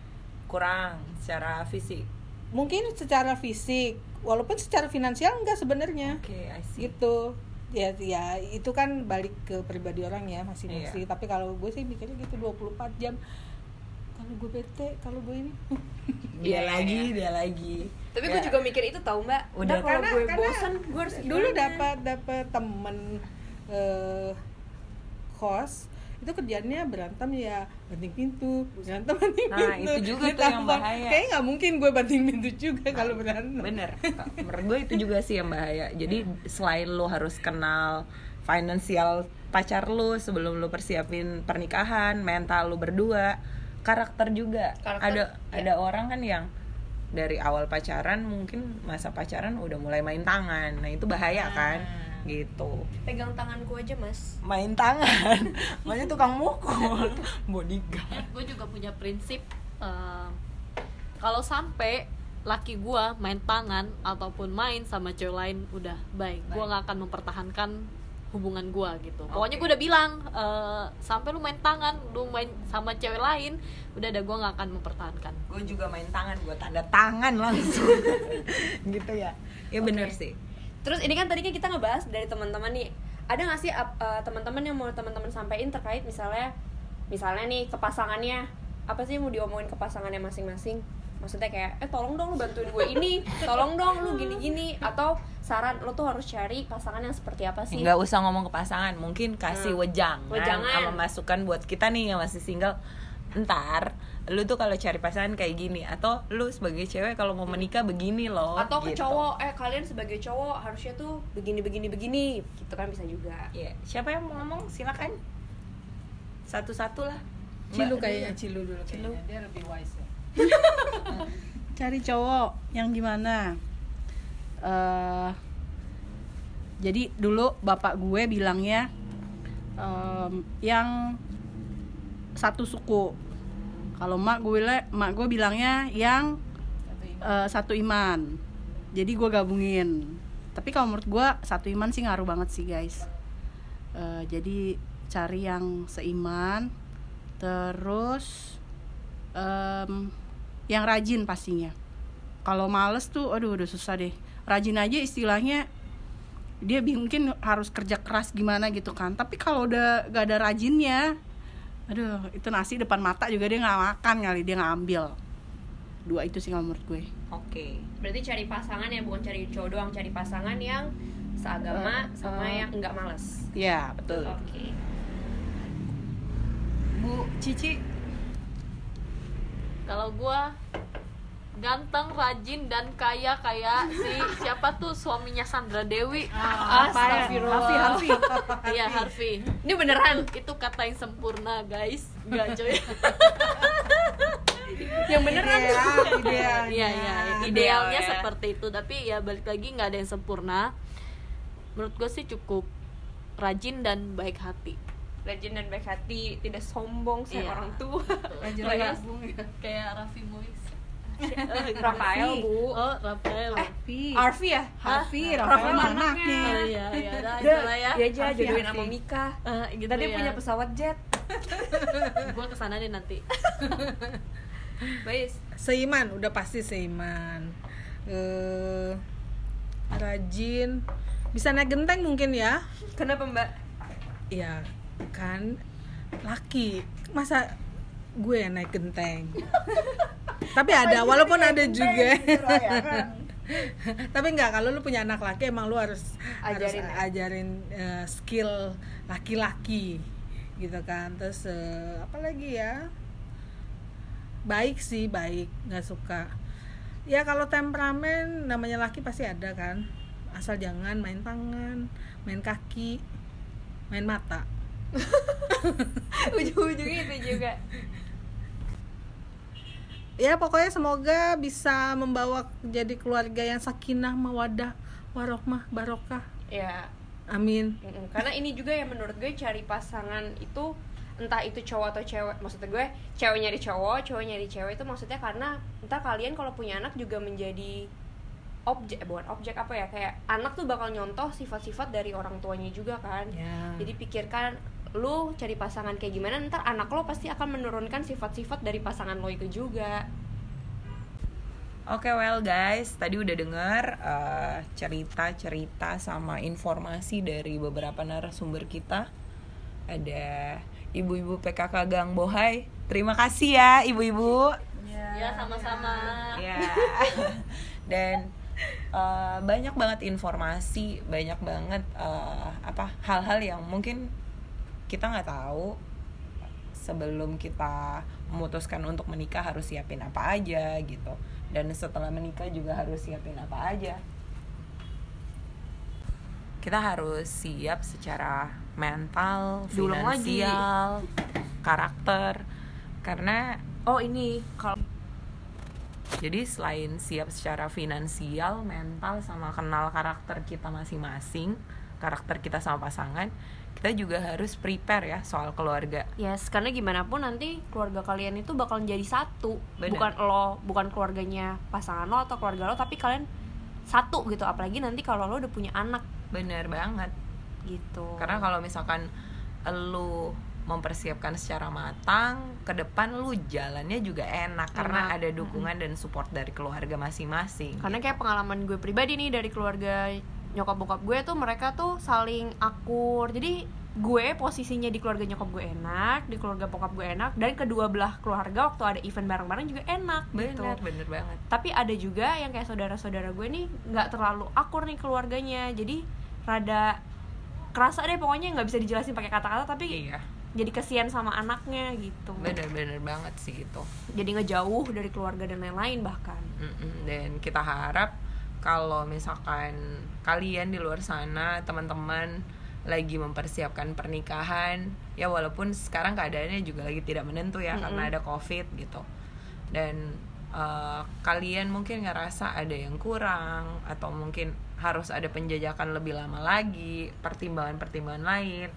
kurang 0.46 0.96
secara 1.18 1.60
fisik. 1.62 2.00
mungkin 2.48 2.80
secara 2.92 3.34
fisik 3.34 3.94
walaupun 4.20 4.56
secara 4.56 4.88
finansial 4.88 5.36
enggak 5.36 5.58
sebenarnya 5.58 6.16
Oke, 6.16 6.48
I 6.48 6.64
see. 6.64 6.86
gitu 6.86 7.36
ya 7.70 7.92
ya 7.98 8.24
itu 8.38 8.70
kan 8.70 9.04
balik 9.04 9.34
ke 9.42 9.60
pribadi 9.62 10.00
orang 10.00 10.24
ya 10.24 10.40
masing-masing 10.42 11.02
Iya. 11.02 11.10
tapi 11.10 11.26
kalau 11.26 11.52
gue 11.54 11.68
sih 11.68 11.82
mikirnya 11.82 12.16
gitu 12.16 12.38
24 12.38 12.72
jam 12.96 13.18
kalau 14.14 14.32
gue 14.32 14.50
bete 14.54 14.88
kalau 14.98 15.20
gue 15.20 15.36
ini 15.36 15.52
Dia 16.36 16.48
Iya, 16.56 16.60
lagi, 16.66 17.00
iya. 17.02 17.14
dia 17.14 17.30
lagi. 17.32 17.76
tapi 18.10 18.26
gue 18.26 18.38
Ya. 18.38 18.44
juga 18.44 18.58
mikir 18.60 18.82
itu 18.86 18.98
tau 19.00 19.20
mbak 19.20 19.42
Udah. 19.52 19.60
udah 19.60 19.76
kalau 19.76 19.90
Karena- 19.98 20.12
gue 20.14 20.22
karena 20.24 20.38
bosan 20.40 20.72
gue 20.78 21.00
harus 21.02 21.16
dulu 21.20 21.46
dapat 21.52 21.96
dapat 22.00 22.44
temen 22.48 22.96
eh 23.68 24.32
kos 25.34 25.88
itu 26.24 26.32
kerjanya 26.32 26.88
berantem 26.88 27.28
ya 27.36 27.68
banting 27.92 28.12
pintu 28.16 28.64
berantem 28.72 29.12
banting 29.12 29.48
Nah, 29.52 29.76
pintu 29.76 29.92
itu 29.92 30.16
juga 30.16 30.26
tuh 30.32 30.44
yang 30.48 30.64
bahaya. 30.64 31.08
kayaknya 31.12 31.26
nggak 31.36 31.44
mungkin 31.44 31.70
gue 31.76 31.90
banting 31.92 32.22
pintu 32.24 32.48
juga 32.56 32.86
kalau 32.96 33.12
berantem 33.20 33.60
Bener. 33.60 33.90
Menurut 34.40 34.64
gue 34.64 34.78
itu 34.88 34.94
juga 35.04 35.20
sih 35.20 35.36
yang 35.36 35.52
bahaya. 35.52 35.92
Jadi 35.92 36.24
selain 36.48 36.88
lo 36.88 37.12
harus 37.12 37.36
kenal 37.36 38.08
finansial 38.48 39.28
pacar 39.52 39.84
lo 39.92 40.16
sebelum 40.16 40.64
lo 40.64 40.72
persiapin 40.72 41.44
pernikahan, 41.44 42.24
mental 42.24 42.72
lo 42.72 42.80
berdua, 42.80 43.36
karakter 43.84 44.32
juga. 44.32 44.72
Karakter, 44.80 45.04
ada 45.04 45.22
ya. 45.52 45.60
ada 45.60 45.72
orang 45.76 46.08
kan 46.08 46.20
yang 46.24 46.44
dari 47.14 47.38
awal 47.38 47.70
pacaran 47.70 48.26
mungkin 48.26 48.82
masa 48.88 49.12
pacaran 49.14 49.60
udah 49.60 49.76
mulai 49.78 50.00
main 50.00 50.24
tangan. 50.24 50.80
Nah, 50.80 50.90
itu 50.90 51.04
bahaya 51.06 51.52
kan? 51.52 51.84
Gitu. 52.24 52.70
pegang 53.04 53.36
tanganku 53.36 53.76
aja 53.76 53.92
mas. 54.00 54.40
Main 54.40 54.72
tangan. 54.72 55.52
Makanya 55.84 56.08
tukang 56.08 56.40
mukul. 56.40 57.12
Bodyguard. 57.52 58.24
gue 58.32 58.44
juga 58.48 58.64
punya 58.64 58.90
prinsip 58.96 59.44
eh, 59.84 60.28
kalau 61.20 61.40
sampai 61.44 62.08
laki 62.44 62.76
gue 62.76 63.04
main 63.20 63.40
tangan 63.40 63.88
ataupun 64.04 64.52
main 64.52 64.84
sama 64.84 65.12
cewek 65.12 65.36
lain 65.36 65.68
udah 65.76 65.96
baik. 66.16 66.40
Gue 66.48 66.64
nggak 66.64 66.88
akan 66.88 66.96
mempertahankan 67.08 67.70
hubungan 68.32 68.66
gue 68.72 68.90
gitu. 69.12 69.24
Pokoknya 69.30 69.56
gue 69.60 69.68
udah 69.68 69.80
bilang 69.80 70.10
eh, 70.32 70.84
sampai 71.04 71.28
lu 71.28 71.44
main 71.44 71.60
tangan 71.60 72.00
lu 72.16 72.24
main 72.32 72.48
sama 72.72 72.96
cewek 72.96 73.20
lain 73.20 73.60
udah 74.00 74.08
ada 74.08 74.20
gue 74.24 74.36
nggak 74.40 74.52
akan 74.56 74.68
mempertahankan. 74.80 75.34
Gue 75.52 75.60
juga 75.68 75.92
main 75.92 76.08
tangan 76.08 76.40
gue 76.40 76.56
tanda 76.56 76.80
tangan 76.88 77.36
langsung. 77.36 77.88
Gitu 78.96 79.12
ya. 79.12 79.36
Ya 79.68 79.80
bener 79.84 80.08
sih 80.08 80.32
terus 80.84 81.00
ini 81.00 81.12
kan 81.12 81.26
tadinya 81.26 81.48
kita 81.48 81.66
ngebahas 81.66 82.04
dari 82.06 82.28
teman-teman 82.28 82.70
nih. 82.70 82.88
Ada 83.24 83.40
nggak 83.42 83.58
sih 83.58 83.72
eh, 83.72 83.84
teman-teman 84.20 84.62
yang 84.62 84.76
mau 84.76 84.86
teman-teman 84.86 85.28
sampaikan 85.28 85.72
terkait 85.72 86.04
misalnya 86.04 86.52
misalnya 87.08 87.44
nih 87.44 87.66
ke 87.66 87.76
pasangannya? 87.76 88.44
Apa 88.84 89.00
sih 89.02 89.16
yang 89.16 89.24
mau 89.24 89.32
diomongin 89.32 89.64
ke 89.64 89.74
pasangannya 89.74 90.20
masing-masing? 90.20 90.84
Maksudnya 91.18 91.48
kayak 91.48 91.80
eh 91.80 91.88
tolong 91.88 92.20
dong 92.20 92.32
lu 92.32 92.36
bantuin 92.36 92.68
gue 92.68 92.84
ini 92.86 93.24
tolong 93.40 93.80
dong 93.80 93.96
lu 93.98 94.12
gini-gini. 94.14 94.76
Atau 94.76 95.16
saran 95.40 95.80
lo 95.80 95.92
tuh 95.92 96.04
harus 96.04 96.24
cari 96.24 96.68
pasangan 96.68 97.00
yang 97.00 97.16
seperti 97.16 97.48
apa 97.48 97.64
sih? 97.64 97.80
Nggak 97.80 97.96
usah 97.96 98.20
ngomong 98.20 98.44
ke 98.44 98.52
pasangan 98.52 98.92
mungkin 98.94 99.40
kasih 99.40 99.72
Hmm. 99.72 99.80
wejangan, 99.80 100.28
Wejangan. 100.28 100.68
sama 100.68 100.92
masukan 100.94 101.38
buat 101.42 101.64
kita 101.64 101.88
nih 101.88 102.12
yang 102.12 102.20
masih 102.20 102.44
single 102.44 102.76
ntar 103.34 103.92
lu 104.24 104.40
tuh 104.42 104.54
kalau 104.54 104.72
cari 104.72 104.96
pasangan 104.96 105.34
kayak 105.34 105.54
gini 105.54 105.82
atau 105.82 106.22
lu 106.30 106.48
sebagai 106.48 106.86
cewek 106.86 107.12
kalau 107.12 107.34
mau 107.34 107.44
menikah 107.44 107.82
begini 107.82 108.30
loh 108.30 108.56
atau 108.56 108.80
ke 108.80 108.94
gitu. 108.94 109.04
cowok 109.04 109.36
eh 109.38 109.52
kalian 109.52 109.84
sebagai 109.84 110.16
cowok 110.16 110.64
harusnya 110.64 110.92
tuh 110.94 111.20
begini 111.34 111.60
begini 111.60 111.86
begini 111.88 112.24
gitu 112.56 112.72
kan 112.72 112.88
bisa 112.88 113.04
juga 113.04 113.50
Iya, 113.50 113.76
siapa 113.82 114.08
yang 114.08 114.24
mau 114.24 114.38
ngomong 114.38 114.64
silakan 114.66 115.12
satu-satu 116.44 117.04
lah 117.04 117.18
cilu 117.68 117.98
kayaknya 117.98 118.30
dulu. 118.30 118.38
cilu 118.38 118.60
dulu 118.64 118.82
Cilu. 118.86 119.10
kayaknya. 119.10 119.22
dia 119.26 119.38
lebih 119.44 119.62
wise 119.66 119.94
ya 119.94 120.06
cari 121.78 121.98
cowok 121.98 122.48
yang 122.70 122.94
gimana 122.94 123.58
eh 124.62 125.30
jadi 126.78 127.08
dulu 127.14 127.54
bapak 127.60 127.96
gue 127.96 128.22
bilangnya 128.26 128.88
em, 129.74 130.32
yang 130.60 131.16
satu 132.34 132.66
suku. 132.66 133.14
Kalau 133.94 134.18
mak 134.18 134.42
gue 134.42 134.58
mak 134.90 135.10
gue 135.14 135.26
bilangnya 135.30 135.88
yang 135.90 136.38
eh, 137.22 137.46
satu 137.46 137.72
iman. 137.74 138.38
Jadi 138.94 139.12
gue 139.14 139.28
gabungin. 139.30 140.18
Tapi 140.54 140.70
kalau 140.70 140.94
menurut 140.94 141.06
gue 141.06 141.26
satu 141.42 141.66
iman 141.70 141.90
sih 141.90 142.06
ngaruh 142.06 142.26
banget 142.26 142.48
sih 142.50 142.64
guys. 142.66 143.06
Eh, 143.94 144.22
jadi 144.30 144.78
cari 145.10 145.46
yang 145.46 145.86
seiman 145.86 146.70
terus 147.38 148.58
em, 149.34 150.10
yang 150.66 150.82
rajin 150.82 151.22
pastinya. 151.28 151.70
Kalau 152.42 152.66
males 152.66 153.06
tuh 153.08 153.30
aduh 153.30 153.54
udah 153.54 153.68
susah 153.68 153.94
deh. 153.94 154.14
Rajin 154.44 154.76
aja 154.76 154.98
istilahnya 154.98 155.70
dia 156.64 156.80
mungkin 156.80 157.36
harus 157.44 157.68
kerja 157.68 158.00
keras 158.00 158.32
gimana 158.32 158.70
gitu 158.74 158.96
kan. 158.96 159.14
Tapi 159.14 159.36
kalau 159.36 159.68
udah 159.68 160.08
gak 160.08 160.24
ada 160.30 160.36
rajinnya 160.40 161.18
aduh 161.84 162.32
itu 162.32 162.48
nasi 162.48 162.80
depan 162.80 162.96
mata 162.96 163.28
juga 163.28 163.44
dia 163.44 163.60
nggak 163.60 163.80
makan 163.80 164.16
kali 164.24 164.40
dia 164.40 164.56
nggak 164.56 164.72
ambil. 164.72 165.04
Dua 166.04 166.20
itu 166.24 166.36
sih 166.36 166.52
kalau 166.52 166.64
menurut 166.68 166.84
gue. 166.84 167.02
Oke. 167.28 167.80
berarti 168.00 168.20
cari 168.20 168.44
pasangan 168.44 168.88
ya 168.88 169.00
bukan 169.00 169.20
cari 169.20 169.48
cowok 169.48 169.68
doang 169.72 169.88
cari 169.88 170.12
pasangan 170.12 170.60
yang 170.60 170.92
seagama 171.34 172.04
Eh, 172.04 172.16
sama 172.16 172.44
eh. 172.46 172.60
yang 172.60 172.70
enggak 172.72 172.92
males. 172.92 173.48
Ya 173.56 173.92
betul. 173.96 174.24
Oke. 174.24 174.72
Bu 177.00 177.24
Cici? 177.40 177.80
Kalau 179.84 180.08
gua 180.16 180.52
ganteng 181.64 182.12
rajin 182.12 182.68
dan 182.68 182.92
kaya 182.92 183.40
kayak 183.40 183.88
si 183.88 184.12
siapa 184.38 184.76
tuh 184.76 184.92
suaminya 184.92 185.40
Sandra 185.42 185.80
Dewi. 185.80 186.28
Astagfirullah. 186.28 187.56
Harvey 187.56 188.12
Harvey 188.12 188.12
iya 188.68 188.84
Harvey 188.86 189.32
ini 189.40 189.72
beneran? 189.72 190.28
Itu 190.28 190.52
kata 190.54 190.84
yang 190.84 190.92
sempurna 190.94 191.64
guys. 191.64 192.04
Nggak 192.28 192.52
coy. 192.54 192.76
Yang 195.04 195.22
beneran? 195.22 195.60
Ideal 196.18 196.62
iya 196.66 196.88
iya. 196.90 197.14
Idealnya 197.46 198.00
seperti 198.02 198.58
itu. 198.58 198.66
Tapi 198.68 199.06
ya 199.06 199.20
balik 199.20 199.46
lagi 199.46 199.70
nggak 199.70 199.88
ada 199.88 199.98
yang 200.00 200.10
sempurna. 200.10 200.72
Menurut 201.72 201.94
gue 201.94 202.08
sih 202.08 202.24
cukup 202.26 202.64
rajin 203.36 203.80
dan 203.80 204.16
baik 204.16 204.36
hati. 204.36 204.74
Rajin 205.22 205.54
dan 205.54 205.66
baik 205.68 205.84
hati 205.84 206.36
tidak 206.38 206.60
sombong 206.60 207.22
sayang 207.24 207.46
Iya. 207.46 207.52
orang 207.52 207.70
tua. 207.76 208.02
Rajin 208.42 208.62
Kayak- 208.66 208.98
ya. 208.98 209.44
kayak 209.62 209.88
Raffi 209.94 210.22
Mois 210.26 210.58
Rafael 211.76 212.30
bu 212.40 212.70
oh 212.70 212.94
Rafael 212.98 213.52
Harvey 213.52 214.12
Arfi 214.12 214.48
ya 214.50 214.62
Harvey 214.78 215.34
Rafael 215.34 215.72
Rafael 215.72 215.78
anaknya. 215.92 216.40
oh 216.40 216.62
iya 216.64 216.86
iya 216.92 217.12
dah 217.18 217.34
Udah, 217.36 217.56
itulah 217.56 217.76
ya 217.76 217.90
dia 217.94 218.06
aja 218.06 218.22
Arfi, 218.24 218.38
jodohin 218.40 218.64
Arfi. 218.64 218.72
sama 218.72 218.84
Mika 218.86 219.24
Ah, 219.42 219.66
gitu 219.70 219.86
Tadi 219.86 220.04
ya. 220.04 220.12
punya 220.12 220.30
pesawat 220.32 220.68
jet 220.72 220.98
gue 222.36 222.46
ke 222.46 222.56
sana 222.56 222.76
deh 222.76 222.88
nanti 222.88 223.18
Baik 225.06 225.30
Seiman, 225.54 226.10
udah 226.10 226.28
pasti 226.28 226.60
seiman. 226.60 227.54
Eh 228.04 228.92
rajin, 229.94 230.82
bisa 231.30 231.54
naik 231.54 231.70
genteng 231.70 232.02
mungkin 232.02 232.34
ya? 232.34 232.60
Kenapa 232.92 233.22
mbak? 233.22 233.48
Ya 234.28 234.60
kan 235.10 235.56
laki 236.20 236.82
masa 237.10 237.54
gue 238.14 238.36
yang 238.36 238.52
naik 238.52 238.70
genteng. 238.70 239.30
Tapi 240.54 240.72
ada, 240.72 241.02
walaupun 241.02 241.40
ada 241.40 241.64
juga. 241.68 242.14
Tapi 244.14 244.26
enggak 244.32 244.56
kalau 244.56 244.72
lu 244.72 244.80
punya 244.80 245.04
anak 245.04 245.20
laki 245.20 245.52
emang 245.52 245.68
lu 245.68 245.76
harus 245.76 246.16
Ajarin 246.40 246.64
harus 246.64 246.74
ya? 246.80 246.88
ajarin 247.04 247.48
eh, 247.68 248.04
skill 248.08 248.72
laki-laki 249.04 250.00
gitu 250.56 250.80
kan. 250.88 251.12
Terus 251.20 251.44
eh, 251.48 252.00
apa 252.00 252.16
lagi 252.24 252.56
ya? 252.56 252.88
Baik 254.44 254.80
sih, 254.80 255.08
baik, 255.08 255.48
nggak 255.68 255.84
suka. 255.84 256.28
Ya 257.04 257.20
kalau 257.24 257.48
temperamen 257.52 258.48
namanya 258.48 258.80
laki 258.80 259.04
pasti 259.04 259.28
ada 259.28 259.52
kan. 259.52 259.84
Asal 260.32 260.56
jangan 260.56 260.96
main 261.04 261.20
tangan, 261.20 261.92
main 262.24 262.40
kaki, 262.40 262.96
main 263.92 264.08
mata. 264.08 264.48
Ujung-ujungnya 266.38 267.02
itu 267.12 267.34
juga 267.34 267.60
ya 270.14 270.38
pokoknya 270.38 270.70
semoga 270.70 271.34
bisa 271.34 271.94
membawa 271.98 272.46
jadi 272.62 272.94
keluarga 272.94 273.42
yang 273.42 273.58
sakinah 273.58 274.14
mawadah 274.14 274.72
warohmah 275.14 275.66
barokah. 275.70 276.22
Ya. 276.50 276.90
Amin. 277.24 277.80
Karena 278.12 278.36
ini 278.36 278.52
juga 278.52 278.76
yang 278.76 278.92
menurut 278.92 279.16
gue 279.16 279.32
cari 279.32 279.64
pasangan 279.64 280.28
itu 280.44 280.76
entah 281.14 281.40
itu 281.46 281.62
cowok 281.62 281.94
atau 281.94 282.02
cewek 282.02 282.36
maksudnya 282.42 282.68
gue 282.74 282.84
cewek 283.14 283.38
nyari 283.38 283.58
cowok 283.62 284.02
cowok 284.02 284.22
nyari 284.26 284.46
cewek 284.50 284.74
itu 284.74 284.82
maksudnya 284.82 285.18
karena 285.22 285.62
ntar 285.86 286.02
kalian 286.02 286.34
kalau 286.34 286.50
punya 286.58 286.82
anak 286.82 286.90
juga 286.98 287.22
menjadi 287.22 287.86
objek 288.66 288.98
eh, 288.98 289.06
bukan 289.06 289.28
objek 289.30 289.54
apa 289.54 289.72
ya 289.76 289.86
kayak 289.92 290.12
anak 290.26 290.58
tuh 290.58 290.66
bakal 290.66 290.90
nyontoh 290.90 291.30
sifat-sifat 291.30 291.92
dari 291.94 292.16
orang 292.16 292.40
tuanya 292.42 292.68
juga 292.72 292.98
kan. 292.98 293.28
Ya. 293.30 293.76
Jadi 293.78 293.92
pikirkan 293.94 294.56
lu 294.94 295.34
cari 295.34 295.58
pasangan 295.58 295.98
kayak 295.98 296.14
gimana 296.14 296.38
ntar 296.46 296.62
anak 296.62 296.86
lo 296.94 297.02
pasti 297.02 297.26
akan 297.26 297.58
menurunkan 297.58 298.06
sifat-sifat 298.06 298.62
dari 298.62 298.78
pasangan 298.78 299.18
lo 299.18 299.26
itu 299.26 299.50
juga 299.50 300.06
Oke 301.84 302.08
well 302.08 302.40
guys, 302.40 302.96
tadi 302.96 303.20
udah 303.20 303.36
denger 303.36 303.84
eh, 304.00 304.58
cerita-cerita 304.72 306.00
sama 306.00 306.40
informasi 306.40 307.20
dari 307.20 307.60
beberapa 307.60 308.00
narasumber 308.00 308.64
kita. 308.64 309.12
Ada 309.84 310.64
ibu-ibu 310.96 311.44
PKK 311.44 311.84
Gang 311.84 312.16
Bohai. 312.16 312.72
Terima 312.88 313.12
kasih 313.12 313.60
ya 313.60 313.84
ibu-ibu. 313.84 314.56
ya 314.88 315.28
sama-sama 315.36 315.92
Ya. 316.40 316.56
Dan 317.92 318.32
eh, 318.88 319.38
banyak 319.44 319.76
banget 319.76 320.08
informasi, 320.08 321.04
banyak 321.04 321.36
banget 321.44 321.84
eh, 322.00 322.48
apa 322.64 322.96
hal-hal 323.04 323.44
yang 323.44 323.60
mungkin 323.60 324.08
kita 324.94 325.10
nggak 325.10 325.26
tahu 325.26 325.74
sebelum 326.70 327.34
kita 327.34 328.06
memutuskan 328.30 328.78
untuk 328.86 329.10
menikah 329.10 329.42
harus 329.42 329.74
siapin 329.74 329.98
apa 329.98 330.38
aja 330.38 330.78
gitu. 330.86 331.10
Dan 331.50 331.74
setelah 331.74 332.14
menikah 332.14 332.46
juga 332.54 332.78
harus 332.78 333.02
siapin 333.02 333.34
apa 333.34 333.74
aja. 333.74 333.98
Kita 336.62 336.78
harus 336.78 337.26
siap 337.26 337.82
secara 337.82 338.54
mental, 338.78 339.66
Diulang 339.74 340.06
lagi. 340.06 340.46
finansial, 340.46 341.02
karakter. 341.66 342.46
Karena 343.02 343.58
oh 343.90 343.98
ini 343.98 344.38
kalau 344.54 344.78
jadi 346.22 346.46
selain 346.46 347.02
siap 347.02 347.28
secara 347.34 347.66
finansial, 347.66 348.62
mental 348.62 349.18
sama 349.20 349.50
kenal 349.50 349.90
karakter 349.90 350.46
kita 350.46 350.70
masing-masing, 350.70 351.58
karakter 352.00 352.40
kita 352.40 352.62
sama 352.64 352.88
pasangan, 352.88 353.28
kita 353.74 353.90
juga 353.92 354.16
harus 354.22 354.56
prepare 354.56 355.04
ya 355.08 355.20
soal 355.22 355.52
keluarga. 355.52 356.08
Yes, 356.16 356.48
karena 356.48 356.72
gimana 356.72 357.04
pun 357.04 357.20
nanti 357.20 357.60
keluarga 357.68 358.00
kalian 358.00 358.40
itu 358.40 358.54
bakal 358.54 358.80
jadi 358.80 359.04
satu, 359.04 359.60
Bener. 359.76 359.92
bukan 359.92 360.12
lo, 360.18 360.56
bukan 360.64 360.88
keluarganya 360.88 361.60
pasangan 361.68 362.08
lo 362.08 362.16
atau 362.18 362.40
keluarga 362.40 362.72
lo, 362.72 362.74
tapi 362.74 362.96
kalian 362.96 363.28
satu 363.84 364.24
gitu. 364.32 364.42
Apalagi 364.42 364.80
nanti 364.80 365.04
kalau 365.04 365.28
lo 365.28 365.36
udah 365.36 365.52
punya 365.52 365.68
anak 365.76 366.00
Bener 366.32 366.64
banget. 366.66 367.12
gitu. 367.64 368.16
Karena 368.16 368.40
kalau 368.40 368.60
misalkan 368.60 369.08
lu 369.64 370.32
mempersiapkan 370.64 371.36
secara 371.36 371.68
matang, 371.68 372.56
ke 372.64 372.72
depan 372.72 373.12
lu 373.12 373.36
jalannya 373.36 374.00
juga 374.00 374.24
enak 374.24 374.72
karena 374.72 375.12
Enak. 375.12 375.16
ada 375.20 375.28
dukungan 375.32 375.76
dan 375.76 375.92
support 375.92 376.28
dari 376.32 376.52
keluarga 376.52 376.96
masing-masing. 376.96 377.76
karena 377.80 378.00
kayak 378.00 378.16
pengalaman 378.16 378.64
gue 378.64 378.80
pribadi 378.80 379.20
nih 379.20 379.28
dari 379.28 379.52
keluarga 379.52 380.08
nyokap 380.54 380.76
bokap 380.76 381.00
gue 381.02 381.18
tuh 381.22 381.34
mereka 381.34 381.70
tuh 381.70 381.98
saling 381.98 382.54
akur. 382.58 383.28
Jadi 383.28 383.66
gue 383.94 384.34
posisinya 384.34 384.86
di 384.86 384.98
keluarga 384.98 385.22
nyokap 385.24 385.48
gue 385.48 385.64
enak, 385.68 386.26
di 386.26 386.34
keluarga 386.34 386.66
bokap 386.66 386.90
gue 386.92 387.06
enak, 387.08 387.30
dan 387.34 387.54
kedua 387.54 387.86
belah 387.86 388.18
keluarga 388.18 388.66
waktu 388.68 388.82
ada 388.84 389.00
event 389.00 389.28
bareng-bareng 389.28 389.66
juga 389.68 389.82
enak 389.84 390.22
gitu. 390.30 390.66
bener 390.66 390.78
bener 390.80 391.06
banget. 391.06 391.36
tapi 391.46 391.70
ada 391.70 391.94
juga 391.94 392.34
yang 392.34 392.50
kayak 392.50 392.66
saudara-saudara 392.66 393.30
gue 393.30 393.46
nih 393.46 393.64
nggak 393.86 394.10
terlalu 394.10 394.50
akur 394.52 394.82
nih 394.82 394.98
keluarganya 394.98 395.70
jadi 395.70 396.02
rada 396.42 396.98
kerasa 397.70 398.02
deh 398.02 398.18
pokoknya 398.18 398.54
nggak 398.54 398.66
bisa 398.66 398.78
dijelasin 398.78 399.14
pakai 399.14 399.30
kata-kata 399.30 399.64
tapi 399.68 399.86
Iya, 400.10 400.18
jadi 400.52 400.70
kesian 400.70 401.06
sama 401.06 401.30
anaknya 401.30 401.94
gitu 401.94 402.34
bener-bener 402.36 402.98
banget 402.98 403.34
sih 403.36 403.62
itu. 403.62 403.82
jadi 404.10 404.30
ngejauh 404.32 404.90
dari 404.90 405.06
keluarga 405.08 405.46
dan 405.46 405.58
lain-lain 405.60 406.02
bahkan 406.02 406.42
Mm-mm, 406.58 407.04
dan 407.04 407.38
kita 407.38 407.58
harap 407.58 408.18
kalau 408.64 409.04
misalkan 409.04 409.76
kalian 410.24 410.72
di 410.72 410.80
luar 410.80 411.04
sana 411.04 411.60
teman-teman 411.68 412.40
lagi 412.84 413.16
mempersiapkan 413.16 413.92
pernikahan 413.92 414.88
ya 415.16 415.28
walaupun 415.28 415.72
sekarang 415.72 416.16
keadaannya 416.16 416.64
juga 416.64 416.84
lagi 416.84 417.00
tidak 417.00 417.28
menentu 417.28 417.60
ya 417.60 417.76
karena 417.76 418.08
ada 418.08 418.24
covid 418.24 418.64
gitu. 418.76 419.04
Dan 419.68 420.16
eh, 420.52 421.02
kalian 421.20 421.68
mungkin 421.68 422.08
ngerasa 422.08 422.56
ada 422.56 422.72
yang 422.72 422.96
kurang 422.96 423.84
atau 423.84 424.08
mungkin 424.08 424.56
harus 424.80 425.08
ada 425.08 425.28
penjajakan 425.28 425.96
lebih 425.96 426.12
lama 426.16 426.40
lagi 426.40 427.08
pertimbangan-pertimbangan 427.20 428.24
lain 428.24 428.68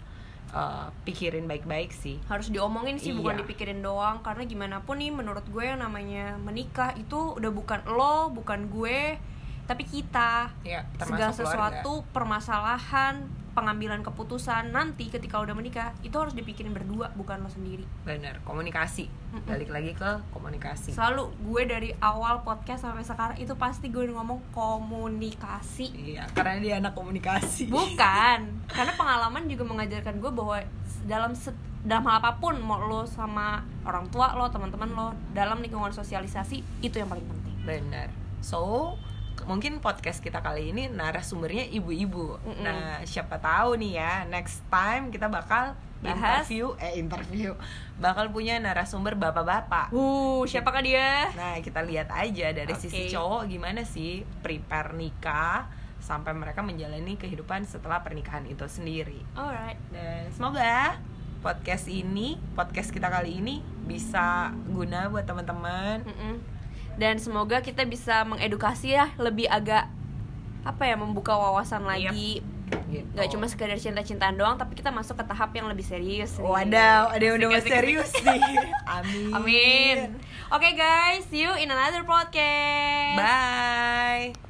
eh, 0.55 0.87
pikirin 1.03 1.47
baik-baik 1.47 1.91
sih. 1.91 2.19
Harus 2.31 2.47
diomongin 2.47 2.99
sih 2.99 3.11
bukan 3.11 3.35
Iya. 3.35 3.41
dipikirin 3.43 3.83
doang. 3.83 4.23
Karena 4.23 4.47
gimana 4.47 4.77
pun 4.83 4.99
nih 4.99 5.11
menurut 5.11 5.43
gue 5.47 5.63
yang 5.63 5.83
namanya 5.83 6.39
menikah 6.39 6.95
itu 6.95 7.35
udah 7.35 7.51
bukan 7.51 7.83
lo 7.87 8.31
bukan 8.31 8.71
gue 8.71 9.19
tapi 9.67 9.83
kita 9.83 10.49
ya 10.63 10.81
segala 10.95 10.97
termasuk 10.97 11.43
keluarga. 11.43 11.83
sesuatu 11.83 11.91
permasalahan 12.09 13.15
pengambilan 13.51 14.05
keputusan 14.05 14.69
nanti 14.69 15.09
ketika 15.09 15.41
udah 15.41 15.57
menikah 15.57 15.89
itu 16.05 16.13
harus 16.13 16.37
dipikirin 16.37 16.77
berdua 16.77 17.09
bukan 17.17 17.41
lo 17.41 17.49
sendiri. 17.49 17.81
Bener 18.05 18.37
komunikasi. 18.45 19.09
Balik 19.49 19.73
lagi 19.73 19.97
ke 19.97 20.21
komunikasi. 20.29 20.93
Selalu 20.93 21.33
gue 21.41 21.61
dari 21.65 21.89
awal 21.97 22.45
podcast 22.45 22.85
sampai 22.85 23.01
sekarang 23.01 23.41
itu 23.41 23.57
pasti 23.57 23.89
gue 23.89 24.05
ngomong 24.07 24.53
komunikasi. 24.53 25.89
Iya, 26.13 26.29
karena 26.31 26.61
dia 26.61 26.73
anak 26.77 26.93
komunikasi. 26.93 27.65
bukan. 27.67 28.39
Karena 28.77 28.93
pengalaman 28.93 29.49
juga 29.49 29.65
mengajarkan 29.65 30.21
gue 30.21 30.31
bahwa 30.31 30.61
dalam 31.09 31.33
se- 31.33 31.57
dalam 31.81 32.05
hal 32.05 32.21
apa 32.21 32.37
pun 32.37 32.61
mau 32.61 32.77
lo 32.77 33.09
sama 33.09 33.63
orang 33.81 34.05
tua 34.11 34.35
lo 34.35 34.51
teman-teman 34.51 34.91
lo 34.91 35.07
dalam 35.31 35.63
lingkungan 35.63 35.89
sosialisasi 35.89 36.61
itu 36.85 36.93
yang 36.93 37.09
paling 37.09 37.25
penting. 37.25 37.55
Benar. 37.65 38.13
So, 38.37 38.93
mungkin 39.47 39.79
podcast 39.79 40.19
kita 40.19 40.43
kali 40.43 40.75
ini 40.75 40.91
narasumbernya 40.91 41.71
ibu-ibu. 41.71 42.35
Mm-mm. 42.43 42.63
Nah, 42.67 42.99
siapa 43.07 43.39
tahu 43.39 43.79
nih 43.79 43.97
ya, 43.97 44.13
next 44.27 44.61
time 44.67 45.07
kita 45.09 45.31
bakal 45.31 45.73
Bahas. 45.97 46.45
interview 46.45 46.77
eh 46.77 46.93
interview 47.01 47.57
bakal 47.97 48.29
punya 48.29 48.61
narasumber 48.61 49.17
bapak-bapak. 49.17 49.89
uh 49.89 50.45
siapakah 50.45 50.85
dia 50.85 51.31
Nah, 51.33 51.57
kita 51.57 51.81
lihat 51.81 52.13
aja 52.13 52.53
dari 52.53 52.69
sisi 52.77 53.09
Oke. 53.09 53.17
cowok 53.17 53.49
gimana 53.49 53.81
sih 53.81 54.21
prepare 54.45 54.93
nikah 54.93 55.65
sampai 55.97 56.37
mereka 56.37 56.61
menjalani 56.61 57.17
kehidupan 57.17 57.65
setelah 57.65 58.05
pernikahan 58.05 58.45
itu 58.45 58.61
sendiri. 58.69 59.25
alright 59.33 59.81
Dan 59.89 60.29
semoga 60.29 61.01
podcast 61.41 61.89
ini, 61.89 62.37
podcast 62.53 62.93
kita 62.93 63.09
kali 63.09 63.41
ini 63.41 63.65
bisa 63.87 64.53
guna 64.69 65.09
buat 65.09 65.25
teman-teman. 65.25 66.03
Mm-mm. 66.05 66.56
Dan 66.97 67.21
semoga 67.21 67.61
kita 67.61 67.85
bisa 67.85 68.25
mengedukasi 68.25 68.97
ya 68.97 69.13
lebih 69.21 69.45
agak 69.47 69.87
apa 70.65 70.83
ya 70.83 70.99
membuka 70.99 71.31
wawasan 71.33 71.85
lagi 71.85 72.43
Gitu. 72.87 73.07
nggak 73.15 73.31
cuma 73.31 73.47
sekedar 73.47 73.79
cinta-cintaan 73.79 74.35
doang 74.35 74.59
tapi 74.59 74.75
kita 74.75 74.91
masuk 74.91 75.15
ke 75.15 75.23
tahap 75.23 75.55
yang 75.55 75.71
lebih 75.71 75.87
serius 75.87 76.35
nih. 76.35 76.43
Wadaw, 76.43 77.15
ada 77.15 77.23
yang 77.23 77.35
udah 77.39 77.49
mau 77.51 77.63
serius 77.63 78.11
nih. 78.23 78.43
Amin. 78.99 79.31
Amin. 79.31 79.97
Oke 80.51 80.75
guys, 80.75 81.23
see 81.31 81.47
you 81.47 81.51
in 81.55 81.71
another 81.71 82.03
podcast. 82.03 83.15
Bye. 83.15 84.46